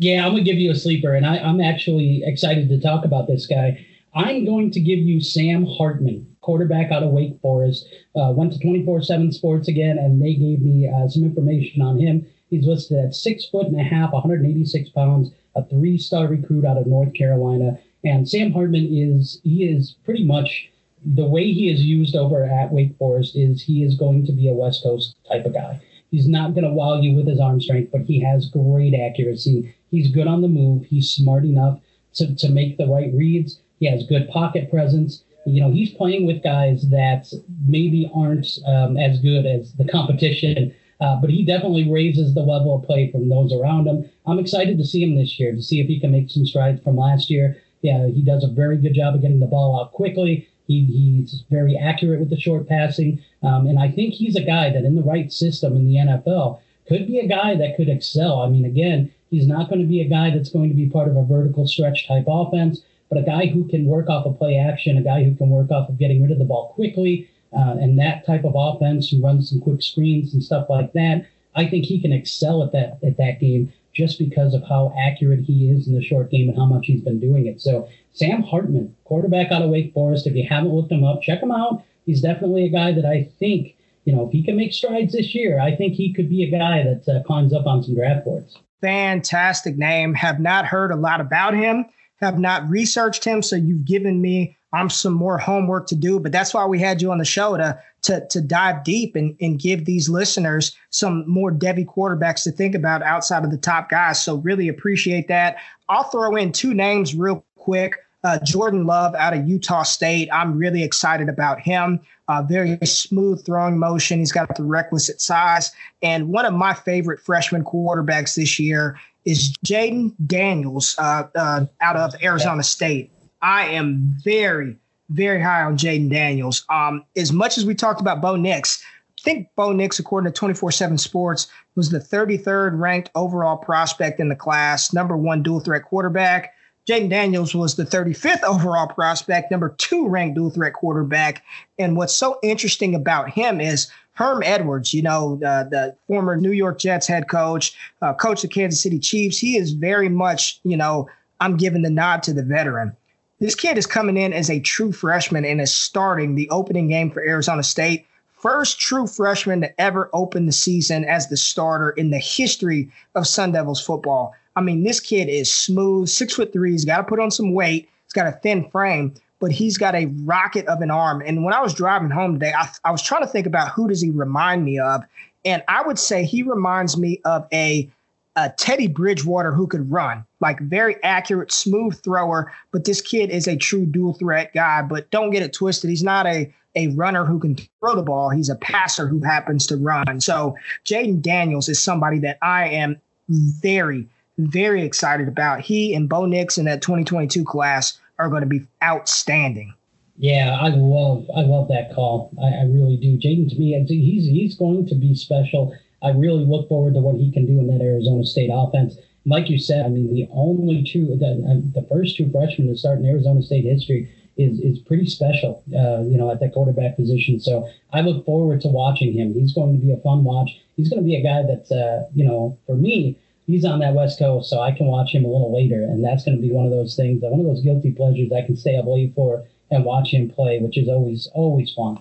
Yeah, 0.00 0.24
I'm 0.24 0.30
going 0.30 0.44
to 0.44 0.50
give 0.50 0.60
you 0.60 0.70
a 0.70 0.76
sleeper, 0.76 1.12
and 1.12 1.26
I, 1.26 1.38
am 1.38 1.60
actually 1.60 2.22
excited 2.24 2.68
to 2.68 2.80
talk 2.80 3.04
about 3.04 3.26
this 3.26 3.46
guy. 3.46 3.84
I'm 4.14 4.44
going 4.44 4.70
to 4.70 4.80
give 4.80 5.00
you 5.00 5.20
Sam 5.20 5.66
Hartman, 5.66 6.36
quarterback 6.40 6.92
out 6.92 7.02
of 7.02 7.10
Wake 7.10 7.40
Forest. 7.42 7.84
Uh, 8.14 8.32
went 8.32 8.52
to 8.52 8.60
24 8.60 9.02
7 9.02 9.32
Sports 9.32 9.66
again, 9.66 9.98
and 9.98 10.22
they 10.22 10.34
gave 10.34 10.62
me 10.62 10.88
uh, 10.88 11.08
some 11.08 11.24
information 11.24 11.82
on 11.82 11.98
him. 11.98 12.24
He's 12.48 12.64
listed 12.64 13.04
at 13.04 13.16
six 13.16 13.46
foot 13.46 13.66
and 13.66 13.80
a 13.80 13.82
half, 13.82 14.12
186 14.12 14.88
pounds, 14.90 15.32
a 15.56 15.64
three 15.64 15.98
star 15.98 16.28
recruit 16.28 16.64
out 16.64 16.78
of 16.78 16.86
North 16.86 17.12
Carolina. 17.14 17.76
And 18.04 18.28
Sam 18.28 18.52
Hartman 18.52 18.86
is, 18.88 19.40
he 19.42 19.64
is 19.64 19.96
pretty 20.04 20.24
much 20.24 20.70
the 21.04 21.26
way 21.26 21.52
he 21.52 21.70
is 21.70 21.82
used 21.82 22.14
over 22.14 22.44
at 22.44 22.70
Wake 22.70 22.96
Forest 22.98 23.34
is 23.34 23.62
he 23.62 23.82
is 23.82 23.96
going 23.96 24.26
to 24.26 24.32
be 24.32 24.48
a 24.48 24.54
West 24.54 24.84
Coast 24.84 25.16
type 25.28 25.44
of 25.44 25.54
guy. 25.54 25.80
He's 26.12 26.28
not 26.28 26.54
going 26.54 26.64
to 26.64 26.72
wow 26.72 27.00
you 27.00 27.14
with 27.14 27.26
his 27.26 27.40
arm 27.40 27.60
strength, 27.60 27.90
but 27.90 28.02
he 28.02 28.20
has 28.20 28.48
great 28.48 28.94
accuracy. 28.94 29.74
He's 29.90 30.10
good 30.10 30.26
on 30.26 30.42
the 30.42 30.48
move. 30.48 30.84
He's 30.84 31.10
smart 31.10 31.44
enough 31.44 31.80
to, 32.14 32.34
to 32.34 32.48
make 32.50 32.76
the 32.76 32.86
right 32.86 33.12
reads. 33.14 33.60
He 33.80 33.86
has 33.86 34.06
good 34.06 34.28
pocket 34.28 34.70
presence. 34.70 35.22
You 35.46 35.60
know, 35.60 35.70
he's 35.70 35.94
playing 35.94 36.26
with 36.26 36.42
guys 36.42 36.88
that 36.90 37.32
maybe 37.66 38.10
aren't 38.14 38.46
um, 38.66 38.96
as 38.96 39.18
good 39.20 39.46
as 39.46 39.72
the 39.74 39.88
competition, 39.88 40.74
uh, 41.00 41.16
but 41.20 41.30
he 41.30 41.44
definitely 41.44 41.90
raises 41.90 42.34
the 42.34 42.42
level 42.42 42.76
of 42.76 42.84
play 42.84 43.10
from 43.10 43.28
those 43.28 43.52
around 43.52 43.86
him. 43.86 44.08
I'm 44.26 44.38
excited 44.38 44.76
to 44.78 44.84
see 44.84 45.02
him 45.02 45.16
this 45.16 45.38
year, 45.38 45.52
to 45.52 45.62
see 45.62 45.80
if 45.80 45.86
he 45.86 46.00
can 46.00 46.10
make 46.10 46.30
some 46.30 46.44
strides 46.44 46.82
from 46.82 46.96
last 46.96 47.30
year. 47.30 47.56
Yeah, 47.82 48.08
he 48.08 48.22
does 48.22 48.44
a 48.44 48.48
very 48.48 48.76
good 48.76 48.94
job 48.94 49.14
of 49.14 49.22
getting 49.22 49.40
the 49.40 49.46
ball 49.46 49.80
out 49.80 49.92
quickly. 49.92 50.48
He, 50.66 50.84
he's 50.84 51.44
very 51.48 51.76
accurate 51.76 52.20
with 52.20 52.30
the 52.30 52.38
short 52.38 52.68
passing. 52.68 53.22
Um, 53.42 53.66
and 53.68 53.78
I 53.78 53.90
think 53.90 54.14
he's 54.14 54.36
a 54.36 54.42
guy 54.42 54.70
that 54.70 54.84
in 54.84 54.96
the 54.96 55.02
right 55.02 55.32
system 55.32 55.76
in 55.76 55.86
the 55.86 55.96
NFL 55.96 56.60
could 56.88 57.06
be 57.06 57.20
a 57.20 57.28
guy 57.28 57.54
that 57.54 57.76
could 57.76 57.88
excel. 57.88 58.40
I 58.40 58.48
mean, 58.48 58.64
again, 58.64 59.12
he's 59.30 59.46
not 59.46 59.68
going 59.68 59.80
to 59.80 59.86
be 59.86 60.00
a 60.00 60.08
guy 60.08 60.30
that's 60.30 60.50
going 60.50 60.68
to 60.68 60.74
be 60.74 60.88
part 60.88 61.08
of 61.08 61.16
a 61.16 61.24
vertical 61.24 61.66
stretch 61.66 62.06
type 62.06 62.24
offense, 62.26 62.80
but 63.08 63.18
a 63.18 63.22
guy 63.22 63.46
who 63.46 63.66
can 63.68 63.86
work 63.86 64.08
off 64.08 64.26
of 64.26 64.38
play 64.38 64.56
action, 64.56 64.98
a 64.98 65.02
guy 65.02 65.24
who 65.24 65.34
can 65.34 65.50
work 65.50 65.70
off 65.70 65.88
of 65.88 65.98
getting 65.98 66.22
rid 66.22 66.32
of 66.32 66.38
the 66.38 66.44
ball 66.44 66.72
quickly, 66.74 67.28
uh, 67.56 67.76
and 67.80 67.98
that 67.98 68.26
type 68.26 68.44
of 68.44 68.52
offense 68.54 69.08
who 69.08 69.22
runs 69.22 69.50
some 69.50 69.60
quick 69.60 69.82
screens 69.82 70.34
and 70.34 70.42
stuff 70.42 70.68
like 70.68 70.92
that. 70.92 71.26
I 71.54 71.66
think 71.66 71.86
he 71.86 72.00
can 72.00 72.12
excel 72.12 72.62
at 72.62 72.72
that 72.72 72.98
at 73.02 73.16
that 73.16 73.40
game 73.40 73.72
just 73.94 74.18
because 74.18 74.54
of 74.54 74.62
how 74.62 74.94
accurate 74.96 75.40
he 75.40 75.70
is 75.70 75.88
in 75.88 75.94
the 75.94 76.04
short 76.04 76.30
game 76.30 76.48
and 76.48 76.56
how 76.56 76.66
much 76.66 76.86
he's 76.86 77.00
been 77.00 77.18
doing 77.18 77.46
it. 77.46 77.60
So 77.60 77.88
Sam 78.12 78.42
Hartman, 78.42 78.94
quarterback 79.04 79.50
out 79.50 79.62
of 79.62 79.70
Wake 79.70 79.92
Forest. 79.92 80.26
If 80.26 80.36
you 80.36 80.46
haven't 80.48 80.74
looked 80.74 80.92
him 80.92 81.04
up, 81.04 81.22
check 81.22 81.42
him 81.42 81.50
out. 81.50 81.82
He's 82.06 82.20
definitely 82.20 82.66
a 82.66 82.70
guy 82.70 82.92
that 82.92 83.04
I 83.04 83.28
think, 83.38 83.74
you 84.08 84.16
know, 84.16 84.26
if 84.26 84.32
he 84.32 84.42
can 84.42 84.56
make 84.56 84.72
strides 84.72 85.12
this 85.12 85.34
year, 85.34 85.60
I 85.60 85.76
think 85.76 85.92
he 85.92 86.14
could 86.14 86.30
be 86.30 86.42
a 86.42 86.50
guy 86.50 86.82
that 86.82 87.14
uh, 87.14 87.22
climbs 87.24 87.52
up 87.52 87.66
on 87.66 87.82
some 87.82 87.94
draft 87.94 88.24
boards. 88.24 88.56
Fantastic 88.80 89.76
name. 89.76 90.14
Have 90.14 90.40
not 90.40 90.64
heard 90.64 90.90
a 90.90 90.96
lot 90.96 91.20
about 91.20 91.52
him. 91.52 91.84
Have 92.22 92.38
not 92.38 92.66
researched 92.70 93.22
him. 93.22 93.42
So 93.42 93.54
you've 93.54 93.84
given 93.84 94.22
me 94.22 94.56
um, 94.72 94.88
some 94.88 95.12
more 95.12 95.36
homework 95.36 95.88
to 95.88 95.94
do. 95.94 96.18
But 96.20 96.32
that's 96.32 96.54
why 96.54 96.64
we 96.64 96.78
had 96.78 97.02
you 97.02 97.12
on 97.12 97.18
the 97.18 97.26
show 97.26 97.58
to 97.58 97.78
to, 98.00 98.26
to 98.28 98.40
dive 98.40 98.82
deep 98.82 99.14
and, 99.14 99.36
and 99.42 99.60
give 99.60 99.84
these 99.84 100.08
listeners 100.08 100.74
some 100.88 101.28
more 101.28 101.52
Devy 101.52 101.84
quarterbacks 101.84 102.44
to 102.44 102.50
think 102.50 102.74
about 102.74 103.02
outside 103.02 103.44
of 103.44 103.50
the 103.50 103.58
top 103.58 103.90
guys. 103.90 104.22
So 104.22 104.36
really 104.36 104.68
appreciate 104.68 105.28
that. 105.28 105.56
I'll 105.90 106.04
throw 106.04 106.34
in 106.34 106.52
two 106.52 106.72
names 106.72 107.14
real 107.14 107.44
quick. 107.56 107.96
Uh, 108.28 108.38
Jordan 108.44 108.84
Love 108.84 109.14
out 109.14 109.32
of 109.32 109.48
Utah 109.48 109.84
State. 109.84 110.28
I'm 110.30 110.58
really 110.58 110.82
excited 110.82 111.30
about 111.30 111.60
him. 111.60 111.98
Uh, 112.28 112.42
very 112.42 112.76
smooth 112.84 113.42
throwing 113.46 113.78
motion. 113.78 114.18
He's 114.18 114.32
got 114.32 114.54
the 114.54 114.64
requisite 114.64 115.22
size. 115.22 115.72
And 116.02 116.28
one 116.28 116.44
of 116.44 116.52
my 116.52 116.74
favorite 116.74 117.20
freshman 117.20 117.64
quarterbacks 117.64 118.34
this 118.34 118.58
year 118.58 119.00
is 119.24 119.56
Jayden 119.64 120.12
Daniels 120.26 120.94
uh, 120.98 121.26
uh, 121.34 121.64
out 121.80 121.96
of 121.96 122.14
Arizona 122.22 122.62
State. 122.62 123.10
I 123.40 123.68
am 123.68 124.14
very, 124.22 124.76
very 125.08 125.40
high 125.40 125.62
on 125.62 125.78
Jayden 125.78 126.10
Daniels. 126.10 126.66
Um, 126.68 127.06
as 127.16 127.32
much 127.32 127.56
as 127.56 127.64
we 127.64 127.74
talked 127.74 128.02
about 128.02 128.20
Bo 128.20 128.36
Nix, 128.36 128.84
I 129.20 129.22
think 129.22 129.48
Bo 129.56 129.72
Nix, 129.72 129.98
according 129.98 130.30
to 130.30 130.38
24 130.38 130.70
7 130.70 130.98
Sports, 130.98 131.46
was 131.76 131.88
the 131.88 131.98
33rd 131.98 132.78
ranked 132.78 133.10
overall 133.14 133.56
prospect 133.56 134.20
in 134.20 134.28
the 134.28 134.36
class, 134.36 134.92
number 134.92 135.16
one 135.16 135.42
dual 135.42 135.60
threat 135.60 135.84
quarterback. 135.84 136.52
Jayden 136.88 137.10
Daniels 137.10 137.54
was 137.54 137.74
the 137.74 137.84
35th 137.84 138.42
overall 138.44 138.86
prospect, 138.86 139.50
number 139.50 139.74
two 139.76 140.08
ranked 140.08 140.36
dual 140.36 140.48
threat 140.48 140.72
quarterback. 140.72 141.44
And 141.78 141.96
what's 141.96 142.14
so 142.14 142.38
interesting 142.42 142.94
about 142.94 143.28
him 143.28 143.60
is 143.60 143.90
Herm 144.14 144.42
Edwards, 144.42 144.94
you 144.94 145.02
know, 145.02 145.36
the, 145.36 145.68
the 145.70 145.96
former 146.06 146.34
New 146.36 146.50
York 146.50 146.78
Jets 146.78 147.06
head 147.06 147.28
coach, 147.28 147.76
uh, 148.00 148.14
coach 148.14 148.42
of 148.42 148.50
Kansas 148.50 148.82
City 148.82 148.98
Chiefs. 148.98 149.38
He 149.38 149.58
is 149.58 149.72
very 149.72 150.08
much, 150.08 150.60
you 150.64 150.78
know, 150.78 151.10
I'm 151.40 151.58
giving 151.58 151.82
the 151.82 151.90
nod 151.90 152.22
to 152.22 152.32
the 152.32 152.42
veteran. 152.42 152.96
This 153.38 153.54
kid 153.54 153.76
is 153.76 153.86
coming 153.86 154.16
in 154.16 154.32
as 154.32 154.48
a 154.48 154.58
true 154.58 154.90
freshman 154.90 155.44
and 155.44 155.60
is 155.60 155.74
starting 155.74 156.34
the 156.34 156.48
opening 156.48 156.88
game 156.88 157.10
for 157.10 157.20
Arizona 157.20 157.62
State. 157.62 158.06
First 158.32 158.80
true 158.80 159.06
freshman 159.06 159.60
to 159.60 159.80
ever 159.80 160.08
open 160.14 160.46
the 160.46 160.52
season 160.52 161.04
as 161.04 161.28
the 161.28 161.36
starter 161.36 161.90
in 161.90 162.10
the 162.10 162.18
history 162.18 162.90
of 163.14 163.26
Sun 163.26 163.52
Devils 163.52 163.84
football. 163.84 164.34
I 164.58 164.60
mean, 164.60 164.82
this 164.82 164.98
kid 164.98 165.28
is 165.28 165.54
smooth, 165.54 166.08
six 166.08 166.34
foot 166.34 166.52
three. 166.52 166.72
He's 166.72 166.84
got 166.84 166.96
to 166.98 167.04
put 167.04 167.20
on 167.20 167.30
some 167.30 167.54
weight. 167.54 167.88
He's 168.04 168.12
got 168.12 168.26
a 168.26 168.32
thin 168.32 168.68
frame, 168.70 169.14
but 169.38 169.52
he's 169.52 169.78
got 169.78 169.94
a 169.94 170.06
rocket 170.24 170.66
of 170.66 170.80
an 170.80 170.90
arm. 170.90 171.22
And 171.24 171.44
when 171.44 171.54
I 171.54 171.60
was 171.60 171.72
driving 171.72 172.10
home 172.10 172.34
today, 172.34 172.52
I, 172.52 172.68
I 172.84 172.90
was 172.90 173.00
trying 173.00 173.22
to 173.22 173.28
think 173.28 173.46
about 173.46 173.68
who 173.68 173.88
does 173.88 174.02
he 174.02 174.10
remind 174.10 174.64
me 174.64 174.80
of, 174.80 175.02
and 175.44 175.62
I 175.68 175.82
would 175.86 175.98
say 175.98 176.24
he 176.24 176.42
reminds 176.42 176.96
me 176.96 177.20
of 177.24 177.46
a, 177.52 177.88
a 178.34 178.50
Teddy 178.58 178.88
Bridgewater 178.88 179.52
who 179.52 179.68
could 179.68 179.90
run, 179.92 180.24
like 180.40 180.58
very 180.60 181.00
accurate, 181.04 181.52
smooth 181.52 182.02
thrower. 182.02 182.52
But 182.72 182.84
this 182.84 183.00
kid 183.00 183.30
is 183.30 183.46
a 183.46 183.56
true 183.56 183.86
dual 183.86 184.14
threat 184.14 184.52
guy. 184.54 184.82
But 184.82 185.08
don't 185.12 185.30
get 185.30 185.42
it 185.42 185.52
twisted. 185.52 185.88
He's 185.88 186.02
not 186.02 186.26
a 186.26 186.52
a 186.74 186.88
runner 186.88 187.24
who 187.24 187.38
can 187.38 187.56
throw 187.80 187.96
the 187.96 188.02
ball. 188.02 188.30
He's 188.30 188.48
a 188.48 188.54
passer 188.56 189.08
who 189.08 189.20
happens 189.22 189.66
to 189.68 189.76
run. 189.76 190.20
So 190.20 190.56
Jayden 190.84 191.20
Daniels 191.22 191.68
is 191.68 191.82
somebody 191.82 192.18
that 192.20 192.38
I 192.40 192.68
am 192.68 193.00
very 193.28 194.06
very 194.38 194.82
excited 194.82 195.28
about. 195.28 195.60
He 195.60 195.94
and 195.94 196.08
Bo 196.08 196.24
Nix 196.26 196.58
in 196.58 196.64
that 196.64 196.82
2022 196.82 197.44
class 197.44 197.98
are 198.18 198.28
going 198.28 198.42
to 198.42 198.46
be 198.46 198.66
outstanding. 198.82 199.74
Yeah, 200.16 200.58
I 200.60 200.68
love 200.68 201.26
I 201.36 201.42
love 201.42 201.68
that 201.68 201.94
call. 201.94 202.32
I, 202.42 202.46
I 202.46 202.62
really 202.64 202.96
do. 202.96 203.16
Jayden 203.16 203.48
to 203.50 203.56
me, 203.56 203.84
he's 203.86 204.26
he's 204.26 204.56
going 204.56 204.86
to 204.86 204.94
be 204.96 205.14
special. 205.14 205.76
I 206.02 206.10
really 206.10 206.44
look 206.44 206.68
forward 206.68 206.94
to 206.94 207.00
what 207.00 207.16
he 207.16 207.30
can 207.30 207.46
do 207.46 207.58
in 207.58 207.68
that 207.68 207.84
Arizona 207.84 208.24
State 208.24 208.50
offense. 208.52 208.96
like 209.26 209.48
you 209.48 209.58
said, 209.58 209.84
I 209.84 209.88
mean, 209.88 210.14
the 210.14 210.28
only 210.32 210.84
two, 210.84 211.06
the, 211.06 211.70
the 211.74 211.86
first 211.88 212.16
two 212.16 212.30
freshmen 212.30 212.68
to 212.68 212.76
start 212.76 212.98
in 212.98 213.06
Arizona 213.06 213.42
State 213.42 213.64
history 213.64 214.10
is 214.36 214.58
is 214.60 214.78
pretty 214.78 215.06
special, 215.06 215.62
uh, 215.74 216.02
you 216.02 216.16
know, 216.16 216.30
at 216.30 216.40
that 216.40 216.52
quarterback 216.52 216.96
position. 216.96 217.38
So 217.38 217.68
I 217.92 218.00
look 218.00 218.24
forward 218.24 218.60
to 218.62 218.68
watching 218.68 219.12
him. 219.12 219.34
He's 219.34 219.52
going 219.52 219.78
to 219.78 219.84
be 219.84 219.92
a 219.92 219.96
fun 219.98 220.24
watch. 220.24 220.50
He's 220.76 220.88
going 220.88 221.02
to 221.02 221.06
be 221.06 221.16
a 221.16 221.22
guy 221.22 221.42
that's, 221.42 221.70
uh, 221.70 222.06
you 222.14 222.24
know, 222.24 222.56
for 222.66 222.76
me, 222.76 223.16
he's 223.48 223.64
on 223.64 223.80
that 223.80 223.94
West 223.94 224.18
Coast, 224.20 224.48
so 224.48 224.60
I 224.60 224.70
can 224.70 224.86
watch 224.86 225.12
him 225.12 225.24
a 225.24 225.28
little 225.28 225.52
later, 225.52 225.82
and 225.82 226.04
that's 226.04 226.24
going 226.24 226.36
to 226.36 226.42
be 226.42 226.52
one 226.52 226.66
of 226.66 226.70
those 226.70 226.94
things, 226.94 227.22
one 227.22 227.40
of 227.40 227.46
those 227.46 227.62
guilty 227.62 227.90
pleasures 227.90 228.30
I 228.30 228.46
can 228.46 228.56
stay 228.56 228.76
up 228.76 228.84
late 228.86 229.14
for 229.16 229.44
and 229.70 229.84
watch 229.84 230.12
him 230.12 230.30
play, 230.30 230.60
which 230.60 230.78
is 230.78 230.88
always 230.88 231.28
always 231.34 231.72
fun. 231.72 231.98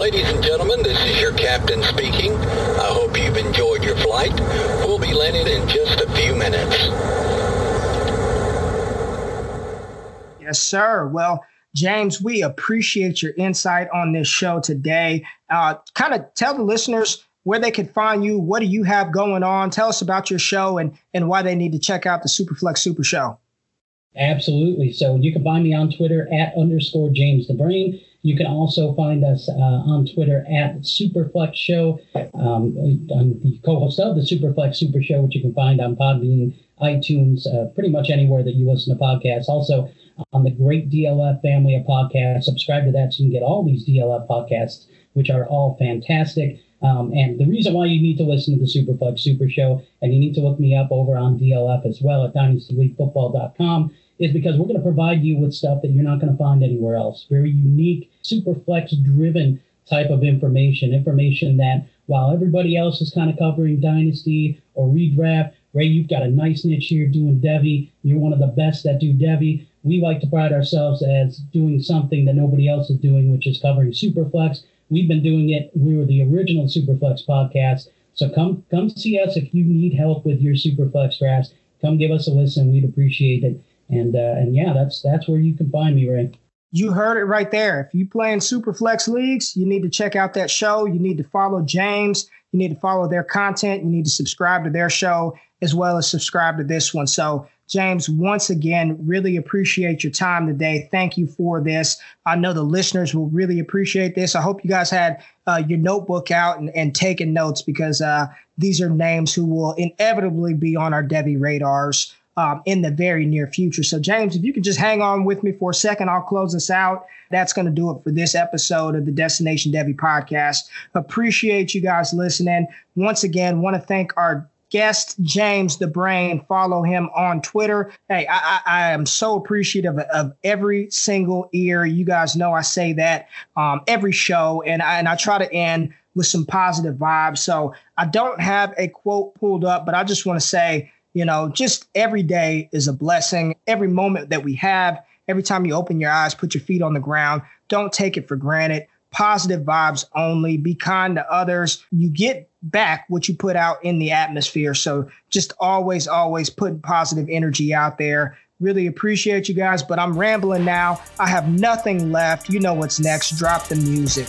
Ladies 0.00 0.28
and 0.30 0.42
gentlemen, 0.42 0.82
this 0.82 0.98
is 1.04 1.20
your 1.20 1.32
captain 1.34 1.82
speaking. 1.82 2.32
I 2.34 2.88
hope 2.88 3.16
you've 3.16 3.36
enjoyed 3.36 3.84
your 3.84 3.96
flight. 3.96 4.34
We'll 4.86 4.98
be 4.98 5.12
landing 5.12 5.46
in 5.46 5.68
just 5.68 6.00
a 6.00 6.10
few 6.12 6.34
minutes. 6.34 6.76
Yes, 10.40 10.60
sir. 10.60 11.08
Well, 11.08 11.44
James, 11.74 12.22
we 12.22 12.42
appreciate 12.42 13.20
your 13.20 13.32
insight 13.36 13.88
on 13.92 14.12
this 14.12 14.28
show 14.28 14.60
today. 14.60 15.26
Uh, 15.50 15.74
kind 15.94 16.14
of 16.14 16.32
tell 16.34 16.56
the 16.56 16.62
listeners 16.62 17.25
where 17.46 17.60
they 17.60 17.70
can 17.70 17.86
find 17.86 18.24
you. 18.24 18.40
What 18.40 18.58
do 18.58 18.66
you 18.66 18.82
have 18.82 19.12
going 19.12 19.44
on? 19.44 19.70
Tell 19.70 19.88
us 19.88 20.02
about 20.02 20.30
your 20.30 20.38
show 20.40 20.78
and, 20.78 20.98
and 21.14 21.28
why 21.28 21.42
they 21.42 21.54
need 21.54 21.70
to 21.72 21.78
check 21.78 22.04
out 22.04 22.24
the 22.24 22.28
Superflex 22.28 22.78
Super 22.78 23.04
Show. 23.04 23.38
Absolutely. 24.16 24.92
So 24.92 25.14
you 25.14 25.32
can 25.32 25.44
find 25.44 25.62
me 25.62 25.72
on 25.72 25.92
Twitter 25.92 26.28
at 26.34 26.58
underscore 26.58 27.08
James 27.10 27.46
the 27.46 27.54
Brain. 27.54 28.00
You 28.22 28.36
can 28.36 28.46
also 28.46 28.94
find 28.94 29.24
us 29.24 29.48
uh, 29.48 29.52
on 29.52 30.06
Twitter 30.12 30.44
at 30.50 30.80
Superflex 30.80 31.54
Show. 31.54 32.00
Um, 32.34 32.76
I'm 33.14 33.38
the 33.40 33.60
co-host 33.64 34.00
of 34.00 34.16
the 34.16 34.22
Superflex 34.22 34.74
Super 34.74 35.00
Show, 35.00 35.20
which 35.22 35.36
you 35.36 35.40
can 35.40 35.54
find 35.54 35.80
on 35.80 35.94
Podbean, 35.94 36.52
iTunes, 36.82 37.46
uh, 37.46 37.66
pretty 37.74 37.90
much 37.90 38.10
anywhere 38.10 38.42
that 38.42 38.56
you 38.56 38.68
listen 38.68 38.92
to 38.92 39.00
podcasts. 39.00 39.46
Also 39.46 39.88
on 40.32 40.42
the 40.42 40.50
great 40.50 40.90
DLF 40.90 41.40
family 41.42 41.76
of 41.76 41.84
podcasts. 41.84 42.42
Subscribe 42.42 42.86
to 42.86 42.90
that 42.90 43.12
so 43.12 43.22
you 43.22 43.30
can 43.30 43.38
get 43.38 43.44
all 43.44 43.64
these 43.64 43.86
DLF 43.86 44.26
podcasts, 44.26 44.86
which 45.12 45.30
are 45.30 45.46
all 45.46 45.76
fantastic. 45.78 46.60
Um, 46.82 47.12
and 47.12 47.38
the 47.38 47.46
reason 47.46 47.72
why 47.72 47.86
you 47.86 48.00
need 48.00 48.18
to 48.18 48.24
listen 48.24 48.54
to 48.54 48.60
the 48.60 48.66
Superflex 48.66 49.20
Super 49.20 49.48
Show, 49.48 49.82
and 50.02 50.12
you 50.12 50.20
need 50.20 50.34
to 50.34 50.40
look 50.40 50.60
me 50.60 50.76
up 50.76 50.88
over 50.90 51.16
on 51.16 51.38
DLF 51.38 51.86
as 51.86 52.00
well 52.02 52.24
at 52.24 52.34
dynastyleaguefootball.com, 52.34 53.94
is 54.18 54.32
because 54.32 54.56
we're 54.56 54.66
going 54.66 54.76
to 54.76 54.82
provide 54.82 55.22
you 55.22 55.38
with 55.38 55.54
stuff 55.54 55.82
that 55.82 55.88
you're 55.88 56.04
not 56.04 56.20
going 56.20 56.32
to 56.32 56.38
find 56.38 56.62
anywhere 56.62 56.96
else. 56.96 57.26
Very 57.30 57.50
unique, 57.50 58.10
Superflex 58.22 59.02
driven 59.04 59.60
type 59.88 60.10
of 60.10 60.22
information. 60.22 60.92
Information 60.92 61.56
that 61.58 61.86
while 62.06 62.32
everybody 62.32 62.76
else 62.76 63.00
is 63.00 63.12
kind 63.12 63.30
of 63.30 63.38
covering 63.38 63.80
Dynasty 63.80 64.60
or 64.74 64.88
redraft, 64.88 65.52
Ray, 65.74 65.84
you've 65.84 66.08
got 66.08 66.22
a 66.22 66.30
nice 66.30 66.64
niche 66.64 66.86
here 66.86 67.06
doing 67.06 67.40
Devy. 67.40 67.90
You're 68.02 68.18
one 68.18 68.32
of 68.32 68.38
the 68.38 68.46
best 68.46 68.84
that 68.84 68.98
do 68.98 69.12
Devy. 69.12 69.66
We 69.82 70.00
like 70.00 70.20
to 70.20 70.26
pride 70.26 70.52
ourselves 70.52 71.02
as 71.02 71.38
doing 71.52 71.82
something 71.82 72.24
that 72.24 72.34
nobody 72.34 72.68
else 72.68 72.88
is 72.88 72.98
doing, 72.98 73.30
which 73.30 73.46
is 73.46 73.60
covering 73.60 73.92
Superflex. 73.92 74.62
We've 74.90 75.08
been 75.08 75.22
doing 75.22 75.50
it. 75.50 75.70
We 75.74 75.96
were 75.96 76.04
the 76.04 76.22
original 76.22 76.66
Superflex 76.66 77.26
podcast. 77.26 77.88
So 78.14 78.30
come 78.30 78.64
come 78.70 78.88
see 78.88 79.20
us 79.20 79.36
if 79.36 79.52
you 79.52 79.64
need 79.64 79.94
help 79.94 80.24
with 80.24 80.40
your 80.40 80.54
Superflex 80.54 81.18
drafts. 81.18 81.52
Come 81.80 81.98
give 81.98 82.10
us 82.10 82.28
a 82.28 82.30
listen. 82.30 82.72
We'd 82.72 82.84
appreciate 82.84 83.44
it. 83.44 83.60
And 83.88 84.16
uh, 84.16 84.34
and 84.38 84.54
yeah, 84.54 84.72
that's 84.72 85.02
that's 85.02 85.28
where 85.28 85.38
you 85.38 85.54
can 85.54 85.70
find 85.70 85.94
me, 85.96 86.08
Ray. 86.08 86.32
You 86.72 86.92
heard 86.92 87.18
it 87.18 87.24
right 87.24 87.50
there. 87.50 87.80
If 87.80 87.94
you 87.94 88.08
play 88.08 88.32
in 88.32 88.40
Superflex 88.40 89.08
leagues, 89.08 89.56
you 89.56 89.66
need 89.66 89.82
to 89.82 89.88
check 89.88 90.16
out 90.16 90.34
that 90.34 90.50
show. 90.50 90.86
You 90.86 90.98
need 90.98 91.18
to 91.18 91.24
follow 91.24 91.62
James. 91.62 92.28
You 92.52 92.58
need 92.58 92.74
to 92.74 92.80
follow 92.80 93.08
their 93.08 93.22
content. 93.22 93.84
You 93.84 93.90
need 93.90 94.04
to 94.04 94.10
subscribe 94.10 94.64
to 94.64 94.70
their 94.70 94.90
show 94.90 95.38
as 95.62 95.74
well 95.74 95.96
as 95.96 96.08
subscribe 96.10 96.58
to 96.58 96.64
this 96.64 96.92
one. 96.92 97.06
So, 97.06 97.48
James, 97.68 98.08
once 98.08 98.48
again, 98.48 98.96
really 99.06 99.36
appreciate 99.36 100.04
your 100.04 100.12
time 100.12 100.46
today. 100.46 100.88
Thank 100.90 101.16
you 101.16 101.26
for 101.26 101.60
this. 101.60 101.98
I 102.24 102.36
know 102.36 102.52
the 102.52 102.62
listeners 102.62 103.14
will 103.14 103.28
really 103.28 103.58
appreciate 103.58 104.14
this. 104.14 104.34
I 104.34 104.42
hope 104.42 104.62
you 104.62 104.70
guys 104.70 104.90
had 104.90 105.22
uh, 105.46 105.62
your 105.66 105.78
notebook 105.78 106.30
out 106.30 106.58
and, 106.58 106.70
and 106.76 106.94
taking 106.94 107.32
notes 107.32 107.62
because 107.62 108.00
uh, 108.00 108.26
these 108.56 108.80
are 108.80 108.88
names 108.88 109.34
who 109.34 109.44
will 109.44 109.72
inevitably 109.72 110.54
be 110.54 110.76
on 110.76 110.94
our 110.94 111.02
Devy 111.02 111.40
radars 111.40 112.14
um, 112.36 112.62
in 112.66 112.82
the 112.82 112.90
very 112.90 113.24
near 113.24 113.46
future. 113.46 113.82
So, 113.82 113.98
James, 113.98 114.36
if 114.36 114.44
you 114.44 114.52
could 114.52 114.64
just 114.64 114.78
hang 114.78 115.00
on 115.00 115.24
with 115.24 115.42
me 115.42 115.52
for 115.52 115.70
a 115.70 115.74
second, 115.74 116.10
I'll 116.10 116.20
close 116.20 116.52
this 116.52 116.70
out. 116.70 117.06
That's 117.30 117.52
going 117.52 117.66
to 117.66 117.72
do 117.72 117.90
it 117.90 118.02
for 118.04 118.12
this 118.12 118.34
episode 118.34 118.94
of 118.94 119.06
the 119.06 119.12
Destination 119.12 119.72
Devy 119.72 119.96
podcast. 119.96 120.58
Appreciate 120.94 121.74
you 121.74 121.80
guys 121.80 122.12
listening. 122.12 122.66
Once 122.94 123.24
again, 123.24 123.62
want 123.62 123.74
to 123.74 123.80
thank 123.80 124.16
our 124.16 124.48
guest 124.70 125.16
James 125.22 125.78
the 125.78 125.86
Brain. 125.86 126.44
Follow 126.48 126.82
him 126.82 127.08
on 127.14 127.40
Twitter. 127.42 127.92
Hey, 128.08 128.26
I, 128.26 128.36
I, 128.36 128.60
I 128.66 128.92
am 128.92 129.06
so 129.06 129.36
appreciative 129.36 129.98
of, 129.98 130.06
of, 130.12 130.32
every 130.44 130.90
single 130.90 131.48
ear. 131.52 131.84
You 131.84 132.04
guys 132.04 132.36
know 132.36 132.52
I 132.52 132.62
say 132.62 132.92
that 132.94 133.28
um, 133.56 133.80
every 133.86 134.12
show, 134.12 134.62
and 134.62 134.82
I, 134.82 134.98
and 134.98 135.08
I 135.08 135.16
try 135.16 135.38
to 135.38 135.52
end 135.52 135.94
with 136.14 136.26
some 136.26 136.46
positive 136.46 136.96
vibes. 136.96 137.38
So 137.38 137.74
I 137.96 138.06
don't 138.06 138.40
have 138.40 138.74
a 138.78 138.88
quote 138.88 139.34
pulled 139.34 139.64
up, 139.64 139.86
but 139.86 139.94
I 139.94 140.04
just 140.04 140.26
want 140.26 140.40
to 140.40 140.46
say 140.46 140.90
you 141.16 141.24
know, 141.24 141.48
just 141.48 141.88
every 141.94 142.22
day 142.22 142.68
is 142.72 142.88
a 142.88 142.92
blessing. 142.92 143.56
Every 143.66 143.88
moment 143.88 144.28
that 144.28 144.44
we 144.44 144.54
have, 144.56 145.02
every 145.28 145.42
time 145.42 145.64
you 145.64 145.72
open 145.72 145.98
your 145.98 146.10
eyes, 146.10 146.34
put 146.34 146.52
your 146.52 146.60
feet 146.60 146.82
on 146.82 146.92
the 146.92 147.00
ground, 147.00 147.40
don't 147.68 147.90
take 147.90 148.18
it 148.18 148.28
for 148.28 148.36
granted. 148.36 148.86
Positive 149.16 149.62
vibes 149.62 150.04
only. 150.14 150.58
Be 150.58 150.74
kind 150.74 151.14
to 151.16 151.32
others. 151.32 151.82
You 151.90 152.10
get 152.10 152.50
back 152.60 153.06
what 153.08 153.28
you 153.28 153.34
put 153.34 153.56
out 153.56 153.82
in 153.82 153.98
the 153.98 154.12
atmosphere. 154.12 154.74
So 154.74 155.08
just 155.30 155.54
always, 155.58 156.06
always 156.06 156.50
put 156.50 156.82
positive 156.82 157.26
energy 157.30 157.72
out 157.72 157.96
there. 157.96 158.36
Really 158.60 158.86
appreciate 158.86 159.48
you 159.48 159.54
guys, 159.54 159.82
but 159.82 159.98
I'm 159.98 160.18
rambling 160.18 160.66
now. 160.66 161.00
I 161.18 161.28
have 161.28 161.48
nothing 161.48 162.12
left. 162.12 162.50
You 162.50 162.60
know 162.60 162.74
what's 162.74 163.00
next. 163.00 163.38
Drop 163.38 163.66
the 163.68 163.76
music. 163.76 164.28